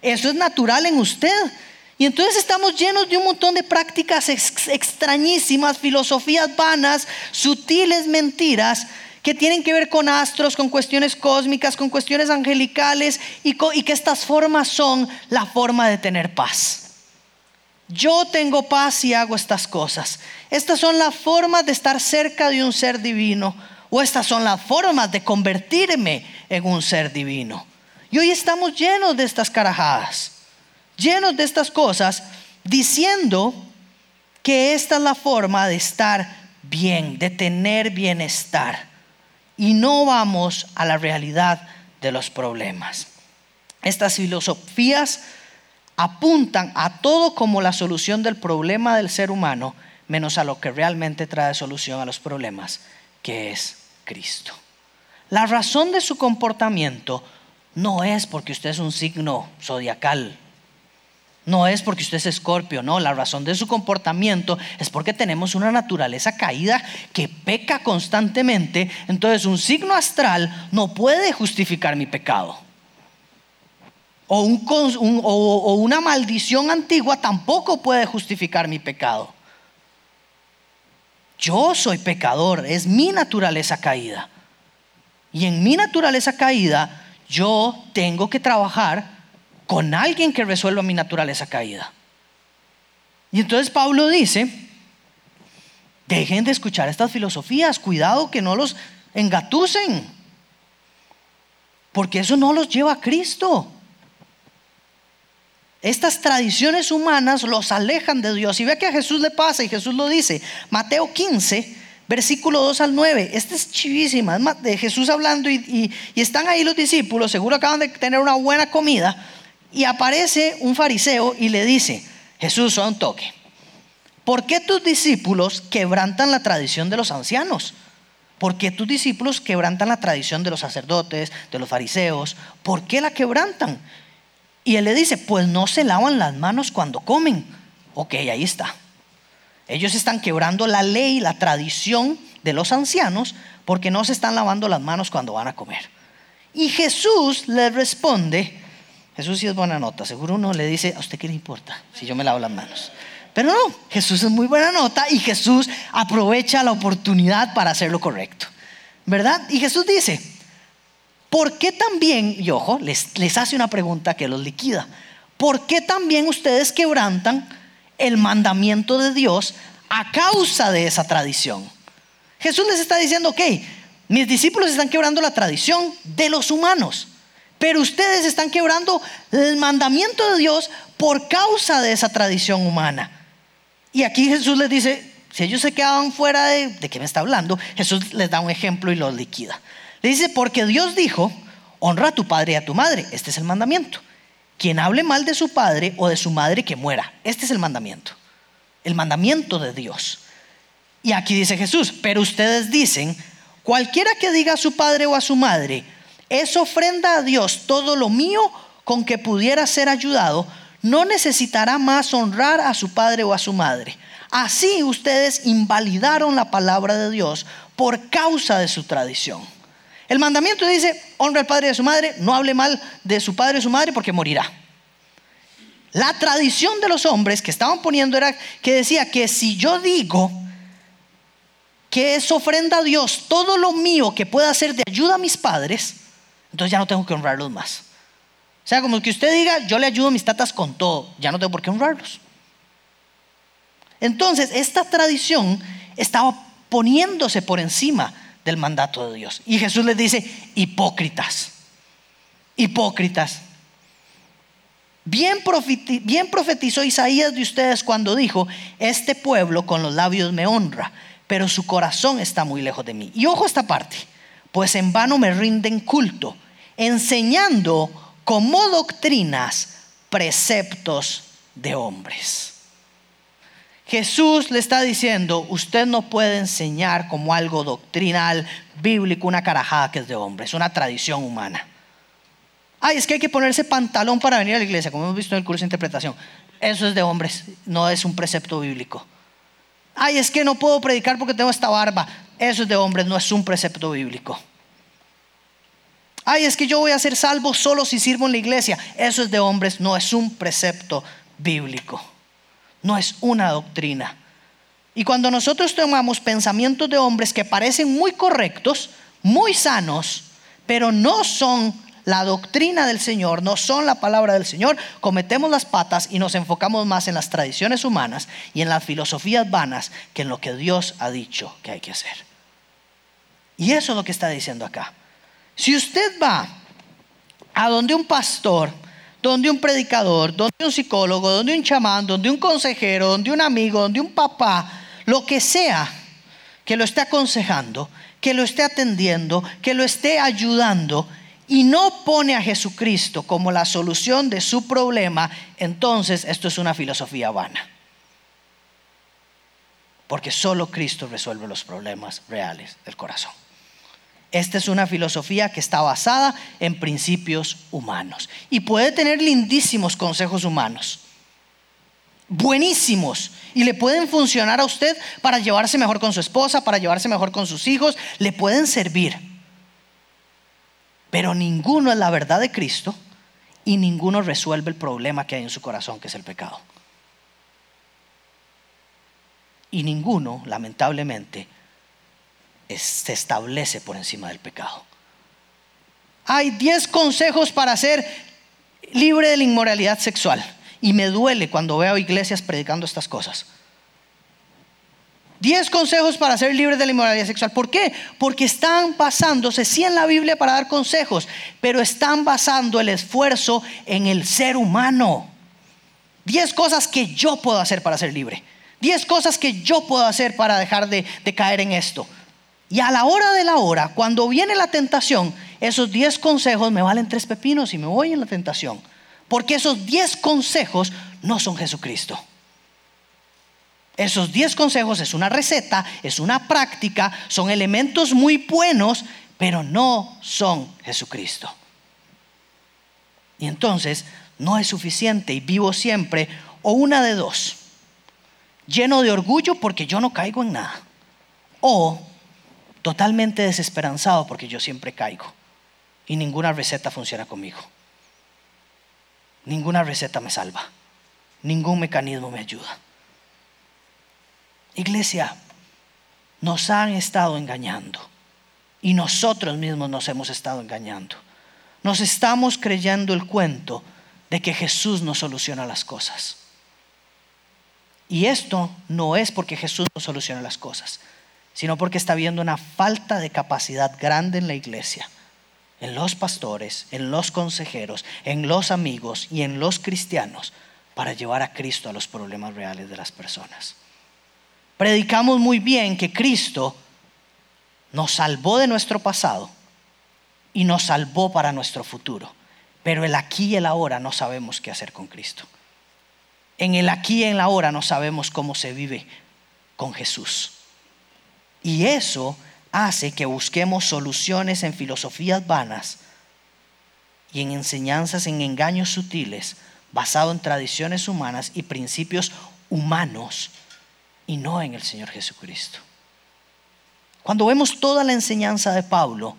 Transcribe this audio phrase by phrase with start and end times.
[0.00, 1.52] Eso es natural en usted.
[1.98, 8.86] Y entonces estamos llenos de un montón de prácticas extrañísimas, filosofías vanas, sutiles mentiras
[9.22, 14.24] que tienen que ver con astros, con cuestiones cósmicas, con cuestiones angelicales y, que estas
[14.26, 16.90] formas son la forma de tener paz.
[17.88, 20.18] Yo tengo paz y hago estas cosas.
[20.50, 23.54] Estas son las formas de estar cerca de un ser divino
[23.90, 27.66] o estas son las formas de convertirme en un ser divino.
[28.10, 30.32] Y hoy estamos llenos de estas carajadas
[31.02, 32.22] llenos de estas cosas,
[32.64, 33.54] diciendo
[34.42, 36.28] que esta es la forma de estar
[36.62, 38.91] bien, de tener bienestar.
[39.56, 41.68] Y no vamos a la realidad
[42.00, 43.08] de los problemas.
[43.82, 45.24] Estas filosofías
[45.96, 49.74] apuntan a todo como la solución del problema del ser humano,
[50.08, 52.80] menos a lo que realmente trae solución a los problemas,
[53.22, 54.52] que es Cristo.
[55.30, 57.24] La razón de su comportamiento
[57.74, 60.38] no es porque usted es un signo zodiacal
[61.44, 65.54] no es porque usted es escorpio, no, la razón de su comportamiento es porque tenemos
[65.54, 66.82] una naturaleza caída
[67.12, 72.58] que peca constantemente, entonces un signo astral no puede justificar mi pecado.
[74.28, 79.34] O, o una maldición antigua tampoco puede justificar mi pecado.
[81.38, 84.28] Yo soy pecador, es mi naturaleza caída.
[85.32, 89.11] Y en mi naturaleza caída yo tengo que trabajar
[89.72, 91.94] con alguien que resuelva mi naturaleza caída.
[93.30, 94.46] Y entonces Pablo dice,
[96.06, 98.76] dejen de escuchar estas filosofías, cuidado que no los
[99.14, 100.06] engatusen,
[101.90, 103.66] porque eso no los lleva a Cristo.
[105.80, 108.60] Estas tradiciones humanas los alejan de Dios.
[108.60, 110.42] Y ve que a Jesús le pasa y Jesús lo dice.
[110.68, 111.76] Mateo 15,
[112.08, 113.30] versículo 2 al 9.
[113.32, 117.88] Esta es chivísima, es de Jesús hablando y están ahí los discípulos, seguro acaban de
[117.88, 119.16] tener una buena comida.
[119.72, 122.04] Y aparece un fariseo y le dice,
[122.38, 123.32] Jesús, a un toque.
[124.24, 127.74] ¿Por qué tus discípulos quebrantan la tradición de los ancianos?
[128.38, 132.36] ¿Por qué tus discípulos quebrantan la tradición de los sacerdotes, de los fariseos?
[132.62, 133.80] ¿Por qué la quebrantan?
[134.64, 137.44] Y él le dice, pues no se lavan las manos cuando comen.
[137.94, 138.74] Ok, ahí está.
[139.68, 144.68] Ellos están quebrando la ley, la tradición de los ancianos, porque no se están lavando
[144.68, 145.88] las manos cuando van a comer.
[146.54, 148.61] Y Jesús le responde,
[149.16, 150.04] Jesús sí es buena nota.
[150.04, 152.92] Seguro uno le dice, ¿a usted qué le importa si yo me lavo las manos?
[153.34, 158.00] Pero no, Jesús es muy buena nota y Jesús aprovecha la oportunidad para hacer lo
[158.00, 158.46] correcto.
[159.06, 159.40] ¿Verdad?
[159.48, 160.20] Y Jesús dice,
[161.30, 164.86] ¿por qué también, y ojo, les, les hace una pregunta que los liquida,
[165.36, 167.48] ¿por qué también ustedes quebrantan
[167.98, 169.54] el mandamiento de Dios
[169.88, 171.68] a causa de esa tradición?
[172.38, 173.40] Jesús les está diciendo, ok,
[174.08, 177.08] mis discípulos están quebrando la tradición de los humanos.
[177.62, 183.08] Pero ustedes están quebrando el mandamiento de Dios por causa de esa tradición humana.
[183.92, 187.20] Y aquí Jesús les dice, si ellos se quedaban fuera de, ¿de qué me está
[187.20, 187.56] hablando?
[187.76, 189.60] Jesús les da un ejemplo y los liquida.
[190.00, 191.32] Le dice, porque Dios dijo,
[191.78, 193.06] honra a tu padre y a tu madre.
[193.12, 194.00] Este es el mandamiento.
[194.58, 197.12] Quien hable mal de su padre o de su madre, que muera.
[197.22, 198.16] Este es el mandamiento.
[198.82, 200.18] El mandamiento de Dios.
[201.04, 203.16] Y aquí dice Jesús, pero ustedes dicen,
[203.62, 205.84] cualquiera que diga a su padre o a su madre,
[206.32, 208.40] es ofrenda a Dios todo lo mío
[208.84, 210.46] con que pudiera ser ayudado,
[210.80, 213.98] no necesitará más honrar a su padre o a su madre.
[214.30, 217.44] Así ustedes invalidaron la palabra de Dios
[217.76, 219.42] por causa de su tradición.
[220.08, 223.36] El mandamiento dice, honra al padre y a su madre, no hable mal de su
[223.36, 224.50] padre y su madre porque morirá.
[225.92, 230.30] La tradición de los hombres que estaban poniendo era que decía que si yo digo
[231.90, 235.36] que es ofrenda a Dios todo lo mío que pueda hacer de ayuda a mis
[235.36, 235.96] padres,
[236.52, 237.82] entonces ya no tengo que honrarlos más.
[238.64, 241.32] O sea, como que usted diga, yo le ayudo a mis tatas con todo, ya
[241.32, 242.20] no tengo por qué honrarlos.
[244.00, 245.60] Entonces, esta tradición
[245.96, 248.12] estaba poniéndose por encima
[248.44, 249.42] del mandato de Dios.
[249.46, 251.52] Y Jesús les dice, hipócritas,
[252.56, 253.40] hipócritas.
[255.04, 255.38] Bien,
[256.30, 258.46] profetizó Isaías de ustedes cuando dijo,
[258.78, 260.92] este pueblo con los labios me honra,
[261.26, 263.10] pero su corazón está muy lejos de mí.
[263.14, 263.96] Y ojo esta parte,
[264.52, 266.36] pues en vano me rinden culto,
[266.76, 267.90] enseñando
[268.24, 269.76] como doctrinas
[270.10, 272.52] preceptos de hombres.
[273.86, 278.46] Jesús le está diciendo, usted no puede enseñar como algo doctrinal,
[278.80, 281.66] bíblico, una carajada que es de hombres, una tradición humana.
[282.80, 285.34] Ay, es que hay que ponerse pantalón para venir a la iglesia, como hemos visto
[285.34, 286.14] en el curso de interpretación.
[286.60, 289.06] Eso es de hombres, no es un precepto bíblico.
[289.94, 292.06] Ay, es que no puedo predicar porque tengo esta barba.
[292.38, 294.38] Eso es de hombres, no es un precepto bíblico.
[296.24, 298.78] Ay, es que yo voy a ser salvo solo si sirvo en la iglesia.
[298.96, 301.02] Eso es de hombres, no es un precepto
[301.38, 302.00] bíblico.
[302.82, 304.16] No es una doctrina.
[304.94, 308.90] Y cuando nosotros tomamos pensamientos de hombres que parecen muy correctos,
[309.22, 310.24] muy sanos,
[310.66, 315.64] pero no son la doctrina del Señor, no son la palabra del Señor, cometemos las
[315.64, 320.22] patas y nos enfocamos más en las tradiciones humanas y en las filosofías vanas que
[320.22, 322.12] en lo que Dios ha dicho que hay que hacer.
[323.56, 324.92] Y eso es lo que está diciendo acá.
[325.54, 326.48] Si usted va
[327.54, 328.70] a donde un pastor,
[329.22, 333.80] donde un predicador, donde un psicólogo, donde un chamán, donde un consejero, donde un amigo,
[333.80, 334.70] donde un papá,
[335.04, 335.88] lo que sea
[336.64, 337.88] que lo esté aconsejando,
[338.20, 341.08] que lo esté atendiendo, que lo esté ayudando,
[341.48, 346.72] y no pone a Jesucristo como la solución de su problema, entonces esto es una
[346.72, 347.68] filosofía vana.
[350.06, 353.32] Porque solo Cristo resuelve los problemas reales del corazón.
[354.32, 360.44] Esta es una filosofía que está basada en principios humanos y puede tener lindísimos consejos
[360.44, 361.00] humanos,
[362.28, 367.10] buenísimos, y le pueden funcionar a usted para llevarse mejor con su esposa, para llevarse
[367.10, 369.18] mejor con sus hijos, le pueden servir.
[371.10, 372.94] Pero ninguno es la verdad de Cristo
[373.66, 376.58] y ninguno resuelve el problema que hay en su corazón, que es el pecado.
[379.70, 381.46] Y ninguno, lamentablemente,
[382.68, 384.84] se establece por encima del pecado.
[386.24, 388.06] Hay 10 consejos para ser
[388.92, 390.44] libre de la inmoralidad sexual.
[390.80, 393.46] Y me duele cuando veo iglesias predicando estas cosas.
[395.40, 397.50] 10 consejos para ser libre de la inmoralidad sexual.
[397.50, 397.92] ¿Por qué?
[398.18, 401.26] Porque están basándose, sí en la Biblia para dar consejos,
[401.60, 405.28] pero están basando el esfuerzo en el ser humano.
[406.26, 408.44] 10 cosas que yo puedo hacer para ser libre.
[408.80, 412.06] 10 cosas que yo puedo hacer para dejar de, de caer en esto.
[412.72, 416.80] Y a la hora de la hora, cuando viene la tentación, esos 10 consejos me
[416.80, 418.80] valen tres pepinos y me voy en la tentación.
[419.28, 422.18] Porque esos 10 consejos no son Jesucristo.
[423.98, 429.04] Esos 10 consejos es una receta, es una práctica, son elementos muy buenos,
[429.36, 431.54] pero no son Jesucristo.
[433.38, 434.06] Y entonces
[434.38, 436.26] no es suficiente y vivo siempre
[436.62, 437.56] o una de dos,
[438.66, 440.80] lleno de orgullo porque yo no caigo en nada,
[441.60, 442.00] o
[442.82, 445.32] totalmente desesperanzado porque yo siempre caigo
[446.06, 447.58] y ninguna receta funciona conmigo.
[449.44, 450.68] Ninguna receta me salva.
[451.42, 452.78] Ningún mecanismo me ayuda.
[454.74, 455.36] Iglesia,
[456.40, 458.00] nos han estado engañando
[458.80, 461.16] y nosotros mismos nos hemos estado engañando.
[461.82, 463.82] Nos estamos creyendo el cuento
[464.30, 466.36] de que Jesús nos soluciona las cosas.
[468.08, 471.00] Y esto no es porque Jesús nos soluciona las cosas
[471.54, 475.08] sino porque está habiendo una falta de capacidad grande en la iglesia,
[475.80, 480.52] en los pastores, en los consejeros, en los amigos y en los cristianos
[480.94, 483.76] para llevar a Cristo a los problemas reales de las personas.
[484.76, 486.76] Predicamos muy bien que Cristo
[487.92, 489.50] nos salvó de nuestro pasado
[490.54, 492.32] y nos salvó para nuestro futuro,
[492.82, 495.44] pero el aquí y el ahora no sabemos qué hacer con Cristo.
[496.58, 499.06] En el aquí y en el ahora no sabemos cómo se vive
[499.76, 500.52] con Jesús.
[501.62, 502.36] Y eso
[502.72, 505.98] hace que busquemos soluciones en filosofías vanas
[507.32, 509.56] y en enseñanzas en engaños sutiles
[509.92, 512.32] basado en tradiciones humanas y principios
[512.70, 513.50] humanos
[514.26, 515.78] y no en el Señor Jesucristo.
[517.22, 519.36] Cuando vemos toda la enseñanza de Pablo,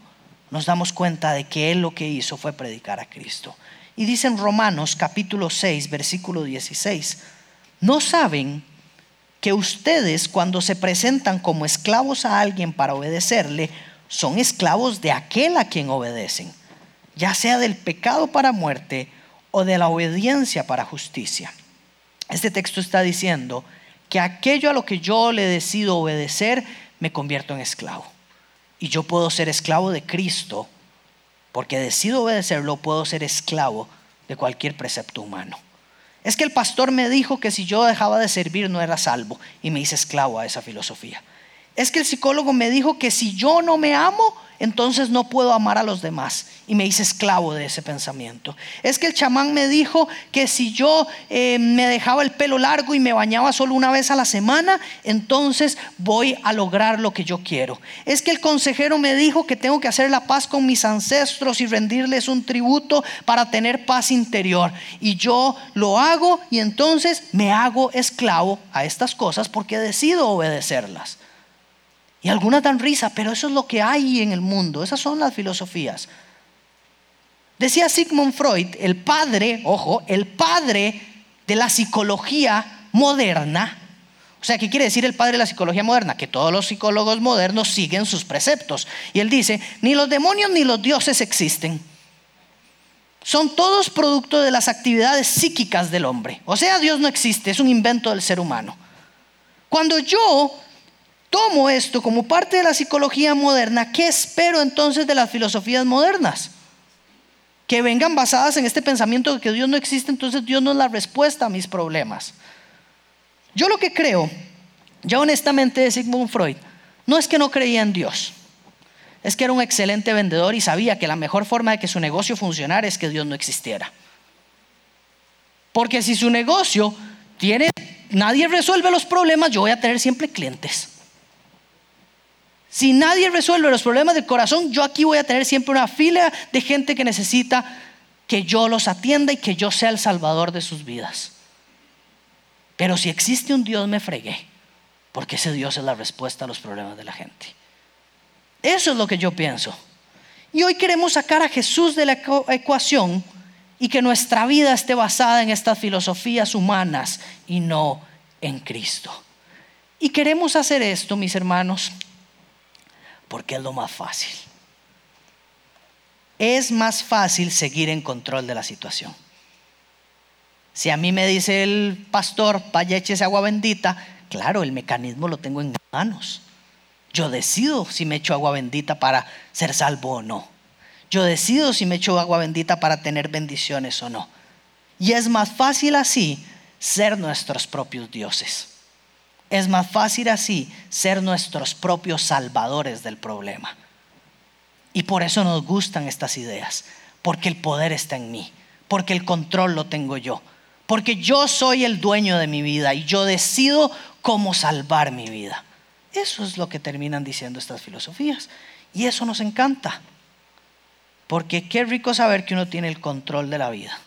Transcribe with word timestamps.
nos 0.51 0.65
damos 0.65 0.93
cuenta 0.93 1.33
de 1.33 1.45
que 1.45 1.71
él 1.71 1.81
lo 1.81 1.95
que 1.95 2.07
hizo 2.07 2.37
fue 2.37 2.53
predicar 2.53 2.99
a 2.99 3.09
Cristo 3.09 3.55
Y 3.95 4.05
dice 4.05 4.27
en 4.27 4.37
Romanos 4.37 4.95
capítulo 4.95 5.49
6, 5.49 5.89
versículo 5.89 6.43
16, 6.43 7.17
¿no 7.81 7.99
saben 7.99 8.63
que 9.43 9.51
ustedes 9.51 10.29
cuando 10.29 10.61
se 10.61 10.73
presentan 10.73 11.37
como 11.37 11.65
esclavos 11.65 12.23
a 12.23 12.39
alguien 12.39 12.71
para 12.71 12.93
obedecerle, 12.93 13.69
son 14.07 14.39
esclavos 14.39 15.01
de 15.01 15.11
aquel 15.11 15.57
a 15.57 15.67
quien 15.67 15.89
obedecen, 15.89 16.49
ya 17.17 17.33
sea 17.33 17.57
del 17.57 17.75
pecado 17.75 18.27
para 18.27 18.53
muerte 18.53 19.09
o 19.51 19.65
de 19.65 19.77
la 19.77 19.89
obediencia 19.89 20.65
para 20.65 20.85
justicia? 20.85 21.53
Este 22.29 22.51
texto 22.51 22.79
está 22.79 23.01
diciendo 23.01 23.65
que 24.07 24.21
aquello 24.21 24.69
a 24.69 24.73
lo 24.73 24.85
que 24.85 24.99
yo 24.99 25.33
le 25.33 25.43
decido 25.43 25.97
obedecer, 25.97 26.63
me 27.01 27.11
convierto 27.11 27.53
en 27.53 27.59
esclavo. 27.59 28.05
Y 28.79 28.87
yo 28.87 29.03
puedo 29.03 29.29
ser 29.29 29.49
esclavo 29.49 29.91
de 29.91 30.03
Cristo 30.03 30.69
porque 31.51 31.79
decido 31.79 32.23
obedecerlo, 32.23 32.77
puedo 32.77 33.03
ser 33.03 33.23
esclavo 33.23 33.89
de 34.29 34.37
cualquier 34.37 34.77
precepto 34.77 35.21
humano. 35.21 35.59
Es 36.23 36.37
que 36.37 36.43
el 36.43 36.51
pastor 36.51 36.91
me 36.91 37.09
dijo 37.09 37.39
que 37.39 37.51
si 37.51 37.65
yo 37.65 37.83
dejaba 37.83 38.19
de 38.19 38.29
servir 38.29 38.69
no 38.69 38.81
era 38.81 38.97
salvo 38.97 39.39
y 39.61 39.71
me 39.71 39.79
hice 39.79 39.95
esclavo 39.95 40.39
a 40.39 40.45
esa 40.45 40.61
filosofía. 40.61 41.21
Es 41.75 41.91
que 41.91 41.99
el 41.99 42.05
psicólogo 42.05 42.53
me 42.53 42.69
dijo 42.69 42.97
que 42.97 43.11
si 43.11 43.35
yo 43.35 43.61
no 43.61 43.77
me 43.77 43.93
amo, 43.93 44.23
entonces 44.63 45.09
no 45.09 45.25
puedo 45.25 45.51
amar 45.51 45.77
a 45.77 45.83
los 45.83 46.01
demás. 46.01 46.45
Y 46.67 46.75
me 46.75 46.85
hice 46.85 47.03
esclavo 47.03 47.53
de 47.53 47.65
ese 47.65 47.81
pensamiento. 47.81 48.55
Es 48.81 48.97
que 48.97 49.07
el 49.07 49.13
chamán 49.13 49.53
me 49.53 49.67
dijo 49.67 50.07
que 50.31 50.47
si 50.47 50.71
yo 50.71 51.05
eh, 51.29 51.59
me 51.59 51.85
dejaba 51.85 52.23
el 52.23 52.31
pelo 52.31 52.57
largo 52.57 52.95
y 52.95 52.99
me 53.01 53.11
bañaba 53.11 53.51
solo 53.51 53.75
una 53.75 53.91
vez 53.91 54.09
a 54.09 54.15
la 54.15 54.23
semana, 54.23 54.79
entonces 55.03 55.77
voy 55.97 56.37
a 56.43 56.53
lograr 56.53 57.01
lo 57.01 57.11
que 57.11 57.25
yo 57.25 57.39
quiero. 57.39 57.81
Es 58.05 58.21
que 58.21 58.31
el 58.31 58.39
consejero 58.39 58.97
me 58.97 59.15
dijo 59.15 59.45
que 59.45 59.57
tengo 59.57 59.81
que 59.81 59.89
hacer 59.89 60.09
la 60.09 60.27
paz 60.27 60.47
con 60.47 60.65
mis 60.65 60.85
ancestros 60.85 61.59
y 61.59 61.65
rendirles 61.65 62.29
un 62.29 62.45
tributo 62.45 63.03
para 63.25 63.51
tener 63.51 63.85
paz 63.85 64.11
interior. 64.11 64.71
Y 65.01 65.17
yo 65.17 65.57
lo 65.73 65.99
hago 65.99 66.39
y 66.49 66.59
entonces 66.59 67.23
me 67.33 67.51
hago 67.51 67.91
esclavo 67.91 68.59
a 68.71 68.85
estas 68.85 69.13
cosas 69.13 69.49
porque 69.49 69.77
decido 69.77 70.29
obedecerlas. 70.29 71.17
Y 72.23 72.29
algunas 72.29 72.63
dan 72.63 72.79
risa, 72.79 73.09
pero 73.09 73.33
eso 73.33 73.47
es 73.47 73.53
lo 73.53 73.67
que 73.67 73.81
hay 73.81 74.21
en 74.21 74.31
el 74.31 74.39
mundo. 74.39 74.81
Esas 74.81 75.01
son 75.01 75.19
las 75.19 75.33
filosofías. 75.33 76.07
Decía 77.59 77.89
Sigmund 77.89 78.33
Freud, 78.33 78.75
el 78.79 78.95
padre, 78.95 79.61
ojo, 79.65 80.03
el 80.07 80.25
padre 80.25 81.01
de 81.45 81.55
la 81.55 81.69
psicología 81.69 82.87
moderna. 82.93 83.77
O 84.41 84.45
sea, 84.45 84.57
¿qué 84.57 84.69
quiere 84.69 84.85
decir 84.85 85.03
el 85.03 85.15
padre 85.15 85.33
de 85.33 85.37
la 85.39 85.45
psicología 85.45 85.83
moderna? 85.83 86.15
Que 86.15 86.27
todos 86.27 86.51
los 86.51 86.67
psicólogos 86.67 87.19
modernos 87.19 87.69
siguen 87.69 88.05
sus 88.05 88.23
preceptos. 88.23 88.87
Y 89.11 89.19
él 89.19 89.29
dice, 89.29 89.61
ni 89.81 89.93
los 89.93 90.09
demonios 90.09 90.49
ni 90.51 90.63
los 90.63 90.81
dioses 90.81 91.19
existen. 91.19 91.81
Son 93.21 93.55
todos 93.55 93.89
producto 93.89 94.41
de 94.41 94.51
las 94.51 94.69
actividades 94.69 95.27
psíquicas 95.27 95.91
del 95.91 96.05
hombre. 96.05 96.41
O 96.45 96.55
sea, 96.55 96.79
Dios 96.79 96.99
no 96.99 97.07
existe, 97.07 97.51
es 97.51 97.59
un 97.59 97.69
invento 97.69 98.09
del 98.09 98.21
ser 98.21 98.39
humano. 98.39 98.77
Cuando 99.69 99.97
yo 99.99 100.53
tomo 101.33 101.67
esto 101.67 102.03
como 102.03 102.27
parte 102.27 102.57
de 102.57 102.63
la 102.63 102.75
psicología 102.75 103.33
moderna, 103.33 103.91
¿qué 103.91 104.07
espero 104.07 104.61
entonces 104.61 105.07
de 105.07 105.15
las 105.15 105.31
filosofías 105.31 105.83
modernas? 105.83 106.51
Que 107.65 107.81
vengan 107.81 108.13
basadas 108.13 108.55
en 108.57 108.67
este 108.67 108.83
pensamiento 108.83 109.33
de 109.33 109.41
que 109.41 109.51
Dios 109.51 109.67
no 109.67 109.75
existe, 109.75 110.11
entonces 110.11 110.45
Dios 110.45 110.61
no 110.61 110.69
es 110.69 110.77
la 110.77 110.89
respuesta 110.89 111.47
a 111.47 111.49
mis 111.49 111.65
problemas. 111.65 112.35
Yo 113.55 113.67
lo 113.67 113.79
que 113.79 113.91
creo, 113.91 114.29
ya 115.01 115.19
honestamente 115.19 115.81
de 115.81 115.89
Sigmund 115.89 116.29
Freud, 116.29 116.55
no 117.07 117.17
es 117.17 117.27
que 117.27 117.39
no 117.39 117.49
creía 117.49 117.81
en 117.81 117.93
Dios, 117.93 118.33
es 119.23 119.35
que 119.35 119.45
era 119.45 119.53
un 119.53 119.61
excelente 119.61 120.13
vendedor 120.13 120.53
y 120.53 120.61
sabía 120.61 120.99
que 120.99 121.07
la 121.07 121.15
mejor 121.15 121.45
forma 121.45 121.71
de 121.71 121.79
que 121.79 121.87
su 121.87 121.99
negocio 121.99 122.37
funcionara 122.37 122.87
es 122.87 122.99
que 122.99 123.09
Dios 123.09 123.25
no 123.25 123.33
existiera. 123.33 123.91
Porque 125.71 126.03
si 126.03 126.13
su 126.13 126.29
negocio 126.29 126.93
tiene, 127.39 127.71
nadie 128.11 128.47
resuelve 128.47 128.91
los 128.91 129.05
problemas, 129.05 129.49
yo 129.49 129.61
voy 129.61 129.71
a 129.71 129.81
tener 129.81 129.99
siempre 129.99 130.29
clientes. 130.29 130.92
Si 132.73 132.91
nadie 132.91 133.29
resuelve 133.29 133.69
los 133.69 133.83
problemas 133.83 134.15
del 134.15 134.25
corazón, 134.25 134.71
yo 134.71 134.83
aquí 134.83 135.03
voy 135.03 135.19
a 135.19 135.23
tener 135.23 135.45
siempre 135.45 135.69
una 135.69 135.87
fila 135.87 136.33
de 136.51 136.59
gente 136.59 136.95
que 136.95 137.03
necesita 137.03 137.63
que 138.25 138.45
yo 138.45 138.67
los 138.67 138.87
atienda 138.87 139.31
y 139.31 139.37
que 139.37 139.55
yo 139.55 139.69
sea 139.69 139.89
el 139.89 139.99
salvador 139.99 140.51
de 140.51 140.59
sus 140.59 140.83
vidas. 140.83 141.33
Pero 142.75 142.97
si 142.97 143.09
existe 143.09 143.53
un 143.53 143.63
Dios, 143.63 143.87
me 143.87 143.99
fregué, 143.99 144.47
porque 145.11 145.35
ese 145.35 145.51
Dios 145.51 145.77
es 145.77 145.83
la 145.83 145.93
respuesta 145.93 146.45
a 146.45 146.47
los 146.47 146.57
problemas 146.57 146.97
de 146.97 147.03
la 147.03 147.13
gente. 147.13 147.53
Eso 148.63 148.93
es 148.93 148.97
lo 148.97 149.05
que 149.05 149.19
yo 149.19 149.29
pienso. 149.29 149.77
Y 150.51 150.63
hoy 150.63 150.73
queremos 150.73 151.13
sacar 151.13 151.43
a 151.43 151.49
Jesús 151.49 151.95
de 151.95 152.07
la 152.07 152.19
ecuación 152.47 153.23
y 153.77 153.87
que 153.87 154.01
nuestra 154.01 154.47
vida 154.47 154.73
esté 154.73 154.95
basada 154.95 155.43
en 155.43 155.51
estas 155.51 155.77
filosofías 155.77 156.55
humanas 156.55 157.19
y 157.45 157.59
no 157.59 158.01
en 158.41 158.61
Cristo. 158.61 159.11
Y 159.99 160.09
queremos 160.09 160.55
hacer 160.55 160.81
esto, 160.81 161.15
mis 161.15 161.35
hermanos, 161.35 161.91
porque 163.27 163.55
es 163.55 163.61
lo 163.61 163.73
más 163.73 163.91
fácil. 163.91 164.35
Es 166.39 166.71
más 166.71 167.03
fácil 167.03 167.51
seguir 167.51 167.89
en 167.89 168.01
control 168.01 168.47
de 168.47 168.55
la 168.55 168.63
situación. 168.63 169.13
Si 170.73 170.89
a 170.89 170.97
mí 170.97 171.11
me 171.11 171.27
dice 171.27 171.63
el 171.63 172.05
pastor, 172.09 172.61
vaya 172.71 172.97
ese 172.97 173.23
agua 173.23 173.41
bendita, 173.41 173.95
claro, 174.29 174.63
el 174.63 174.71
mecanismo 174.71 175.27
lo 175.27 175.37
tengo 175.37 175.61
en 175.61 175.75
manos. 175.91 176.41
Yo 177.13 177.29
decido 177.29 177.85
si 177.85 178.05
me 178.05 178.15
echo 178.15 178.33
agua 178.33 178.51
bendita 178.51 178.99
para 178.99 179.27
ser 179.51 179.73
salvo 179.73 180.13
o 180.13 180.21
no. 180.23 180.47
Yo 181.11 181.23
decido 181.23 181.73
si 181.73 181.85
me 181.85 181.95
echo 181.95 182.19
agua 182.19 182.39
bendita 182.39 182.79
para 182.79 183.03
tener 183.03 183.27
bendiciones 183.27 184.01
o 184.01 184.09
no. 184.09 184.27
Y 184.97 185.11
es 185.11 185.29
más 185.29 185.51
fácil 185.51 185.95
así 185.95 186.43
ser 186.79 187.19
nuestros 187.19 187.67
propios 187.67 188.09
dioses. 188.09 188.72
Es 189.53 189.67
más 189.67 189.87
fácil 189.87 190.29
así 190.29 190.67
ser 190.89 191.21
nuestros 191.21 191.75
propios 191.75 192.23
salvadores 192.23 193.03
del 193.03 193.17
problema. 193.17 193.77
Y 194.93 195.03
por 195.03 195.21
eso 195.21 195.43
nos 195.43 195.63
gustan 195.63 196.07
estas 196.07 196.39
ideas, 196.39 196.85
porque 197.21 197.49
el 197.49 197.57
poder 197.57 197.91
está 197.91 198.15
en 198.15 198.31
mí, 198.31 198.51
porque 198.87 199.13
el 199.13 199.25
control 199.25 199.75
lo 199.75 199.85
tengo 199.85 200.17
yo, 200.17 200.41
porque 200.87 201.17
yo 201.17 201.47
soy 201.47 201.85
el 201.85 202.01
dueño 202.01 202.39
de 202.39 202.47
mi 202.47 202.63
vida 202.63 202.95
y 202.95 203.03
yo 203.03 203.25
decido 203.25 203.91
cómo 204.23 204.55
salvar 204.55 205.11
mi 205.11 205.29
vida. 205.29 205.63
Eso 206.13 206.43
es 206.43 206.57
lo 206.57 206.67
que 206.67 206.79
terminan 206.79 207.23
diciendo 207.23 207.59
estas 207.59 207.79
filosofías. 207.79 208.49
Y 208.91 209.05
eso 209.05 209.23
nos 209.23 209.39
encanta. 209.39 210.01
Porque 211.27 211.69
qué 211.69 211.83
rico 211.83 212.15
saber 212.15 212.43
que 212.45 212.55
uno 212.55 212.67
tiene 212.67 212.87
el 212.87 212.99
control 212.99 213.51
de 213.51 213.59
la 213.59 213.69
vida 213.69 213.99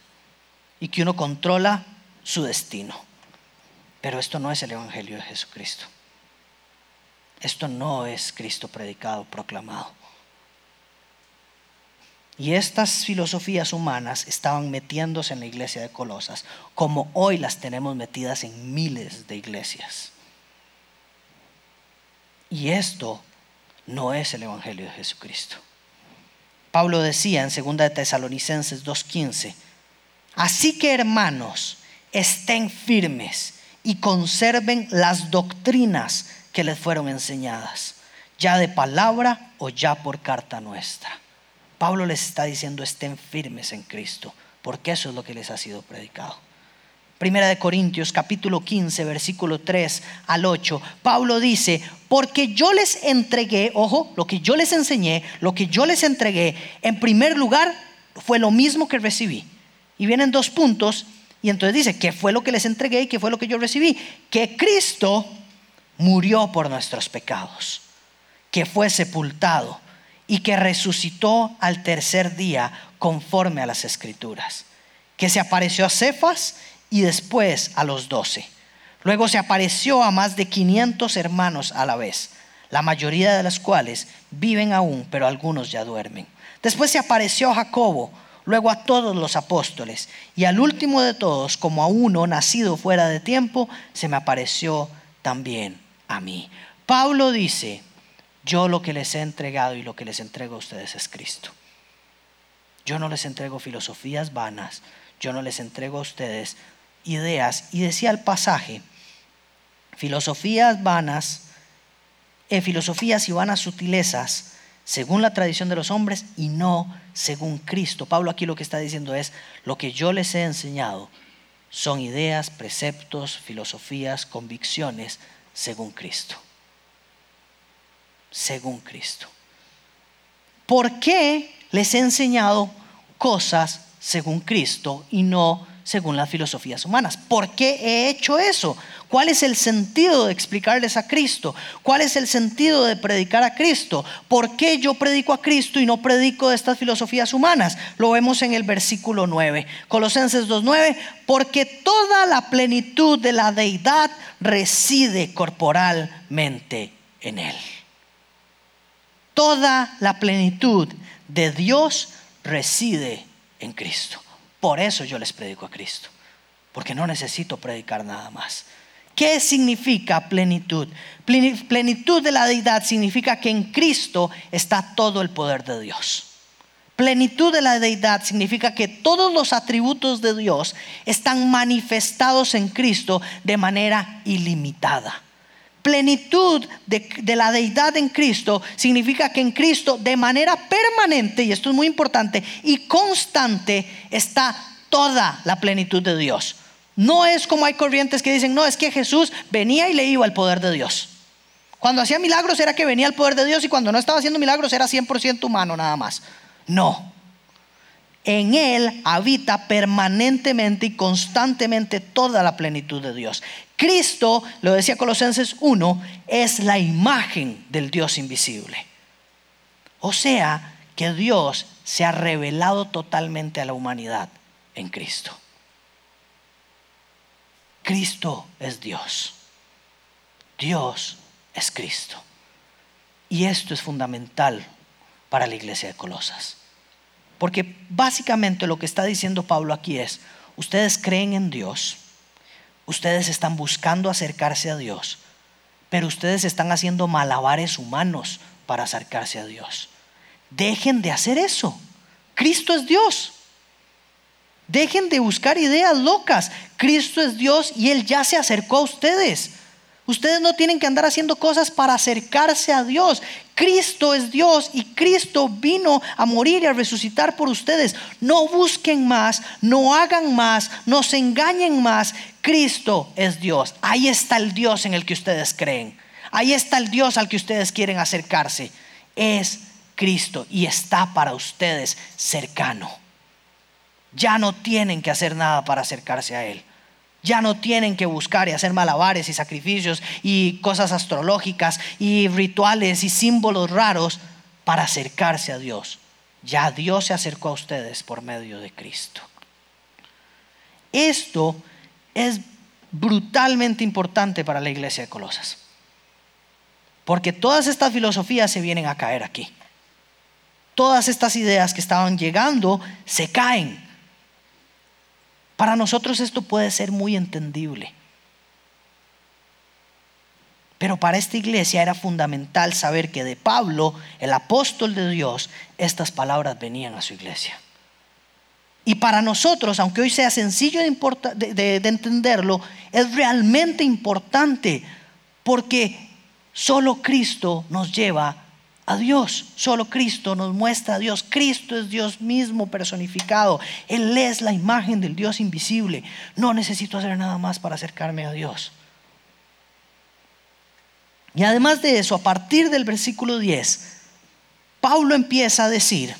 y 0.81 0.89
que 0.89 1.03
uno 1.03 1.15
controla 1.15 1.85
su 2.25 2.43
destino. 2.43 3.06
Pero 4.07 4.21
esto 4.21 4.39
no 4.39 4.53
es 4.53 4.63
el 4.63 4.71
Evangelio 4.71 5.17
de 5.17 5.23
Jesucristo. 5.23 5.85
Esto 7.41 7.67
no 7.67 8.07
es 8.07 8.33
Cristo 8.33 8.69
predicado, 8.69 9.25
proclamado. 9.25 9.91
Y 12.39 12.53
estas 12.53 13.05
filosofías 13.05 13.73
humanas 13.73 14.29
estaban 14.29 14.71
metiéndose 14.71 15.33
en 15.33 15.41
la 15.41 15.47
iglesia 15.47 15.83
de 15.83 15.89
Colosas, 15.89 16.45
como 16.77 17.11
hoy 17.15 17.37
las 17.37 17.59
tenemos 17.59 17.97
metidas 17.97 18.45
en 18.45 18.73
miles 18.73 19.27
de 19.27 19.39
iglesias. 19.39 20.13
Y 22.49 22.69
esto 22.69 23.21
no 23.87 24.15
es 24.15 24.35
el 24.35 24.45
Evangelio 24.45 24.85
de 24.85 24.93
Jesucristo. 24.93 25.57
Pablo 26.71 27.01
decía 27.01 27.43
en 27.43 27.49
2 27.49 27.77
de 27.77 27.91
Tesalonicenses 27.91 28.85
2.15, 28.85 29.53
así 30.37 30.79
que 30.79 30.95
hermanos, 30.95 31.79
estén 32.13 32.71
firmes 32.71 33.56
y 33.87 33.95
conserven 33.97 34.89
las 34.91 35.31
doctrinas 35.31 36.27
que 36.53 36.65
les 36.65 36.77
fueron 36.77 37.09
enseñadas, 37.09 37.95
ya 38.37 38.59
de 38.59 38.67
palabra 38.67 39.53
o 39.59 39.69
ya 39.69 39.95
por 39.95 40.19
carta 40.19 40.61
nuestra. 40.61 41.09
Pablo 41.79 42.05
les 42.05 42.27
está 42.27 42.45
diciendo 42.45 42.83
estén 42.83 43.17
firmes 43.17 43.73
en 43.73 43.83
Cristo, 43.83 44.35
porque 44.61 44.91
eso 44.91 45.11
es 45.11 45.15
lo 45.15 45.23
que 45.23 45.35
les 45.35 45.53
ha 45.53 45.57
sido 45.57 45.83
predicado. 45.83 46.37
Primera 47.19 47.47
de 47.47 47.59
Corintios 47.59 48.13
capítulo 48.13 48.65
15 48.65 49.05
versículo 49.05 49.61
3 49.61 50.03
al 50.27 50.47
8, 50.47 50.83
Pablo 51.03 51.39
dice, 51.39 51.81
porque 52.09 52.55
yo 52.55 52.73
les 52.73 53.05
entregué, 53.05 53.71
ojo, 53.73 54.13
lo 54.17 54.27
que 54.27 54.41
yo 54.41 54.57
les 54.57 54.73
enseñé, 54.73 55.23
lo 55.41 55.55
que 55.55 55.69
yo 55.69 55.87
les 55.87 56.03
entregué, 56.03 56.57
en 56.83 56.99
primer 56.99 57.39
lugar 57.39 57.73
fue 58.17 58.41
lo 58.41 58.51
mismo 58.51 58.89
que 58.89 58.99
recibí. 58.99 59.45
Y 59.97 60.07
vienen 60.07 60.33
dos 60.33 60.51
puntos 60.51 61.07
y 61.47 61.51
entonces 61.51 61.75
dice, 61.75 61.97
¿qué 61.97 62.11
fue 62.11 62.33
lo 62.33 62.43
que 62.43 62.51
les 62.51 62.65
entregué 62.65 63.03
y 63.03 63.07
qué 63.07 63.21
fue 63.21 63.31
lo 63.31 63.39
que 63.39 63.47
yo 63.47 63.57
recibí? 63.57 63.97
Que 64.31 64.57
Cristo 64.57 65.25
murió 65.97 66.51
por 66.51 66.69
nuestros 66.69 67.09
pecados, 67.09 67.83
que 68.51 68.67
fue 68.67 68.91
sepultado 68.91 69.79
y 70.27 70.41
que 70.41 70.57
resucitó 70.57 71.57
al 71.61 71.85
tercer 71.85 72.35
día 72.35 72.73
conforme 72.99 73.63
a 73.63 73.67
las 73.67 73.85
escrituras, 73.85 74.65
que 75.17 75.29
se 75.29 75.39
apareció 75.39 75.87
a 75.87 75.89
Cefas 75.89 76.57
y 76.91 77.03
después 77.03 77.71
a 77.77 77.85
los 77.85 78.09
doce. 78.09 78.49
Luego 79.05 79.29
se 79.29 79.39
apareció 79.39 80.03
a 80.03 80.11
más 80.11 80.35
de 80.35 80.49
500 80.49 81.17
hermanos 81.17 81.71
a 81.71 81.87
la 81.87 81.95
vez, 81.95 82.31
la 82.71 82.83
mayoría 82.83 83.37
de 83.37 83.45
los 83.45 83.61
cuales 83.61 84.09
viven 84.33 84.73
aún, 84.73 85.07
pero 85.13 85.29
algunos 85.29 85.71
ya 85.71 85.85
duermen. 85.85 86.27
Después 86.61 86.91
se 86.91 86.99
apareció 86.99 87.53
a 87.53 87.55
Jacobo, 87.55 88.11
luego 88.47 88.71
a 88.71 88.85
todos 88.85 89.15
los 89.15 89.37
apóstoles, 89.37 90.09
y 90.35 90.45
al 90.45 90.59
último 90.59 91.03
de 91.03 91.15
todos, 91.15 91.57
como 91.57 91.83
a 91.83 91.89
uno 91.89 92.27
nacido 92.27 92.77
fuera 92.77 93.09
de 93.09 93.21
tiempo, 93.21 93.69
se 93.93 94.09
me 94.09 94.17
apareció 94.17 94.89
también 95.21 95.79
a 96.09 96.21
mí. 96.21 96.49
Pablo 96.87 97.33
dice, 97.33 97.83
yo 98.45 98.69
lo 98.69 98.81
que 98.81 98.93
les 98.93 99.15
he 99.15 99.21
entregado 99.21 99.75
y 99.75 99.83
lo 99.83 99.97
que 99.97 100.05
les 100.05 100.21
entrego 100.21 100.55
a 100.55 100.59
ustedes 100.59 100.95
es 100.95 101.09
Cristo. 101.09 101.51
Yo 102.87 103.01
no 103.01 103.09
les 103.09 103.25
entrego 103.25 103.59
filosofías 103.59 104.33
vanas, 104.33 104.83
yo 105.19 105.33
no 105.33 105.43
les 105.43 105.59
entrego 105.59 105.99
a 105.99 106.03
ustedes 106.03 106.57
ideas. 107.03 107.65
Y 107.73 107.81
decía 107.81 108.11
el 108.11 108.21
pasaje, 108.21 108.83
filosofías 109.97 110.85
vanas, 110.85 111.49
eh, 112.49 112.61
filosofías 112.61 113.29
y 113.29 113.33
vanas 113.33 113.61
sutilezas, 113.61 114.53
según 114.85 115.21
la 115.21 115.35
tradición 115.35 115.69
de 115.69 115.75
los 115.75 115.91
hombres 115.91 116.27
y 116.37 116.49
no 116.49 116.95
según 117.17 117.57
Cristo. 117.57 118.05
Pablo 118.05 118.31
aquí 118.31 118.45
lo 118.45 118.55
que 118.55 118.63
está 118.63 118.79
diciendo 118.79 119.15
es, 119.15 119.33
lo 119.65 119.79
que 119.79 119.91
yo 119.91 120.13
les 120.13 120.35
he 120.35 120.43
enseñado 120.43 121.09
son 121.71 122.01
ideas, 122.01 122.51
preceptos, 122.51 123.39
filosofías, 123.39 124.27
convicciones 124.27 125.19
según 125.55 125.91
Cristo. 125.91 126.37
Según 128.31 128.81
Cristo. 128.81 129.29
¿Por 130.67 131.01
qué 131.01 131.55
les 131.71 131.95
he 131.95 131.99
enseñado 132.01 132.71
cosas 133.17 133.81
según 133.99 134.41
Cristo 134.41 135.07
y 135.11 135.23
no 135.23 135.67
según 135.87 136.17
las 136.17 136.29
filosofías 136.29 136.85
humanas. 136.85 137.17
¿Por 137.17 137.51
qué 137.51 137.77
he 137.81 138.09
hecho 138.09 138.41
eso? 138.41 138.77
¿Cuál 139.09 139.29
es 139.29 139.43
el 139.45 139.55
sentido 139.55 140.27
de 140.27 140.33
explicarles 140.33 140.97
a 140.97 141.07
Cristo? 141.07 141.55
¿Cuál 141.83 142.01
es 142.01 142.17
el 142.17 142.27
sentido 142.27 142.85
de 142.85 142.97
predicar 142.97 143.45
a 143.45 143.55
Cristo? 143.55 144.05
¿Por 144.27 144.57
qué 144.57 144.79
yo 144.79 144.95
predico 144.95 145.33
a 145.33 145.41
Cristo 145.41 145.79
y 145.79 145.87
no 145.87 146.03
predico 146.03 146.49
de 146.49 146.57
estas 146.57 146.79
filosofías 146.79 147.33
humanas? 147.33 147.79
Lo 147.99 148.11
vemos 148.11 148.43
en 148.43 148.53
el 148.53 148.65
versículo 148.65 149.29
9. 149.29 149.67
Colosenses 149.87 150.49
2.9, 150.49 150.97
porque 151.25 151.65
toda 151.65 152.27
la 152.27 152.51
plenitud 152.51 153.19
de 153.19 153.33
la 153.33 153.53
deidad 153.53 154.11
reside 154.41 155.33
corporalmente 155.33 156.93
en 157.21 157.39
Él. 157.39 157.57
Toda 159.35 159.97
la 160.01 160.19
plenitud 160.19 160.89
de 161.29 161.53
Dios 161.53 162.09
reside 162.43 163.25
en 163.61 163.73
Cristo. 163.73 164.21
Por 164.59 164.81
eso 164.81 165.05
yo 165.05 165.19
les 165.19 165.33
predico 165.33 165.67
a 165.67 165.71
Cristo, 165.71 166.09
porque 166.73 166.95
no 166.95 167.07
necesito 167.07 167.57
predicar 167.57 168.05
nada 168.05 168.31
más. 168.31 168.65
¿Qué 169.17 169.41
significa 169.41 170.29
plenitud? 170.29 170.89
Plenitud 171.25 172.23
de 172.23 172.31
la 172.31 172.47
deidad 172.47 172.85
significa 172.85 173.41
que 173.41 173.49
en 173.49 173.73
Cristo 173.73 174.31
está 174.53 174.95
todo 174.95 175.23
el 175.23 175.31
poder 175.31 175.65
de 175.65 175.81
Dios. 175.81 176.25
Plenitud 176.97 177.51
de 177.51 177.63
la 177.63 177.81
deidad 177.81 178.23
significa 178.23 178.75
que 178.75 178.89
todos 178.89 179.33
los 179.33 179.55
atributos 179.55 180.21
de 180.21 180.37
Dios 180.37 180.75
están 181.07 181.51
manifestados 181.51 182.55
en 182.55 182.69
Cristo 182.69 183.23
de 183.43 183.57
manera 183.57 184.21
ilimitada. 184.27 185.23
Plenitud 185.81 186.67
de, 186.87 187.37
la 187.37 187.53
deidad 187.53 187.97
en 187.97 188.11
Cristo 188.11 188.61
significa 188.77 189.33
que 189.33 189.41
en 189.41 189.53
Cristo 189.53 189.97
de 189.99 190.17
manera 190.17 190.57
permanente, 190.69 191.43
y 191.43 191.53
esto 191.53 191.71
es 191.71 191.77
muy 191.77 191.87
importante, 191.87 192.45
y 192.65 192.79
constante 192.87 193.87
está 194.11 194.55
toda 194.91 195.41
la 195.45 195.59
plenitud 195.59 196.03
de 196.03 196.19
Dios. 196.19 196.57
No 196.97 197.27
es 197.27 197.47
como 197.47 197.67
hay 197.67 197.75
corrientes 197.75 198.23
que 198.23 198.33
dicen, 198.33 198.55
no, 198.55 198.65
es 198.65 198.77
que 198.77 198.91
Jesús 198.91 199.33
venía 199.51 199.89
y 199.89 199.95
le 199.95 200.05
iba 200.05 200.25
el 200.25 200.33
poder 200.33 200.61
de 200.61 200.73
Dios. 200.73 201.11
Cuando 201.79 202.03
hacía 202.03 202.19
milagros 202.19 202.59
era 202.59 202.75
que 202.75 202.87
venía 202.87 203.07
el 203.07 203.13
poder 203.13 203.35
de 203.35 203.45
Dios 203.45 203.63
y 203.63 203.69
cuando 203.69 203.93
no 203.93 203.99
estaba 203.99 204.19
haciendo 204.19 204.39
milagros 204.39 204.73
era 204.73 204.87
100% 204.87 205.45
humano 205.45 205.77
nada 205.77 205.97
más. 205.97 206.23
No, 206.67 207.13
en 208.27 208.55
Él 208.55 209.03
habita 209.05 209.69
permanentemente 209.69 210.87
y 210.87 210.97
constantemente 210.97 212.01
toda 212.01 212.43
la 212.43 212.57
plenitud 212.57 213.01
de 213.01 213.15
Dios. 213.15 213.43
Cristo, 213.77 214.43
lo 214.63 214.73
decía 214.73 214.97
Colosenses 214.97 215.55
1, 215.61 216.03
es 216.27 216.59
la 216.59 216.79
imagen 216.79 217.65
del 217.69 217.91
Dios 217.91 218.19
invisible. 218.19 218.85
O 220.01 220.13
sea, 220.13 220.75
que 220.97 221.13
Dios 221.13 221.67
se 221.85 222.05
ha 222.05 222.11
revelado 222.11 222.87
totalmente 222.87 223.61
a 223.61 223.65
la 223.65 223.75
humanidad 223.75 224.29
en 224.75 224.89
Cristo. 224.89 225.39
Cristo 227.87 228.45
es 228.59 228.81
Dios. 228.81 229.35
Dios 230.59 231.19
es 231.55 231.71
Cristo. 231.71 232.21
Y 233.29 233.45
esto 233.45 233.75
es 233.75 233.81
fundamental 233.81 234.67
para 235.31 235.47
la 235.47 235.55
iglesia 235.55 235.91
de 235.91 235.95
Colosas. 235.95 236.57
Porque 237.39 237.77
básicamente 237.89 238.67
lo 238.67 238.81
que 238.81 238.87
está 238.87 239.05
diciendo 239.05 239.45
Pablo 239.45 239.73
aquí 239.73 240.01
es, 240.01 240.19
ustedes 240.57 240.99
creen 240.99 241.33
en 241.33 241.49
Dios, 241.49 241.99
ustedes 242.87 243.29
están 243.29 243.55
buscando 243.55 244.11
acercarse 244.11 244.69
a 244.69 244.77
Dios, 244.77 245.19
pero 245.89 246.09
ustedes 246.09 246.43
están 246.43 246.73
haciendo 246.73 247.07
malabares 247.07 247.79
humanos 247.79 248.41
para 248.67 248.83
acercarse 248.83 249.39
a 249.39 249.47
Dios. 249.47 249.91
Dejen 250.51 251.03
de 251.03 251.13
hacer 251.13 251.39
eso. 251.39 251.81
Cristo 252.35 252.75
es 252.75 252.89
Dios. 252.89 253.36
Dejen 254.69 255.09
de 255.09 255.21
buscar 255.21 255.59
ideas 255.59 255.97
locas. 255.99 256.51
Cristo 256.77 257.21
es 257.21 257.37
Dios 257.37 257.73
y 257.77 257.91
Él 257.91 258.05
ya 258.05 258.25
se 258.25 258.37
acercó 258.37 258.79
a 258.79 258.83
ustedes. 258.83 259.51
Ustedes 260.07 260.41
no 260.41 260.55
tienen 260.55 260.79
que 260.79 260.87
andar 260.87 261.05
haciendo 261.05 261.35
cosas 261.35 261.71
para 261.71 261.95
acercarse 261.95 262.73
a 262.73 262.85
Dios. 262.85 263.23
Cristo 263.57 264.15
es 264.15 264.31
Dios 264.31 264.71
y 264.73 264.85
Cristo 264.85 265.49
vino 265.49 266.01
a 266.17 266.27
morir 266.27 266.63
y 266.63 266.67
a 266.67 266.73
resucitar 266.73 267.35
por 267.35 267.49
ustedes. 267.49 267.97
No 268.21 268.47
busquen 268.47 269.09
más, 269.09 269.43
no 269.61 269.95
hagan 269.95 270.37
más, 270.37 270.71
no 270.87 271.03
se 271.03 271.19
engañen 271.19 271.83
más. 271.83 272.15
Cristo 272.41 273.13
es 273.17 273.41
Dios. 273.41 273.75
Ahí 273.83 274.07
está 274.07 274.37
el 274.37 274.55
Dios 274.55 274.87
en 274.87 274.95
el 274.95 275.05
que 275.05 275.15
ustedes 275.15 275.55
creen. 275.55 275.99
Ahí 276.31 276.53
está 276.53 276.79
el 276.79 276.91
Dios 276.91 277.17
al 277.17 277.29
que 277.29 277.37
ustedes 277.37 277.73
quieren 277.73 277.99
acercarse. 277.99 278.71
Es 279.17 279.61
Cristo 279.97 280.47
y 280.51 280.67
está 280.67 281.13
para 281.15 281.35
ustedes 281.35 281.97
cercano. 282.17 283.06
Ya 284.17 284.39
no 284.39 284.55
tienen 284.55 285.03
que 285.03 285.11
hacer 285.11 285.37
nada 285.37 285.65
para 285.65 285.83
acercarse 285.83 286.35
a 286.35 286.45
Él. 286.45 286.65
Ya 287.23 287.41
no 287.41 287.57
tienen 287.57 287.97
que 287.97 288.07
buscar 288.07 288.49
y 288.49 288.53
hacer 288.53 288.73
malabares 288.73 289.29
y 289.29 289.33
sacrificios 289.33 290.03
y 290.23 290.59
cosas 290.61 290.93
astrológicas 290.93 291.81
y 291.99 292.29
rituales 292.29 293.05
y 293.05 293.11
símbolos 293.11 293.71
raros 293.71 294.21
para 294.65 294.85
acercarse 294.85 295.53
a 295.53 295.59
Dios. 295.59 295.99
Ya 296.43 296.71
Dios 296.71 297.07
se 297.07 297.15
acercó 297.15 297.49
a 297.49 297.53
ustedes 297.53 298.03
por 298.03 298.23
medio 298.23 298.59
de 298.59 298.71
Cristo. 298.71 299.21
Esto 300.93 301.57
es 302.15 302.41
brutalmente 302.93 303.85
importante 303.85 304.45
para 304.45 304.61
la 304.61 304.71
iglesia 304.71 305.05
de 305.05 305.11
Colosas. 305.11 305.59
Porque 307.05 307.33
todas 307.33 307.67
estas 307.67 307.93
filosofías 307.93 308.51
se 308.51 308.61
vienen 308.61 308.87
a 308.87 308.97
caer 308.97 309.23
aquí. 309.23 309.53
Todas 310.75 311.09
estas 311.09 311.37
ideas 311.37 311.75
que 311.75 311.81
estaban 311.81 312.19
llegando 312.19 312.81
se 313.05 313.31
caen 313.31 313.86
para 315.57 315.77
nosotros 315.77 316.21
esto 316.21 316.43
puede 316.43 316.71
ser 316.71 316.93
muy 316.93 317.17
entendible. 317.17 317.93
Pero 320.79 320.99
para 320.99 321.17
esta 321.17 321.39
iglesia 321.39 321.81
era 321.81 321.95
fundamental 321.95 322.75
saber 322.75 323.11
que 323.11 323.25
de 323.25 323.37
Pablo, 323.37 323.95
el 324.19 324.33
apóstol 324.33 324.95
de 324.95 325.09
Dios, 325.09 325.49
estas 325.79 326.11
palabras 326.11 326.59
venían 326.59 326.95
a 326.95 327.03
su 327.03 327.15
iglesia. 327.15 327.59
Y 328.85 328.97
para 328.97 329.23
nosotros, 329.23 329.81
aunque 329.81 330.03
hoy 330.03 330.11
sea 330.11 330.31
sencillo 330.31 330.81
de, 330.81 331.77
entenderlo, 331.83 332.61
es 332.93 333.15
realmente 333.15 333.83
importante 333.83 334.85
porque 335.43 336.09
solo 336.53 337.03
Cristo 337.03 337.65
nos 337.69 337.91
lleva 337.91 338.46
a 338.87 338.97
Dios. 338.97 339.47
Solo 339.57 339.87
Cristo 339.87 340.37
nos 340.37 340.55
muestra 340.55 340.95
a 340.95 340.99
Dios. 340.99 341.25
Cristo 341.29 341.77
es 341.77 341.91
Dios 341.91 342.21
mismo 342.21 342.69
personificado. 342.69 343.61
Él 343.89 344.17
es 344.17 344.41
la 344.41 344.53
imagen 344.53 345.01
del 345.01 345.17
Dios 345.17 345.41
invisible. 345.41 346.05
No 346.37 346.55
necesito 346.55 346.97
hacer 346.97 347.19
nada 347.19 347.37
más 347.37 347.59
para 347.59 347.75
acercarme 347.75 348.25
a 348.25 348.33
Dios. 348.33 348.73
Y 351.35 351.43
además 351.43 351.83
de 351.83 351.99
eso, 351.99 352.15
a 352.15 352.23
partir 352.23 352.71
del 352.71 352.85
versículo 352.85 353.39
10, 353.39 353.97
Pablo 354.81 355.15
empieza 355.15 355.65
a 355.65 355.69
decir, 355.69 356.15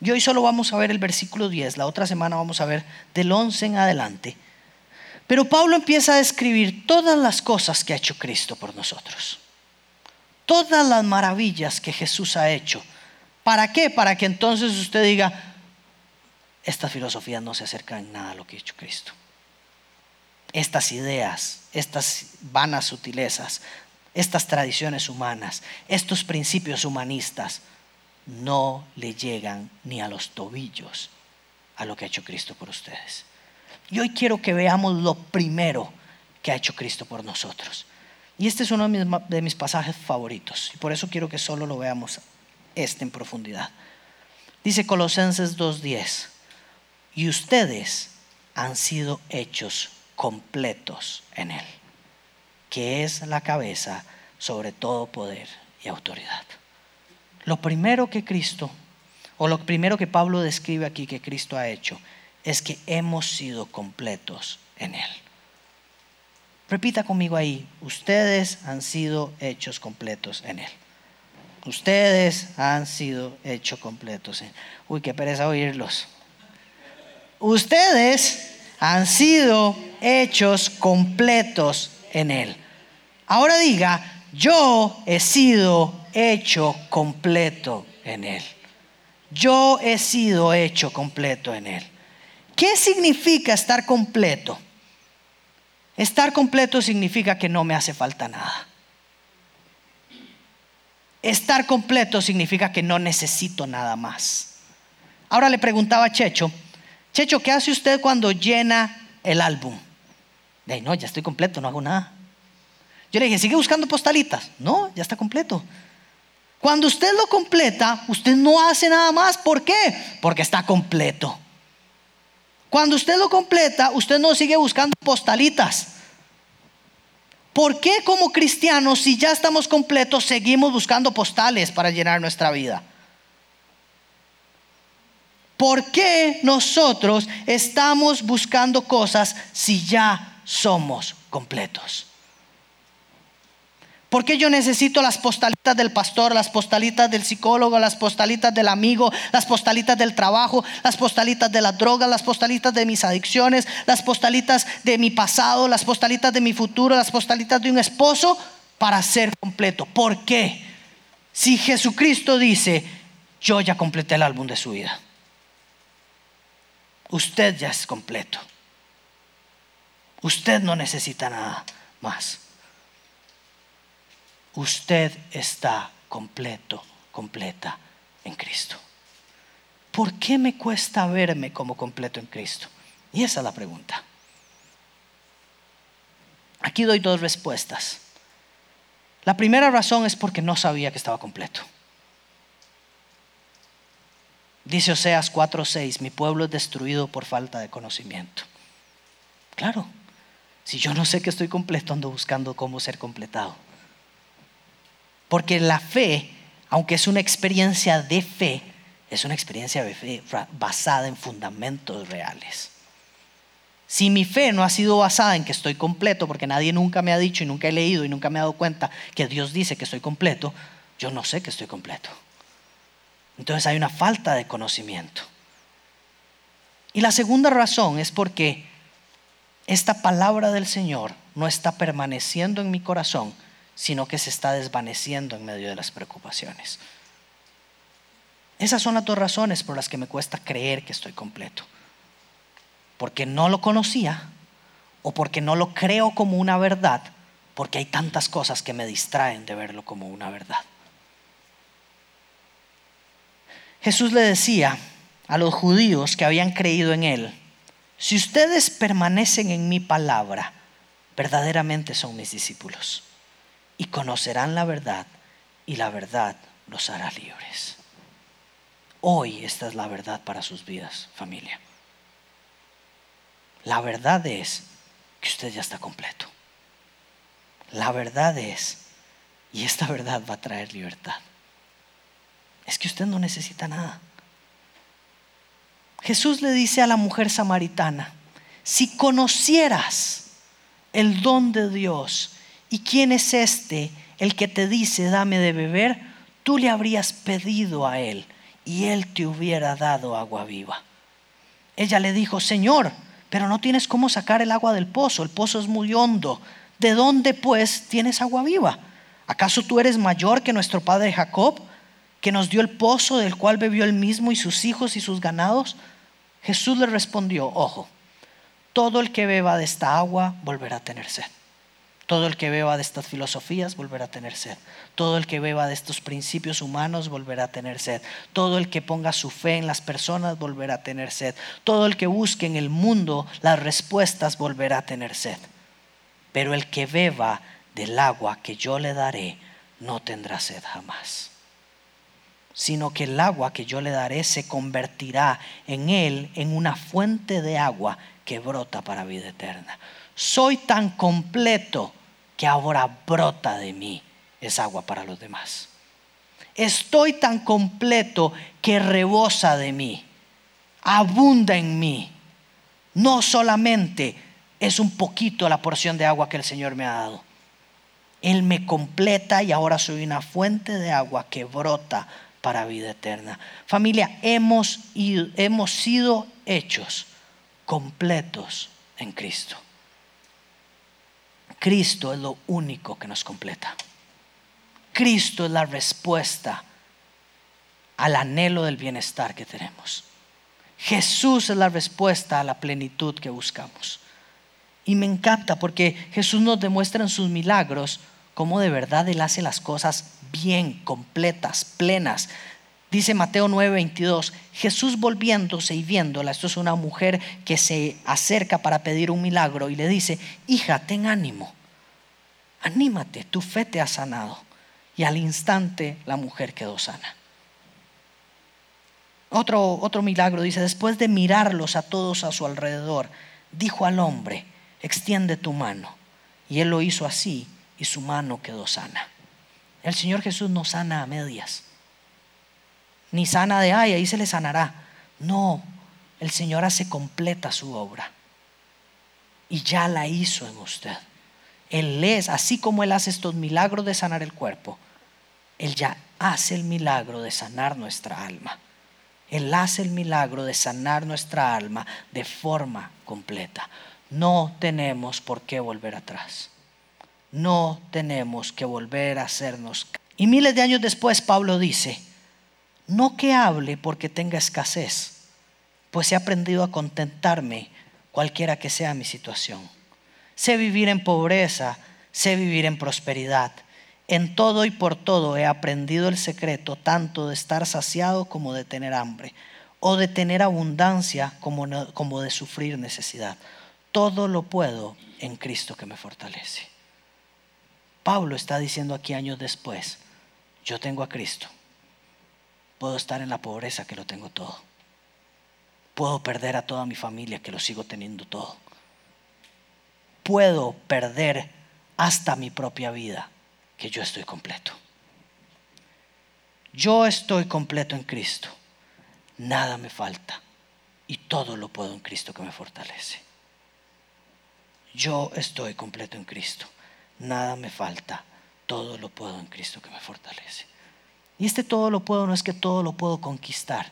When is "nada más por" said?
118.88-119.64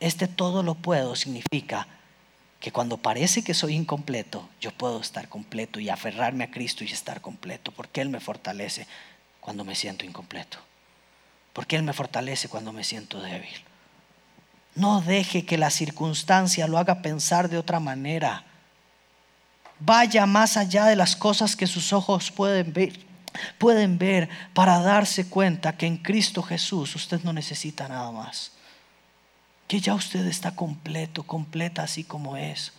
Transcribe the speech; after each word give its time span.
Este 0.00 0.28
todo 0.28 0.62
lo 0.62 0.74
puedo 0.74 1.16
significa 1.16 1.86
que 2.60 2.70
cuando 2.70 2.98
parece 2.98 3.42
que 3.42 3.54
soy 3.54 3.74
incompleto, 3.74 4.46
yo 4.60 4.70
puedo 4.70 5.00
estar 5.00 5.30
completo 5.30 5.80
y 5.80 5.88
aferrarme 5.88 6.44
a 6.44 6.50
Cristo 6.50 6.84
y 6.84 6.92
estar 6.92 7.22
completo, 7.22 7.72
porque 7.72 8.02
Él 8.02 8.10
me 8.10 8.20
fortalece 8.20 8.86
cuando 9.40 9.64
me 9.64 9.74
siento 9.74 10.04
incompleto, 10.04 10.58
porque 11.54 11.76
Él 11.76 11.84
me 11.84 11.94
fortalece 11.94 12.50
cuando 12.50 12.70
me 12.70 12.84
siento 12.84 13.22
débil. 13.22 13.64
No 14.74 15.00
deje 15.00 15.46
que 15.46 15.56
la 15.56 15.70
circunstancia 15.70 16.68
lo 16.68 16.76
haga 16.76 17.00
pensar 17.00 17.48
de 17.48 17.56
otra 17.56 17.80
manera. 17.80 18.44
Vaya 19.80 20.26
más 20.26 20.58
allá 20.58 20.84
de 20.84 20.96
las 20.96 21.16
cosas 21.16 21.56
que 21.56 21.66
sus 21.66 21.94
ojos 21.94 22.30
pueden 22.30 22.74
ver 22.74 23.11
pueden 23.58 23.98
ver 23.98 24.28
para 24.54 24.80
darse 24.80 25.28
cuenta 25.28 25.76
que 25.76 25.86
en 25.86 25.98
Cristo 25.98 26.42
Jesús 26.42 26.94
usted 26.96 27.22
no 27.22 27.32
necesita 27.32 27.88
nada 27.88 28.10
más. 28.10 28.52
Que 29.68 29.80
ya 29.80 29.94
usted 29.94 30.26
está 30.26 30.54
completo, 30.54 31.22
completa 31.22 31.82
así 31.82 32.04
como 32.04 32.36
es, 32.36 32.72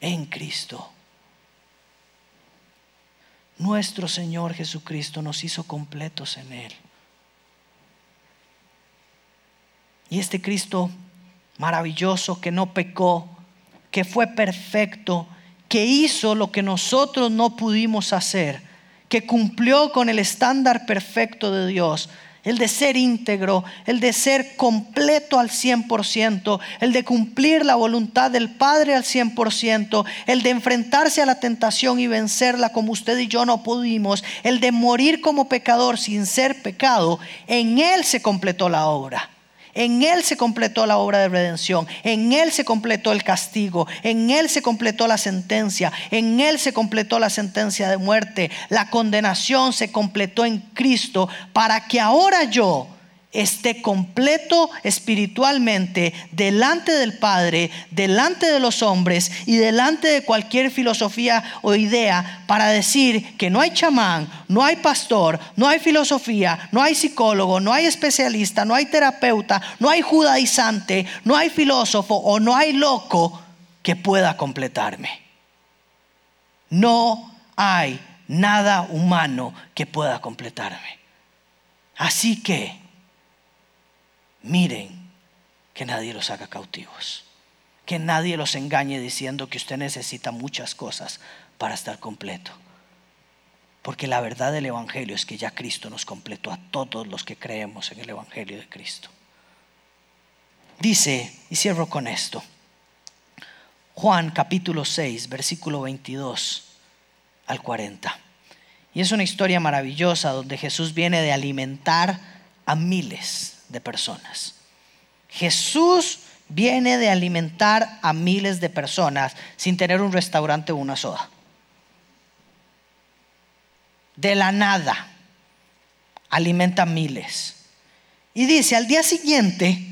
en 0.00 0.26
Cristo. 0.26 0.90
Nuestro 3.58 4.08
Señor 4.08 4.54
Jesucristo 4.54 5.22
nos 5.22 5.42
hizo 5.44 5.64
completos 5.64 6.36
en 6.36 6.52
Él. 6.52 6.72
Y 10.10 10.20
este 10.20 10.40
Cristo 10.40 10.90
maravilloso 11.58 12.40
que 12.40 12.50
no 12.50 12.72
pecó, 12.72 13.28
que 13.90 14.04
fue 14.04 14.28
perfecto, 14.28 15.26
que 15.68 15.84
hizo 15.84 16.34
lo 16.34 16.50
que 16.50 16.62
nosotros 16.62 17.30
no 17.30 17.56
pudimos 17.56 18.12
hacer, 18.12 18.62
que 19.08 19.26
cumplió 19.26 19.92
con 19.92 20.08
el 20.08 20.18
estándar 20.18 20.86
perfecto 20.86 21.50
de 21.50 21.66
Dios, 21.66 22.08
el 22.44 22.58
de 22.58 22.68
ser 22.68 22.96
íntegro, 22.96 23.64
el 23.86 24.00
de 24.00 24.12
ser 24.12 24.56
completo 24.56 25.38
al 25.38 25.50
100%, 25.50 26.60
el 26.80 26.92
de 26.92 27.04
cumplir 27.04 27.64
la 27.64 27.74
voluntad 27.74 28.30
del 28.30 28.50
Padre 28.50 28.94
al 28.94 29.04
100%, 29.04 30.04
el 30.26 30.42
de 30.42 30.50
enfrentarse 30.50 31.20
a 31.20 31.26
la 31.26 31.40
tentación 31.40 32.00
y 32.00 32.06
vencerla 32.06 32.72
como 32.72 32.92
usted 32.92 33.18
y 33.18 33.28
yo 33.28 33.44
no 33.44 33.62
pudimos, 33.62 34.24
el 34.44 34.60
de 34.60 34.72
morir 34.72 35.20
como 35.20 35.48
pecador 35.48 35.98
sin 35.98 36.26
ser 36.26 36.62
pecado, 36.62 37.18
en 37.46 37.78
Él 37.78 38.04
se 38.04 38.22
completó 38.22 38.68
la 38.68 38.86
obra. 38.86 39.30
En 39.74 40.02
Él 40.02 40.24
se 40.24 40.36
completó 40.36 40.86
la 40.86 40.98
obra 40.98 41.18
de 41.18 41.28
redención, 41.28 41.86
en 42.02 42.32
Él 42.32 42.52
se 42.52 42.64
completó 42.64 43.12
el 43.12 43.22
castigo, 43.22 43.86
en 44.02 44.30
Él 44.30 44.48
se 44.48 44.62
completó 44.62 45.06
la 45.06 45.18
sentencia, 45.18 45.92
en 46.10 46.40
Él 46.40 46.58
se 46.58 46.72
completó 46.72 47.18
la 47.18 47.30
sentencia 47.30 47.88
de 47.88 47.96
muerte, 47.96 48.50
la 48.68 48.90
condenación 48.90 49.72
se 49.72 49.92
completó 49.92 50.44
en 50.44 50.58
Cristo 50.74 51.28
para 51.52 51.86
que 51.86 52.00
ahora 52.00 52.44
yo, 52.44 52.88
esté 53.32 53.82
completo 53.82 54.70
espiritualmente 54.82 56.14
delante 56.32 56.92
del 56.92 57.18
Padre, 57.18 57.70
delante 57.90 58.46
de 58.46 58.58
los 58.58 58.82
hombres 58.82 59.30
y 59.46 59.56
delante 59.56 60.08
de 60.08 60.24
cualquier 60.24 60.70
filosofía 60.70 61.44
o 61.60 61.74
idea 61.74 62.44
para 62.46 62.68
decir 62.68 63.36
que 63.36 63.50
no 63.50 63.60
hay 63.60 63.72
chamán, 63.72 64.28
no 64.48 64.64
hay 64.64 64.76
pastor, 64.76 65.38
no 65.56 65.68
hay 65.68 65.78
filosofía, 65.78 66.70
no 66.72 66.82
hay 66.82 66.94
psicólogo, 66.94 67.60
no 67.60 67.72
hay 67.72 67.84
especialista, 67.84 68.64
no 68.64 68.74
hay 68.74 68.86
terapeuta, 68.86 69.60
no 69.78 69.90
hay 69.90 70.00
judaizante, 70.00 71.04
no 71.24 71.36
hay 71.36 71.50
filósofo 71.50 72.14
o 72.14 72.40
no 72.40 72.56
hay 72.56 72.72
loco 72.72 73.42
que 73.82 73.94
pueda 73.94 74.36
completarme. 74.36 75.20
No 76.70 77.34
hay 77.56 78.00
nada 78.26 78.82
humano 78.82 79.54
que 79.74 79.86
pueda 79.86 80.20
completarme. 80.20 80.98
Así 81.96 82.42
que 82.42 82.77
miren 84.48 85.10
que 85.74 85.84
nadie 85.84 86.12
los 86.12 86.30
haga 86.30 86.48
cautivos, 86.48 87.24
que 87.86 87.98
nadie 87.98 88.36
los 88.36 88.54
engañe 88.54 88.98
diciendo 88.98 89.48
que 89.48 89.58
usted 89.58 89.76
necesita 89.76 90.32
muchas 90.32 90.74
cosas 90.74 91.20
para 91.56 91.74
estar 91.74 91.98
completo. 92.00 92.50
Porque 93.82 94.06
la 94.06 94.20
verdad 94.20 94.52
del 94.52 94.66
Evangelio 94.66 95.14
es 95.14 95.24
que 95.24 95.38
ya 95.38 95.52
Cristo 95.52 95.88
nos 95.88 96.04
completó 96.04 96.50
a 96.50 96.58
todos 96.70 97.06
los 97.06 97.24
que 97.24 97.36
creemos 97.36 97.92
en 97.92 98.00
el 98.00 98.10
Evangelio 98.10 98.58
de 98.58 98.68
Cristo. 98.68 99.08
Dice, 100.80 101.32
y 101.48 101.56
cierro 101.56 101.86
con 101.86 102.06
esto, 102.06 102.42
Juan 103.94 104.30
capítulo 104.30 104.84
6, 104.84 105.28
versículo 105.28 105.82
22 105.82 106.64
al 107.46 107.62
40. 107.62 108.18
Y 108.94 109.00
es 109.00 109.12
una 109.12 109.22
historia 109.22 109.60
maravillosa 109.60 110.30
donde 110.30 110.58
Jesús 110.58 110.94
viene 110.94 111.22
de 111.22 111.32
alimentar 111.32 112.20
a 112.66 112.74
miles 112.74 113.57
de 113.68 113.80
personas. 113.80 114.54
Jesús 115.28 116.20
viene 116.48 116.98
de 116.98 117.10
alimentar 117.10 117.98
a 118.02 118.12
miles 118.12 118.60
de 118.60 118.70
personas 118.70 119.36
sin 119.56 119.76
tener 119.76 120.00
un 120.00 120.12
restaurante 120.12 120.72
o 120.72 120.76
una 120.76 120.96
soda. 120.96 121.28
De 124.16 124.34
la 124.34 124.50
nada, 124.50 125.08
alimenta 126.30 126.86
miles. 126.86 127.56
Y 128.34 128.46
dice, 128.46 128.76
al 128.76 128.86
día 128.86 129.02
siguiente, 129.02 129.84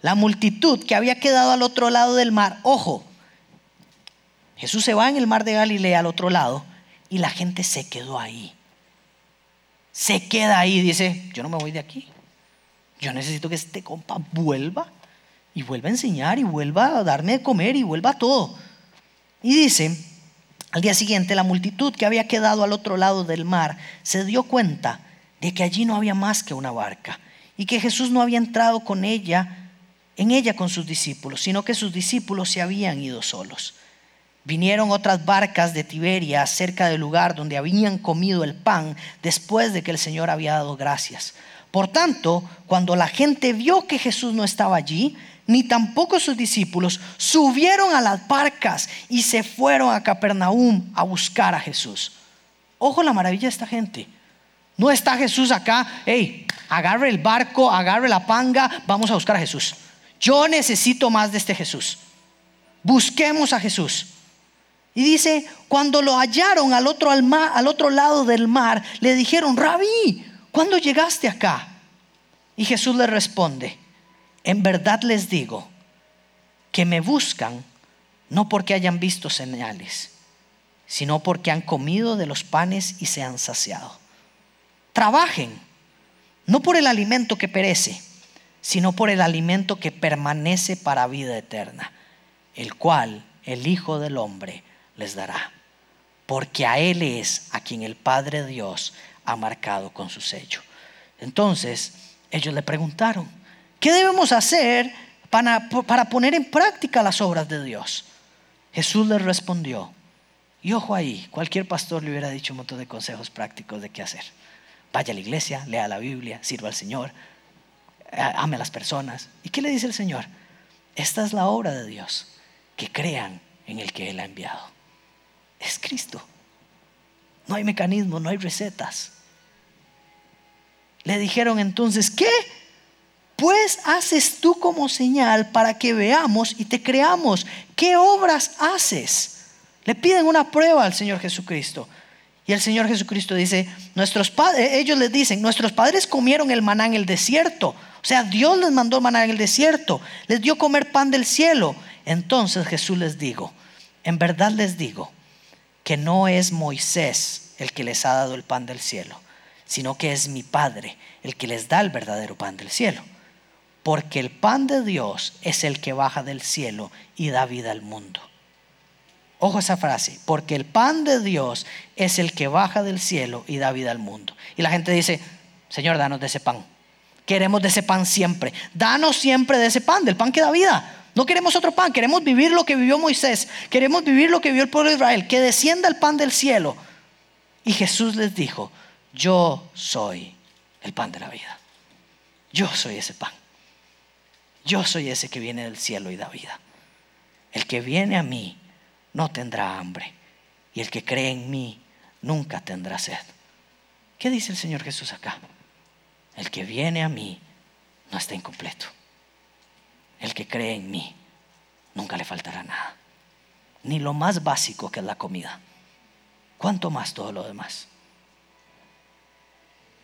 la 0.00 0.14
multitud 0.14 0.84
que 0.84 0.94
había 0.94 1.18
quedado 1.20 1.52
al 1.52 1.62
otro 1.62 1.90
lado 1.90 2.14
del 2.14 2.32
mar, 2.32 2.58
ojo, 2.62 3.04
Jesús 4.56 4.84
se 4.84 4.94
va 4.94 5.08
en 5.08 5.16
el 5.16 5.26
mar 5.26 5.44
de 5.44 5.52
Galilea 5.52 6.00
al 6.00 6.06
otro 6.06 6.30
lado 6.30 6.64
y 7.08 7.18
la 7.18 7.30
gente 7.30 7.62
se 7.62 7.88
quedó 7.88 8.18
ahí. 8.18 8.54
Se 9.92 10.28
queda 10.28 10.58
ahí, 10.58 10.80
dice, 10.80 11.24
yo 11.32 11.42
no 11.42 11.48
me 11.48 11.58
voy 11.58 11.72
de 11.72 11.78
aquí. 11.78 12.08
Yo 13.00 13.12
necesito 13.12 13.48
que 13.48 13.54
este 13.54 13.82
compa 13.82 14.18
vuelva 14.32 14.92
y 15.54 15.62
vuelva 15.62 15.88
a 15.88 15.92
enseñar 15.92 16.38
y 16.38 16.44
vuelva 16.44 16.98
a 16.98 17.04
darme 17.04 17.32
de 17.32 17.42
comer 17.42 17.76
y 17.76 17.82
vuelva 17.82 18.10
a 18.10 18.18
todo. 18.18 18.56
Y 19.42 19.54
dice, 19.54 19.96
al 20.72 20.82
día 20.82 20.94
siguiente 20.94 21.34
la 21.34 21.42
multitud 21.42 21.94
que 21.94 22.06
había 22.06 22.28
quedado 22.28 22.64
al 22.64 22.72
otro 22.72 22.96
lado 22.96 23.24
del 23.24 23.44
mar 23.44 23.78
se 24.02 24.24
dio 24.24 24.42
cuenta 24.42 25.00
de 25.40 25.54
que 25.54 25.62
allí 25.62 25.84
no 25.84 25.96
había 25.96 26.14
más 26.14 26.42
que 26.42 26.54
una 26.54 26.70
barca 26.70 27.20
y 27.56 27.66
que 27.66 27.80
Jesús 27.80 28.10
no 28.10 28.20
había 28.20 28.38
entrado 28.38 28.80
con 28.80 29.04
ella, 29.04 29.70
en 30.16 30.30
ella 30.30 30.54
con 30.54 30.68
sus 30.68 30.86
discípulos, 30.86 31.40
sino 31.40 31.64
que 31.64 31.74
sus 31.74 31.92
discípulos 31.92 32.50
se 32.50 32.62
habían 32.62 33.00
ido 33.00 33.22
solos. 33.22 33.74
Vinieron 34.44 34.90
otras 34.90 35.24
barcas 35.24 35.74
de 35.74 35.84
Tiberia 35.84 36.46
cerca 36.46 36.88
del 36.88 37.00
lugar 37.00 37.34
donde 37.34 37.56
habían 37.56 37.98
comido 37.98 38.44
el 38.44 38.54
pan 38.54 38.96
después 39.22 39.72
de 39.72 39.82
que 39.82 39.90
el 39.90 39.98
Señor 39.98 40.30
había 40.30 40.54
dado 40.54 40.76
gracias. 40.76 41.34
Por 41.70 41.88
tanto, 41.88 42.48
cuando 42.66 42.96
la 42.96 43.08
gente 43.08 43.52
vio 43.52 43.86
que 43.86 43.98
Jesús 43.98 44.34
no 44.34 44.44
estaba 44.44 44.76
allí, 44.76 45.16
ni 45.46 45.62
tampoco 45.62 46.20
sus 46.20 46.36
discípulos, 46.36 47.00
subieron 47.16 47.94
a 47.94 48.00
las 48.00 48.28
barcas 48.28 48.88
y 49.08 49.22
se 49.22 49.42
fueron 49.42 49.94
a 49.94 50.02
Capernaum 50.02 50.90
a 50.94 51.02
buscar 51.02 51.54
a 51.54 51.60
Jesús. 51.60 52.12
Ojo 52.78 53.02
la 53.02 53.12
maravilla 53.12 53.42
de 53.42 53.48
esta 53.48 53.66
gente. 53.66 54.06
No 54.76 54.90
está 54.90 55.16
Jesús 55.16 55.50
acá, 55.50 56.02
hey, 56.06 56.46
agarre 56.68 57.08
el 57.08 57.18
barco, 57.18 57.70
agarre 57.70 58.08
la 58.08 58.26
panga, 58.26 58.82
vamos 58.86 59.10
a 59.10 59.14
buscar 59.14 59.36
a 59.36 59.40
Jesús. 59.40 59.74
Yo 60.20 60.46
necesito 60.48 61.10
más 61.10 61.32
de 61.32 61.38
este 61.38 61.54
Jesús. 61.54 61.98
Busquemos 62.82 63.52
a 63.52 63.60
Jesús. 63.60 64.06
Y 64.94 65.02
dice, 65.02 65.46
cuando 65.68 66.02
lo 66.02 66.18
hallaron 66.18 66.74
al 66.74 66.86
otro, 66.86 67.10
al, 67.10 67.24
al 67.32 67.66
otro 67.68 67.88
lado 67.88 68.24
del 68.24 68.48
mar, 68.48 68.82
le 69.00 69.14
dijeron, 69.14 69.56
rabí, 69.56 70.24
¿cuándo 70.58 70.78
llegaste 70.78 71.28
acá? 71.28 71.68
Y 72.56 72.64
Jesús 72.64 72.96
le 72.96 73.06
responde, 73.06 73.78
en 74.42 74.64
verdad 74.64 75.02
les 75.02 75.30
digo 75.30 75.68
que 76.72 76.84
me 76.84 77.00
buscan 77.00 77.64
no 78.28 78.48
porque 78.48 78.74
hayan 78.74 78.98
visto 78.98 79.30
señales, 79.30 80.10
sino 80.84 81.20
porque 81.20 81.52
han 81.52 81.60
comido 81.60 82.16
de 82.16 82.26
los 82.26 82.42
panes 82.42 82.96
y 83.00 83.06
se 83.06 83.22
han 83.22 83.38
saciado. 83.38 84.00
Trabajen, 84.92 85.56
no 86.46 86.60
por 86.60 86.76
el 86.76 86.88
alimento 86.88 87.38
que 87.38 87.46
perece, 87.46 88.02
sino 88.60 88.90
por 88.90 89.10
el 89.10 89.20
alimento 89.20 89.78
que 89.78 89.92
permanece 89.92 90.76
para 90.76 91.06
vida 91.06 91.38
eterna, 91.38 91.92
el 92.56 92.74
cual 92.74 93.24
el 93.44 93.68
Hijo 93.68 94.00
del 94.00 94.16
Hombre 94.16 94.64
les 94.96 95.14
dará, 95.14 95.52
porque 96.26 96.66
a 96.66 96.80
Él 96.80 97.02
es 97.02 97.46
a 97.52 97.60
quien 97.60 97.84
el 97.84 97.94
Padre 97.94 98.44
Dios 98.44 98.92
ha 99.28 99.36
marcado 99.36 99.90
con 99.90 100.08
su 100.08 100.22
sello. 100.22 100.62
Entonces 101.20 101.92
ellos 102.30 102.54
le 102.54 102.62
preguntaron, 102.62 103.28
¿qué 103.78 103.92
debemos 103.92 104.32
hacer 104.32 104.90
para, 105.28 105.68
para 105.68 106.06
poner 106.06 106.34
en 106.34 106.50
práctica 106.50 107.02
las 107.02 107.20
obras 107.20 107.46
de 107.46 107.62
Dios? 107.62 108.06
Jesús 108.72 109.06
les 109.06 109.20
respondió, 109.20 109.92
y 110.62 110.72
ojo 110.72 110.94
ahí, 110.94 111.28
cualquier 111.30 111.68
pastor 111.68 112.02
le 112.02 112.10
hubiera 112.10 112.30
dicho 112.30 112.54
un 112.54 112.58
montón 112.58 112.78
de 112.78 112.86
consejos 112.86 113.28
prácticos 113.28 113.82
de 113.82 113.90
qué 113.90 114.02
hacer. 114.02 114.24
Vaya 114.94 115.12
a 115.12 115.14
la 115.14 115.20
iglesia, 115.20 115.62
lea 115.66 115.88
la 115.88 115.98
Biblia, 115.98 116.38
sirva 116.42 116.68
al 116.68 116.74
Señor, 116.74 117.12
ame 118.10 118.56
a 118.56 118.58
las 118.58 118.70
personas. 118.70 119.28
¿Y 119.42 119.50
qué 119.50 119.60
le 119.60 119.68
dice 119.68 119.86
el 119.86 119.92
Señor? 119.92 120.24
Esta 120.96 121.22
es 121.22 121.34
la 121.34 121.46
obra 121.46 121.72
de 121.72 121.86
Dios, 121.86 122.28
que 122.76 122.90
crean 122.90 123.42
en 123.66 123.78
el 123.78 123.92
que 123.92 124.08
Él 124.08 124.20
ha 124.20 124.24
enviado. 124.24 124.70
Es 125.60 125.78
Cristo. 125.78 126.22
No 127.46 127.56
hay 127.56 127.64
mecanismo, 127.64 128.20
no 128.20 128.30
hay 128.30 128.38
recetas. 128.38 129.17
Le 131.04 131.18
dijeron 131.18 131.58
entonces, 131.58 132.10
¿qué? 132.10 132.30
Pues 133.36 133.78
haces 133.84 134.40
tú 134.40 134.58
como 134.58 134.88
señal 134.88 135.50
para 135.50 135.78
que 135.78 135.94
veamos 135.94 136.54
y 136.58 136.64
te 136.64 136.82
creamos. 136.82 137.46
¿Qué 137.76 137.96
obras 137.96 138.52
haces? 138.58 139.36
Le 139.84 139.94
piden 139.94 140.26
una 140.26 140.50
prueba 140.50 140.84
al 140.84 140.92
Señor 140.92 141.20
Jesucristo. 141.20 141.88
Y 142.46 142.52
el 142.52 142.60
Señor 142.60 142.88
Jesucristo 142.88 143.34
dice, 143.34 143.68
nuestros 143.94 144.30
padres, 144.30 144.72
ellos 144.72 144.98
les 144.98 145.12
dicen, 145.12 145.42
nuestros 145.42 145.70
padres 145.70 146.06
comieron 146.06 146.50
el 146.50 146.62
maná 146.62 146.86
en 146.86 146.94
el 146.94 147.06
desierto. 147.06 147.68
O 147.68 148.04
sea, 148.04 148.24
Dios 148.24 148.58
les 148.58 148.72
mandó 148.72 149.00
maná 149.00 149.24
en 149.24 149.30
el 149.30 149.38
desierto, 149.38 150.00
les 150.26 150.40
dio 150.40 150.56
comer 150.56 150.90
pan 150.90 151.10
del 151.10 151.26
cielo. 151.26 151.76
Entonces 152.06 152.66
Jesús 152.66 152.96
les 152.96 153.18
dijo, 153.18 153.52
en 154.02 154.18
verdad 154.18 154.50
les 154.50 154.78
digo 154.78 155.12
que 155.84 155.96
no 155.96 156.26
es 156.26 156.52
Moisés 156.52 157.52
el 157.58 157.72
que 157.72 157.84
les 157.84 158.04
ha 158.04 158.14
dado 158.14 158.34
el 158.34 158.42
pan 158.42 158.66
del 158.66 158.80
cielo 158.80 159.20
sino 159.68 159.96
que 159.96 160.12
es 160.12 160.26
mi 160.26 160.42
Padre 160.42 160.96
el 161.22 161.36
que 161.36 161.46
les 161.46 161.68
da 161.68 161.80
el 161.80 161.90
verdadero 161.90 162.36
pan 162.36 162.56
del 162.56 162.70
cielo. 162.70 163.02
Porque 163.84 164.18
el 164.18 164.30
pan 164.30 164.66
de 164.66 164.82
Dios 164.82 165.34
es 165.42 165.62
el 165.62 165.80
que 165.80 165.92
baja 165.92 166.24
del 166.24 166.42
cielo 166.42 166.90
y 167.14 167.28
da 167.28 167.46
vida 167.46 167.70
al 167.70 167.82
mundo. 167.82 168.20
Ojo 169.38 169.60
esa 169.60 169.76
frase, 169.76 170.18
porque 170.24 170.56
el 170.56 170.64
pan 170.64 171.04
de 171.04 171.20
Dios 171.20 171.64
es 171.94 172.18
el 172.18 172.32
que 172.32 172.48
baja 172.48 172.82
del 172.82 172.98
cielo 172.98 173.44
y 173.46 173.58
da 173.58 173.70
vida 173.70 173.92
al 173.92 173.98
mundo. 173.98 174.34
Y 174.56 174.62
la 174.62 174.70
gente 174.70 174.90
dice, 174.90 175.20
Señor, 175.68 175.96
danos 175.96 176.18
de 176.18 176.26
ese 176.26 176.40
pan. 176.40 176.64
Queremos 177.24 177.62
de 177.62 177.68
ese 177.68 177.84
pan 177.84 178.04
siempre. 178.04 178.52
Danos 178.74 179.16
siempre 179.16 179.58
de 179.58 179.66
ese 179.66 179.80
pan, 179.80 180.04
del 180.04 180.16
pan 180.16 180.32
que 180.32 180.40
da 180.40 180.50
vida. 180.50 180.94
No 181.14 181.26
queremos 181.26 181.54
otro 181.54 181.72
pan, 181.72 181.92
queremos 181.92 182.24
vivir 182.24 182.52
lo 182.52 182.64
que 182.64 182.74
vivió 182.74 182.98
Moisés, 182.98 183.48
queremos 183.70 184.02
vivir 184.02 184.30
lo 184.30 184.40
que 184.40 184.48
vivió 184.48 184.64
el 184.64 184.70
pueblo 184.70 184.90
de 184.90 184.96
Israel, 184.96 185.28
que 185.28 185.40
descienda 185.40 185.88
el 185.88 185.96
pan 185.96 186.16
del 186.16 186.32
cielo. 186.32 186.76
Y 187.64 187.72
Jesús 187.72 188.16
les 188.16 188.34
dijo, 188.34 188.72
yo 189.18 189.68
soy 189.74 190.32
el 190.80 190.92
pan 190.92 191.10
de 191.10 191.18
la 191.18 191.28
vida. 191.28 191.58
Yo 192.52 192.68
soy 192.68 192.96
ese 192.96 193.14
pan. 193.14 193.32
Yo 194.64 194.84
soy 194.84 195.10
ese 195.10 195.28
que 195.28 195.40
viene 195.40 195.64
del 195.64 195.76
cielo 195.76 196.12
y 196.12 196.16
da 196.16 196.28
vida. 196.28 196.60
El 197.52 197.66
que 197.66 197.80
viene 197.80 198.16
a 198.16 198.22
mí 198.22 198.56
no 199.12 199.28
tendrá 199.28 199.78
hambre. 199.78 200.14
Y 200.72 200.80
el 200.80 200.90
que 200.90 201.04
cree 201.04 201.30
en 201.30 201.50
mí 201.50 201.80
nunca 202.22 202.60
tendrá 202.60 202.96
sed. 202.98 203.18
¿Qué 204.18 204.30
dice 204.30 204.52
el 204.52 204.58
Señor 204.58 204.84
Jesús 204.84 205.12
acá? 205.12 205.38
El 206.36 206.52
que 206.52 206.64
viene 206.64 207.02
a 207.02 207.08
mí 207.08 207.40
no 208.12 208.18
está 208.18 208.36
incompleto. 208.36 208.86
El 210.20 210.32
que 210.32 210.46
cree 210.46 210.76
en 210.76 210.92
mí 210.92 211.14
nunca 211.94 212.16
le 212.16 212.24
faltará 212.24 212.62
nada. 212.62 212.94
Ni 213.82 213.98
lo 213.98 214.14
más 214.14 214.44
básico 214.44 214.92
que 214.92 215.00
es 215.00 215.06
la 215.06 215.18
comida. 215.18 215.58
¿Cuánto 216.56 216.90
más 216.90 217.14
todo 217.14 217.32
lo 217.32 217.42
demás? 217.42 217.88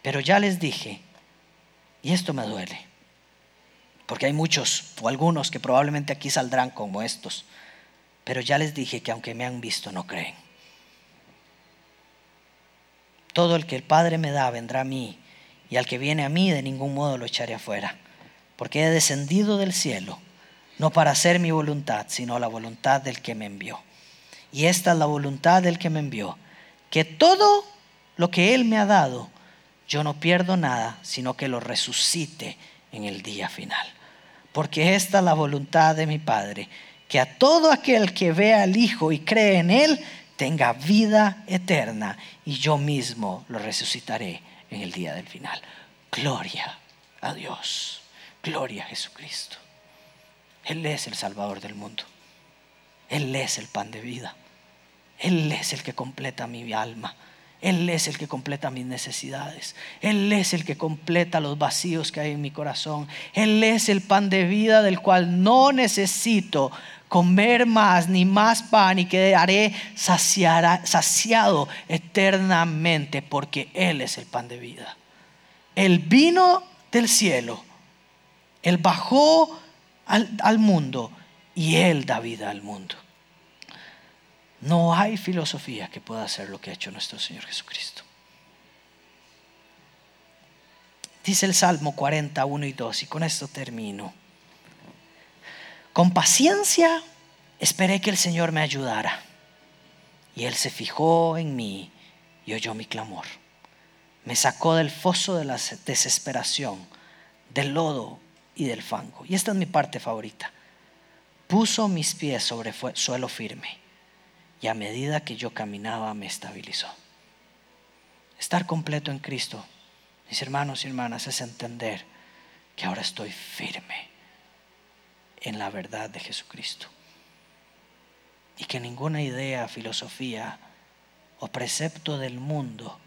Pero 0.04 0.20
ya 0.20 0.38
les 0.38 0.60
dije 0.60 1.00
Y 2.02 2.12
esto 2.12 2.34
me 2.34 2.42
duele, 2.42 2.78
porque 4.04 4.26
hay 4.26 4.34
muchos 4.34 4.92
o 5.00 5.08
algunos 5.08 5.50
que 5.50 5.58
probablemente 5.58 6.12
aquí 6.12 6.28
saldrán 6.28 6.68
como 6.68 7.00
estos, 7.00 7.46
pero 8.24 8.42
ya 8.42 8.58
les 8.58 8.74
dije 8.74 9.00
que 9.00 9.10
aunque 9.10 9.34
me 9.34 9.46
han 9.46 9.62
visto 9.62 9.90
no 9.90 10.06
creen. 10.06 10.34
Todo 13.32 13.56
el 13.56 13.64
que 13.64 13.76
el 13.76 13.82
Padre 13.82 14.18
me 14.18 14.30
da 14.30 14.50
vendrá 14.50 14.82
a 14.82 14.84
mí, 14.84 15.18
y 15.70 15.76
al 15.76 15.86
que 15.86 15.96
viene 15.96 16.24
a 16.24 16.28
mí 16.28 16.50
de 16.50 16.62
ningún 16.62 16.94
modo 16.94 17.16
lo 17.16 17.24
echaré 17.24 17.54
afuera, 17.54 17.96
porque 18.56 18.84
he 18.84 18.90
descendido 18.90 19.56
del 19.56 19.72
cielo, 19.72 20.18
no 20.78 20.90
para 20.90 21.12
hacer 21.12 21.38
mi 21.38 21.50
voluntad, 21.50 22.04
sino 22.08 22.38
la 22.38 22.48
voluntad 22.48 23.00
del 23.00 23.22
que 23.22 23.34
me 23.34 23.46
envió. 23.46 23.80
Y 24.52 24.66
esta 24.66 24.92
es 24.92 24.98
la 24.98 25.06
voluntad 25.06 25.62
del 25.62 25.78
que 25.78 25.88
me 25.88 26.00
envió, 26.00 26.36
que 26.90 27.06
todo 27.06 27.64
lo 28.18 28.30
que 28.30 28.54
Él 28.54 28.66
me 28.66 28.76
ha 28.76 28.84
dado, 28.84 29.30
yo 29.88 30.04
no 30.04 30.14
pierdo 30.20 30.56
nada, 30.56 30.98
sino 31.02 31.36
que 31.36 31.48
lo 31.48 31.60
resucite 31.60 32.56
en 32.92 33.04
el 33.04 33.22
día 33.22 33.48
final. 33.48 33.86
Porque 34.52 34.94
esta 34.94 35.18
es 35.18 35.24
la 35.24 35.34
voluntad 35.34 35.96
de 35.96 36.06
mi 36.06 36.18
Padre, 36.18 36.68
que 37.08 37.20
a 37.20 37.38
todo 37.38 37.72
aquel 37.72 38.14
que 38.14 38.32
vea 38.32 38.62
al 38.62 38.76
Hijo 38.76 39.12
y 39.12 39.20
cree 39.20 39.58
en 39.58 39.70
Él, 39.70 40.04
tenga 40.36 40.72
vida 40.72 41.44
eterna, 41.46 42.18
y 42.44 42.54
yo 42.58 42.78
mismo 42.78 43.44
lo 43.48 43.58
resucitaré 43.58 44.42
en 44.70 44.82
el 44.82 44.92
día 44.92 45.14
del 45.14 45.26
final. 45.26 45.60
Gloria 46.10 46.78
a 47.20 47.34
Dios, 47.34 48.02
gloria 48.42 48.84
a 48.84 48.88
Jesucristo. 48.88 49.56
Él 50.64 50.84
es 50.86 51.06
el 51.06 51.14
Salvador 51.14 51.60
del 51.60 51.74
mundo. 51.74 52.04
Él 53.08 53.34
es 53.36 53.58
el 53.58 53.66
pan 53.66 53.90
de 53.90 54.00
vida. 54.00 54.34
Él 55.18 55.52
es 55.52 55.72
el 55.72 55.82
que 55.82 55.94
completa 55.94 56.46
mi 56.46 56.72
alma. 56.72 57.14
Él 57.64 57.88
es 57.88 58.08
el 58.08 58.18
que 58.18 58.28
completa 58.28 58.70
mis 58.70 58.84
necesidades. 58.84 59.74
Él 60.02 60.30
es 60.34 60.52
el 60.52 60.66
que 60.66 60.76
completa 60.76 61.40
los 61.40 61.56
vacíos 61.56 62.12
que 62.12 62.20
hay 62.20 62.32
en 62.32 62.42
mi 62.42 62.50
corazón. 62.50 63.08
Él 63.32 63.64
es 63.64 63.88
el 63.88 64.02
pan 64.02 64.28
de 64.28 64.44
vida 64.44 64.82
del 64.82 65.00
cual 65.00 65.42
no 65.42 65.72
necesito 65.72 66.70
comer 67.08 67.64
más 67.64 68.10
ni 68.10 68.26
más 68.26 68.62
pan 68.64 68.98
y 68.98 69.06
quedaré 69.06 69.72
saciado 69.94 71.68
eternamente 71.88 73.22
porque 73.22 73.70
Él 73.72 74.02
es 74.02 74.18
el 74.18 74.26
pan 74.26 74.46
de 74.46 74.58
vida. 74.58 74.98
Él 75.74 76.00
vino 76.00 76.64
del 76.92 77.08
cielo. 77.08 77.64
Él 78.62 78.76
bajó 78.76 79.58
al, 80.04 80.28
al 80.42 80.58
mundo 80.58 81.10
y 81.54 81.76
Él 81.76 82.04
da 82.04 82.20
vida 82.20 82.50
al 82.50 82.60
mundo. 82.60 82.94
No 84.64 84.94
hay 84.94 85.18
filosofía 85.18 85.88
que 85.88 86.00
pueda 86.00 86.24
hacer 86.24 86.48
lo 86.48 86.58
que 86.58 86.70
ha 86.70 86.72
hecho 86.72 86.90
nuestro 86.90 87.18
Señor 87.18 87.44
Jesucristo. 87.44 88.02
Dice 91.22 91.44
el 91.44 91.54
Salmo 91.54 91.94
41 91.94 92.64
y 92.64 92.72
2, 92.72 93.02
y 93.02 93.06
con 93.06 93.22
esto 93.24 93.46
termino. 93.46 94.14
Con 95.92 96.12
paciencia 96.12 97.02
esperé 97.60 98.00
que 98.00 98.08
el 98.08 98.16
Señor 98.16 98.52
me 98.52 98.62
ayudara, 98.62 99.20
y 100.34 100.44
Él 100.44 100.54
se 100.54 100.70
fijó 100.70 101.36
en 101.36 101.56
mí 101.56 101.90
y 102.46 102.54
oyó 102.54 102.72
mi 102.72 102.86
clamor. 102.86 103.26
Me 104.24 104.34
sacó 104.34 104.76
del 104.76 104.90
foso 104.90 105.36
de 105.36 105.44
la 105.44 105.58
desesperación, 105.84 106.78
del 107.52 107.74
lodo 107.74 108.18
y 108.54 108.64
del 108.64 108.82
fango. 108.82 109.26
Y 109.28 109.34
esta 109.34 109.50
es 109.50 109.58
mi 109.58 109.66
parte 109.66 110.00
favorita. 110.00 110.50
Puso 111.48 111.86
mis 111.86 112.14
pies 112.14 112.42
sobre 112.42 112.72
suelo 112.94 113.28
firme 113.28 113.83
y 114.64 114.68
a 114.68 114.72
medida 114.72 115.20
que 115.20 115.36
yo 115.36 115.52
caminaba 115.52 116.14
me 116.14 116.24
estabilizó. 116.24 116.88
Estar 118.38 118.64
completo 118.64 119.10
en 119.10 119.18
Cristo, 119.18 119.62
mis 120.30 120.40
hermanos 120.40 120.82
y 120.82 120.88
hermanas, 120.88 121.26
es 121.26 121.42
entender 121.42 122.06
que 122.74 122.86
ahora 122.86 123.02
estoy 123.02 123.30
firme 123.30 124.08
en 125.42 125.58
la 125.58 125.68
verdad 125.68 126.08
de 126.08 126.18
Jesucristo. 126.18 126.86
Y 128.56 128.64
que 128.64 128.80
ninguna 128.80 129.20
idea, 129.20 129.68
filosofía 129.68 130.58
o 131.40 131.48
precepto 131.48 132.16
del 132.16 132.40
mundo, 132.40 132.98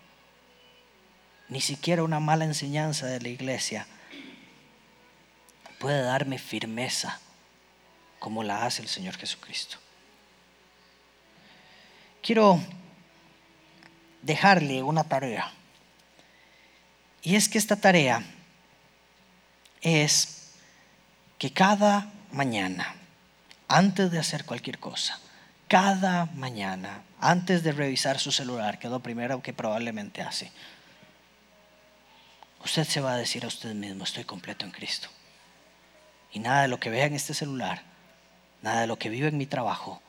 ni 1.50 1.62
siquiera 1.62 2.04
una 2.04 2.20
mala 2.20 2.46
enseñanza 2.46 3.08
de 3.08 3.20
la 3.20 3.30
iglesia, 3.30 3.88
puede 5.80 6.04
darme 6.04 6.38
firmeza 6.38 7.20
como 8.20 8.44
la 8.44 8.64
hace 8.64 8.84
el 8.84 8.90
Señor 8.90 9.18
Jesucristo 9.18 9.80
quiero 12.22 12.60
dejarle 14.22 14.84
una 14.84 15.04
tarea. 15.04 15.52
Y 17.22 17.36
es 17.36 17.50
que 17.50 17.58
esta 17.58 17.76
tarea 17.76 18.24
es 19.82 20.52
que 21.38 21.52
cada 21.52 22.12
mañana, 22.32 22.96
antes 23.68 24.12
de 24.12 24.20
hacer 24.20 24.46
cualquier 24.46 24.80
cosa, 24.80 25.20
cada 25.68 26.26
mañana, 26.36 27.04
antes 27.20 27.64
de 27.64 27.72
revisar 27.72 28.20
su 28.20 28.32
celular, 28.32 28.80
que 28.80 28.88
es 28.88 28.92
lo 28.92 29.02
primero 29.02 29.42
que 29.42 29.54
probablemente 29.54 30.22
hace, 30.22 30.52
usted 32.64 32.86
se 32.86 33.02
va 33.02 33.14
a 33.14 33.18
decir 33.18 33.44
a 33.44 33.48
usted 33.48 33.74
mismo, 33.74 34.04
estoy 34.04 34.24
completo 34.24 34.66
en 34.66 34.72
Cristo. 34.72 35.10
Y 36.32 36.40
nada 36.40 36.64
de 36.64 36.68
lo 36.68 36.80
que 36.80 36.90
vea 36.90 37.06
en 37.06 37.14
este 37.14 37.34
celular, 37.34 37.82
nada 38.62 38.82
de 38.82 38.88
lo 38.88 38.98
que 38.98 39.10
vive 39.10 39.28
en 39.28 39.38
mi 39.38 39.46
trabajo, 39.46 40.02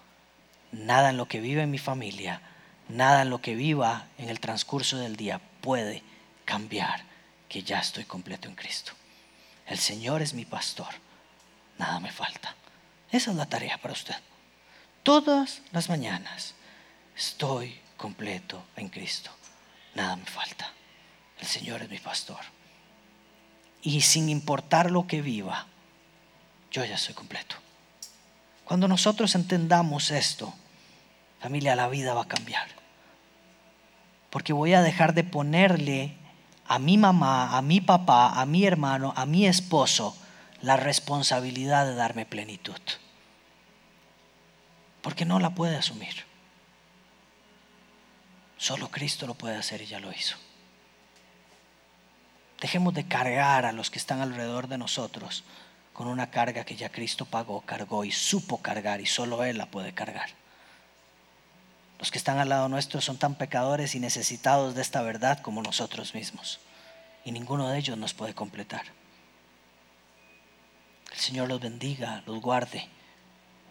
nada 0.72 1.10
en 1.10 1.16
lo 1.16 1.26
que 1.26 1.40
vive 1.40 1.62
en 1.62 1.70
mi 1.70 1.78
familia, 1.78 2.40
nada 2.88 3.22
en 3.22 3.30
lo 3.30 3.40
que 3.40 3.54
viva 3.54 4.06
en 4.18 4.28
el 4.28 4.40
transcurso 4.40 4.98
del 4.98 5.16
día 5.16 5.40
puede 5.60 6.02
cambiar 6.44 7.02
que 7.48 7.62
ya 7.62 7.78
estoy 7.78 8.04
completo 8.04 8.48
en 8.48 8.54
Cristo. 8.54 8.92
El 9.66 9.78
Señor 9.78 10.22
es 10.22 10.34
mi 10.34 10.44
pastor, 10.44 10.94
nada 11.78 12.00
me 12.00 12.10
falta. 12.10 12.54
Esa 13.10 13.30
es 13.30 13.36
la 13.36 13.46
tarea 13.46 13.78
para 13.78 13.92
usted. 13.92 14.16
Todas 15.02 15.62
las 15.72 15.88
mañanas 15.88 16.54
estoy 17.16 17.80
completo 17.96 18.62
en 18.76 18.88
Cristo, 18.88 19.30
nada 19.94 20.16
me 20.16 20.26
falta. 20.26 20.72
El 21.38 21.46
Señor 21.46 21.82
es 21.82 21.90
mi 21.90 21.98
pastor. 21.98 22.40
Y 23.82 24.00
sin 24.00 24.28
importar 24.28 24.90
lo 24.90 25.06
que 25.06 25.22
viva, 25.22 25.66
yo 26.70 26.84
ya 26.84 26.98
soy 26.98 27.14
completo. 27.14 27.56
Cuando 28.68 28.86
nosotros 28.86 29.34
entendamos 29.34 30.10
esto, 30.10 30.52
familia, 31.40 31.74
la 31.74 31.88
vida 31.88 32.12
va 32.12 32.24
a 32.24 32.28
cambiar. 32.28 32.68
Porque 34.28 34.52
voy 34.52 34.74
a 34.74 34.82
dejar 34.82 35.14
de 35.14 35.24
ponerle 35.24 36.14
a 36.66 36.78
mi 36.78 36.98
mamá, 36.98 37.56
a 37.56 37.62
mi 37.62 37.80
papá, 37.80 38.38
a 38.38 38.44
mi 38.44 38.66
hermano, 38.66 39.14
a 39.16 39.24
mi 39.24 39.46
esposo 39.46 40.14
la 40.60 40.76
responsabilidad 40.76 41.86
de 41.86 41.94
darme 41.94 42.26
plenitud. 42.26 42.78
Porque 45.00 45.24
no 45.24 45.40
la 45.40 45.54
puede 45.54 45.76
asumir. 45.76 46.26
Solo 48.58 48.90
Cristo 48.90 49.26
lo 49.26 49.32
puede 49.32 49.56
hacer 49.56 49.80
y 49.80 49.86
ya 49.86 49.98
lo 49.98 50.12
hizo. 50.12 50.36
Dejemos 52.60 52.92
de 52.92 53.08
cargar 53.08 53.64
a 53.64 53.72
los 53.72 53.90
que 53.90 53.98
están 53.98 54.20
alrededor 54.20 54.68
de 54.68 54.76
nosotros 54.76 55.42
con 55.98 56.06
una 56.06 56.30
carga 56.30 56.64
que 56.64 56.76
ya 56.76 56.90
Cristo 56.90 57.24
pagó, 57.24 57.62
cargó 57.62 58.04
y 58.04 58.12
supo 58.12 58.58
cargar 58.58 59.00
y 59.00 59.06
solo 59.06 59.42
Él 59.42 59.58
la 59.58 59.66
puede 59.66 59.92
cargar. 59.92 60.30
Los 61.98 62.12
que 62.12 62.18
están 62.18 62.38
al 62.38 62.50
lado 62.50 62.68
nuestro 62.68 63.00
son 63.00 63.16
tan 63.16 63.34
pecadores 63.34 63.96
y 63.96 63.98
necesitados 63.98 64.76
de 64.76 64.82
esta 64.82 65.02
verdad 65.02 65.40
como 65.40 65.60
nosotros 65.60 66.14
mismos. 66.14 66.60
Y 67.24 67.32
ninguno 67.32 67.68
de 67.68 67.78
ellos 67.78 67.98
nos 67.98 68.14
puede 68.14 68.32
completar. 68.32 68.84
El 71.12 71.18
Señor 71.18 71.48
los 71.48 71.60
bendiga, 71.60 72.22
los 72.26 72.40
guarde 72.40 72.88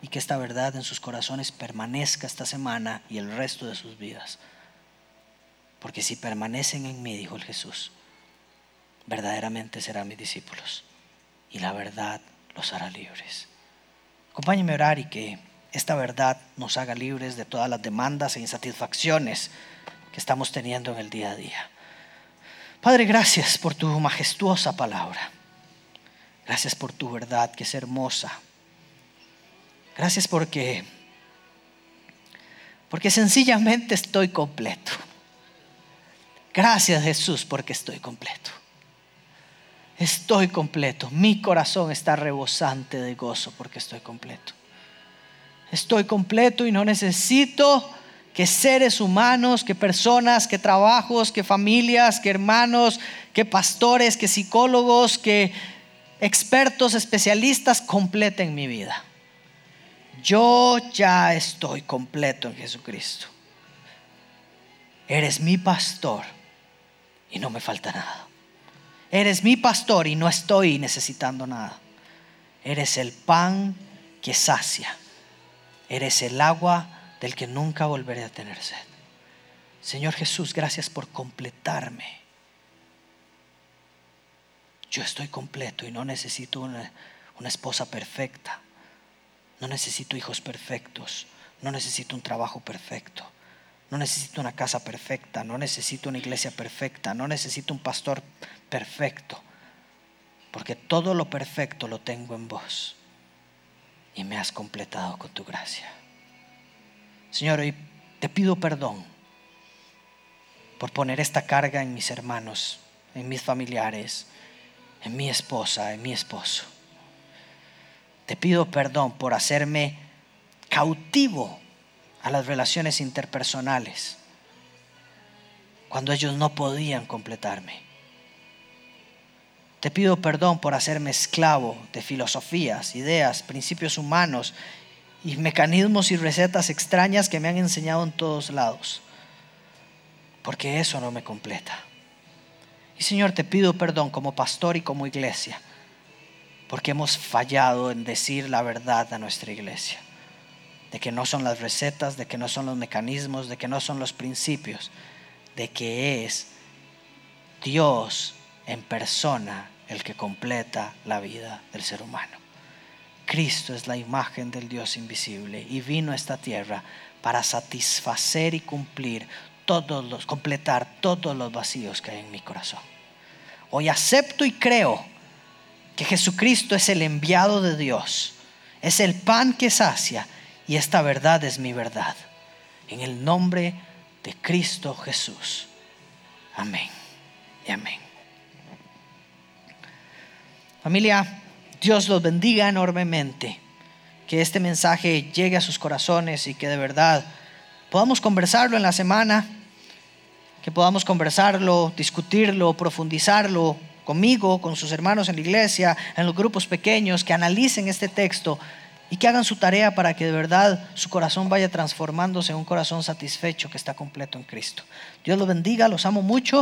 y 0.02 0.10
que 0.10 0.20
esta 0.20 0.36
verdad 0.36 0.76
en 0.76 0.84
sus 0.84 1.00
corazones 1.00 1.54
permanezca 1.54 2.28
esta 2.28 2.46
semana 2.46 3.04
y 3.08 3.20
el 3.20 3.32
resto 3.38 3.68
de 3.68 3.76
sus 3.76 3.98
vidas. 3.98 4.38
Porque 5.80 6.02
si 6.02 6.18
permanecen 6.18 6.88
en 6.88 7.02
mí, 7.02 7.16
dijo 7.16 7.38
el 7.38 7.46
Jesús, 7.46 7.94
verdaderamente 9.06 9.80
serán 9.80 10.10
mis 10.10 10.18
discípulos 10.18 10.84
y 11.52 11.60
la 11.60 11.72
verdad 11.72 12.22
los 12.56 12.74
hará 12.74 12.90
libres. 12.90 13.48
Acompáñeme 14.32 14.74
a 14.74 14.76
orar 14.76 15.00
y 15.00 15.06
que 15.06 15.40
esta 15.72 15.96
verdad 15.96 16.40
nos 16.56 16.78
haga 16.78 16.96
libres 16.96 17.38
de 17.38 17.46
todas 17.46 17.70
las 17.70 17.82
demandas 17.82 18.36
e 18.36 18.40
insatisfacciones 18.40 19.52
que 20.12 20.20
estamos 20.20 20.52
teniendo 20.52 20.92
en 20.94 21.00
el 21.00 21.10
día 21.10 21.32
a 21.32 21.36
día. 21.36 21.70
Padre, 22.82 23.06
gracias 23.06 23.58
por 23.58 23.76
tu 23.76 23.88
majestuosa 24.00 24.76
palabra. 24.76 25.32
Gracias 26.46 26.76
por 26.76 26.94
tu 26.94 27.12
verdad 27.12 27.52
que 27.52 27.64
es 27.64 27.74
hermosa. 27.76 28.32
Gracias 29.98 30.28
porque 30.28 30.84
porque 32.90 33.12
sencillamente 33.12 33.96
estoy 33.96 34.30
completo. 34.30 34.94
Gracias 36.54 37.04
Jesús 37.04 37.44
porque 37.44 37.74
estoy 37.74 38.00
completo 38.00 38.52
estoy 39.98 40.48
completo. 40.48 41.10
Mi 41.12 41.42
corazón 41.42 41.92
está 41.92 42.16
rebosante 42.16 43.00
de 43.00 43.16
gozo 43.16 43.54
porque 43.58 43.80
estoy 43.80 44.00
completo. 44.00 44.54
Estoy 45.72 46.06
completo 46.06 46.66
y 46.66 46.72
no 46.72 46.86
necesito 46.86 47.90
que 48.34 48.46
seres 48.46 49.02
humanos, 49.02 49.64
que 49.64 49.74
personas, 49.74 50.48
que 50.48 50.60
trabajos, 50.60 51.32
que 51.32 51.44
familias, 51.44 52.20
que 52.20 52.30
hermanos, 52.30 53.00
que 53.34 53.46
pastores, 53.46 54.16
que 54.16 54.28
psicólogos, 54.28 55.18
que 55.18 55.52
expertos, 56.22 56.94
especialistas 56.94 57.82
completen 57.82 58.54
mi 58.54 58.68
vida. 58.68 59.04
Yo 60.24 60.78
ya 60.94 61.34
estoy 61.34 61.82
completo 61.82 62.48
en 62.48 62.56
Jesucristo. 62.56 63.28
Eres 65.08 65.40
mi 65.40 65.58
pastor 65.58 66.24
y 67.32 67.40
no 67.40 67.50
me 67.50 67.60
falta 67.60 67.92
nada. 67.92 68.27
Eres 69.12 69.44
mi 69.44 69.56
pastor 69.56 70.08
y 70.08 70.16
no 70.16 70.28
estoy 70.28 70.80
necesitando 70.80 71.48
nada. 71.48 71.80
Eres 72.64 72.98
el 72.98 73.12
pan 73.12 73.76
que 74.22 74.34
sacia. 74.34 74.96
Eres 75.90 76.22
el 76.22 76.42
agua 76.42 76.88
del 77.22 77.36
que 77.36 77.48
nunca 77.48 77.86
volveré 77.86 78.24
a 78.24 78.30
tener 78.30 78.62
sed. 78.62 78.76
Señor 79.82 80.14
Jesús, 80.14 80.54
gracias 80.54 80.90
por 80.90 81.08
completarme. 81.08 82.20
Yo 84.92 85.04
estoy 85.04 85.28
completo 85.28 85.86
y 85.86 85.92
no 85.92 86.04
necesito 86.04 86.62
una, 86.62 86.92
esposa 87.46 87.90
perfecta. 87.90 88.60
No 89.60 89.68
necesito 89.68 90.18
hijos 90.18 90.42
perfectos. 90.42 91.28
No 91.62 91.72
necesito 91.72 92.16
un 92.16 92.22
trabajo 92.22 92.60
perfecto. 92.60 93.26
No 93.90 93.98
necesito 93.98 94.42
una 94.42 94.52
casa 94.52 94.84
perfecta, 94.84 95.46
no 95.46 95.58
necesito 95.58 96.10
una 96.10 96.18
iglesia 96.18 96.52
perfecta, 96.52 97.14
no 97.14 97.26
necesito 97.30 97.74
un 97.74 97.80
pastor 97.80 98.22
perfecto, 98.70 99.42
porque 100.52 100.76
todo 100.76 101.14
lo 101.14 101.30
perfecto 101.30 101.88
lo 101.88 102.00
tengo 102.00 102.36
en 102.36 102.48
vos 102.48 102.96
y 104.16 104.24
me 104.24 104.38
has 104.38 104.52
completado 104.52 105.18
con 105.18 105.30
tu 105.32 105.44
gracia. 105.44 105.88
Señor, 107.32 107.60
hoy 107.60 107.76
te 108.20 108.30
pido 108.30 108.56
perdón 108.56 109.06
por 110.80 110.92
poner 110.92 111.20
esta 111.20 111.46
carga 111.46 111.82
en 111.82 111.94
mis 111.94 112.10
hermanos, 112.12 112.80
en 113.16 113.30
mis 113.30 113.42
familiares, 113.42 114.28
en 115.04 115.16
mi 115.16 115.30
esposa, 115.30 115.94
en 115.94 116.02
mi 116.02 116.14
esposo. 116.14 116.66
Te 118.26 118.36
pido 118.36 118.70
perdón 118.70 119.14
por 119.14 119.34
hacerme 119.34 119.98
cautivo 120.70 121.60
a 122.24 122.30
las 122.30 122.46
relaciones 122.46 123.00
interpersonales 123.00 124.18
cuando 125.90 126.12
ellos 126.12 126.34
no 126.36 126.54
podían 126.54 127.06
completarme. 127.06 127.87
Te 129.80 129.92
pido 129.92 130.18
perdón 130.18 130.60
por 130.60 130.74
hacerme 130.74 131.12
esclavo 131.12 131.78
de 131.94 132.02
filosofías, 132.02 132.96
ideas, 132.96 133.44
principios 133.44 133.98
humanos 133.98 134.54
y 135.24 135.38
mecanismos 135.38 136.12
y 136.12 136.18
recetas 136.18 136.70
extrañas 136.70 137.30
que 137.30 137.40
me 137.40 137.48
han 137.48 137.58
enseñado 137.58 138.04
en 138.04 138.12
todos 138.12 138.50
lados, 138.50 139.02
porque 140.42 140.80
eso 140.80 141.00
no 141.00 141.12
me 141.12 141.24
completa. 141.24 141.80
Y 142.98 143.04
Señor, 143.04 143.34
te 143.34 143.44
pido 143.44 143.74
perdón 143.74 144.10
como 144.10 144.34
pastor 144.34 144.78
y 144.78 144.82
como 144.82 145.06
iglesia, 145.06 145.62
porque 146.68 146.92
hemos 146.92 147.18
fallado 147.18 147.92
en 147.92 148.04
decir 148.04 148.50
la 148.50 148.64
verdad 148.64 149.14
a 149.14 149.20
nuestra 149.20 149.52
iglesia 149.52 150.00
de 150.92 151.00
que 151.00 151.12
no 151.12 151.26
son 151.26 151.44
las 151.44 151.60
recetas, 151.60 152.18
de 152.18 152.26
que 152.26 152.38
no 152.38 152.48
son 152.48 152.66
los 152.66 152.78
mecanismos, 152.78 153.50
de 153.50 153.58
que 153.58 153.68
no 153.68 153.82
son 153.82 154.00
los 154.00 154.14
principios, 154.14 154.92
de 155.56 155.70
que 155.70 156.26
es 156.26 156.48
Dios 157.64 158.37
en 158.68 158.84
persona 158.84 159.70
el 159.88 160.04
que 160.04 160.14
completa 160.14 160.94
la 161.06 161.20
vida 161.20 161.62
del 161.72 161.82
ser 161.82 162.02
humano. 162.04 162.38
Cristo 163.26 163.74
es 163.74 163.88
la 163.88 163.98
imagen 163.98 164.52
del 164.52 164.70
Dios 164.70 164.96
invisible 164.96 165.66
y 165.68 165.82
vino 165.82 166.12
a 166.12 166.16
esta 166.16 166.38
tierra 166.38 166.84
para 167.22 167.44
satisfacer 167.44 168.54
y 168.54 168.60
cumplir 168.60 169.28
todos 169.66 170.06
los, 170.06 170.26
completar 170.26 170.88
todos 171.02 171.36
los 171.36 171.52
vacíos 171.52 172.02
que 172.02 172.12
hay 172.12 172.20
en 172.20 172.32
mi 172.32 172.40
corazón. 172.40 172.80
Hoy 173.70 173.90
acepto 173.90 174.46
y 174.46 174.54
creo 174.54 175.04
que 175.96 176.06
Jesucristo 176.06 176.76
es 176.76 176.88
el 176.90 177.02
enviado 177.02 177.62
de 177.62 177.76
Dios, 177.76 178.34
es 178.82 179.00
el 179.00 179.14
pan 179.16 179.54
que 179.54 179.70
sacia 179.70 180.28
y 180.68 180.78
esta 180.78 181.02
verdad 181.02 181.44
es 181.44 181.60
mi 181.60 181.74
verdad. 181.74 182.16
En 182.88 183.02
el 183.02 183.26
nombre 183.26 183.74
de 184.24 184.34
Cristo 184.36 184.96
Jesús. 184.96 185.68
Amén 186.56 186.90
y 187.68 187.72
amén. 187.72 188.07
Familia, 190.88 191.42
Dios 191.82 192.08
los 192.08 192.22
bendiga 192.22 192.70
enormemente. 192.70 193.60
Que 194.26 194.40
este 194.40 194.62
mensaje 194.62 195.30
llegue 195.34 195.58
a 195.58 195.60
sus 195.60 195.78
corazones 195.78 196.48
y 196.48 196.54
que 196.54 196.70
de 196.70 196.78
verdad 196.78 197.26
podamos 197.92 198.22
conversarlo 198.22 198.78
en 198.78 198.84
la 198.84 198.94
semana, 198.94 199.46
que 200.64 200.72
podamos 200.72 201.04
conversarlo, 201.04 201.92
discutirlo, 201.98 202.72
profundizarlo 202.72 203.76
conmigo, 204.06 204.62
con 204.62 204.78
sus 204.78 204.94
hermanos 204.94 205.28
en 205.28 205.36
la 205.36 205.42
iglesia, 205.42 205.98
en 206.16 206.26
los 206.26 206.34
grupos 206.34 206.68
pequeños, 206.68 207.26
que 207.26 207.34
analicen 207.34 207.90
este 207.90 208.08
texto 208.08 208.58
y 209.10 209.18
que 209.18 209.28
hagan 209.28 209.44
su 209.44 209.58
tarea 209.58 209.94
para 209.94 210.14
que 210.14 210.24
de 210.24 210.32
verdad 210.32 210.88
su 210.94 211.10
corazón 211.10 211.50
vaya 211.50 211.68
transformándose 211.68 212.54
en 212.54 212.60
un 212.60 212.64
corazón 212.64 213.04
satisfecho 213.04 213.70
que 213.70 213.76
está 213.76 213.94
completo 213.94 214.38
en 214.38 214.46
Cristo. 214.46 214.84
Dios 215.26 215.38
los 215.38 215.50
bendiga, 215.50 215.90
los 215.90 216.06
amo 216.06 216.22
mucho. 216.22 216.56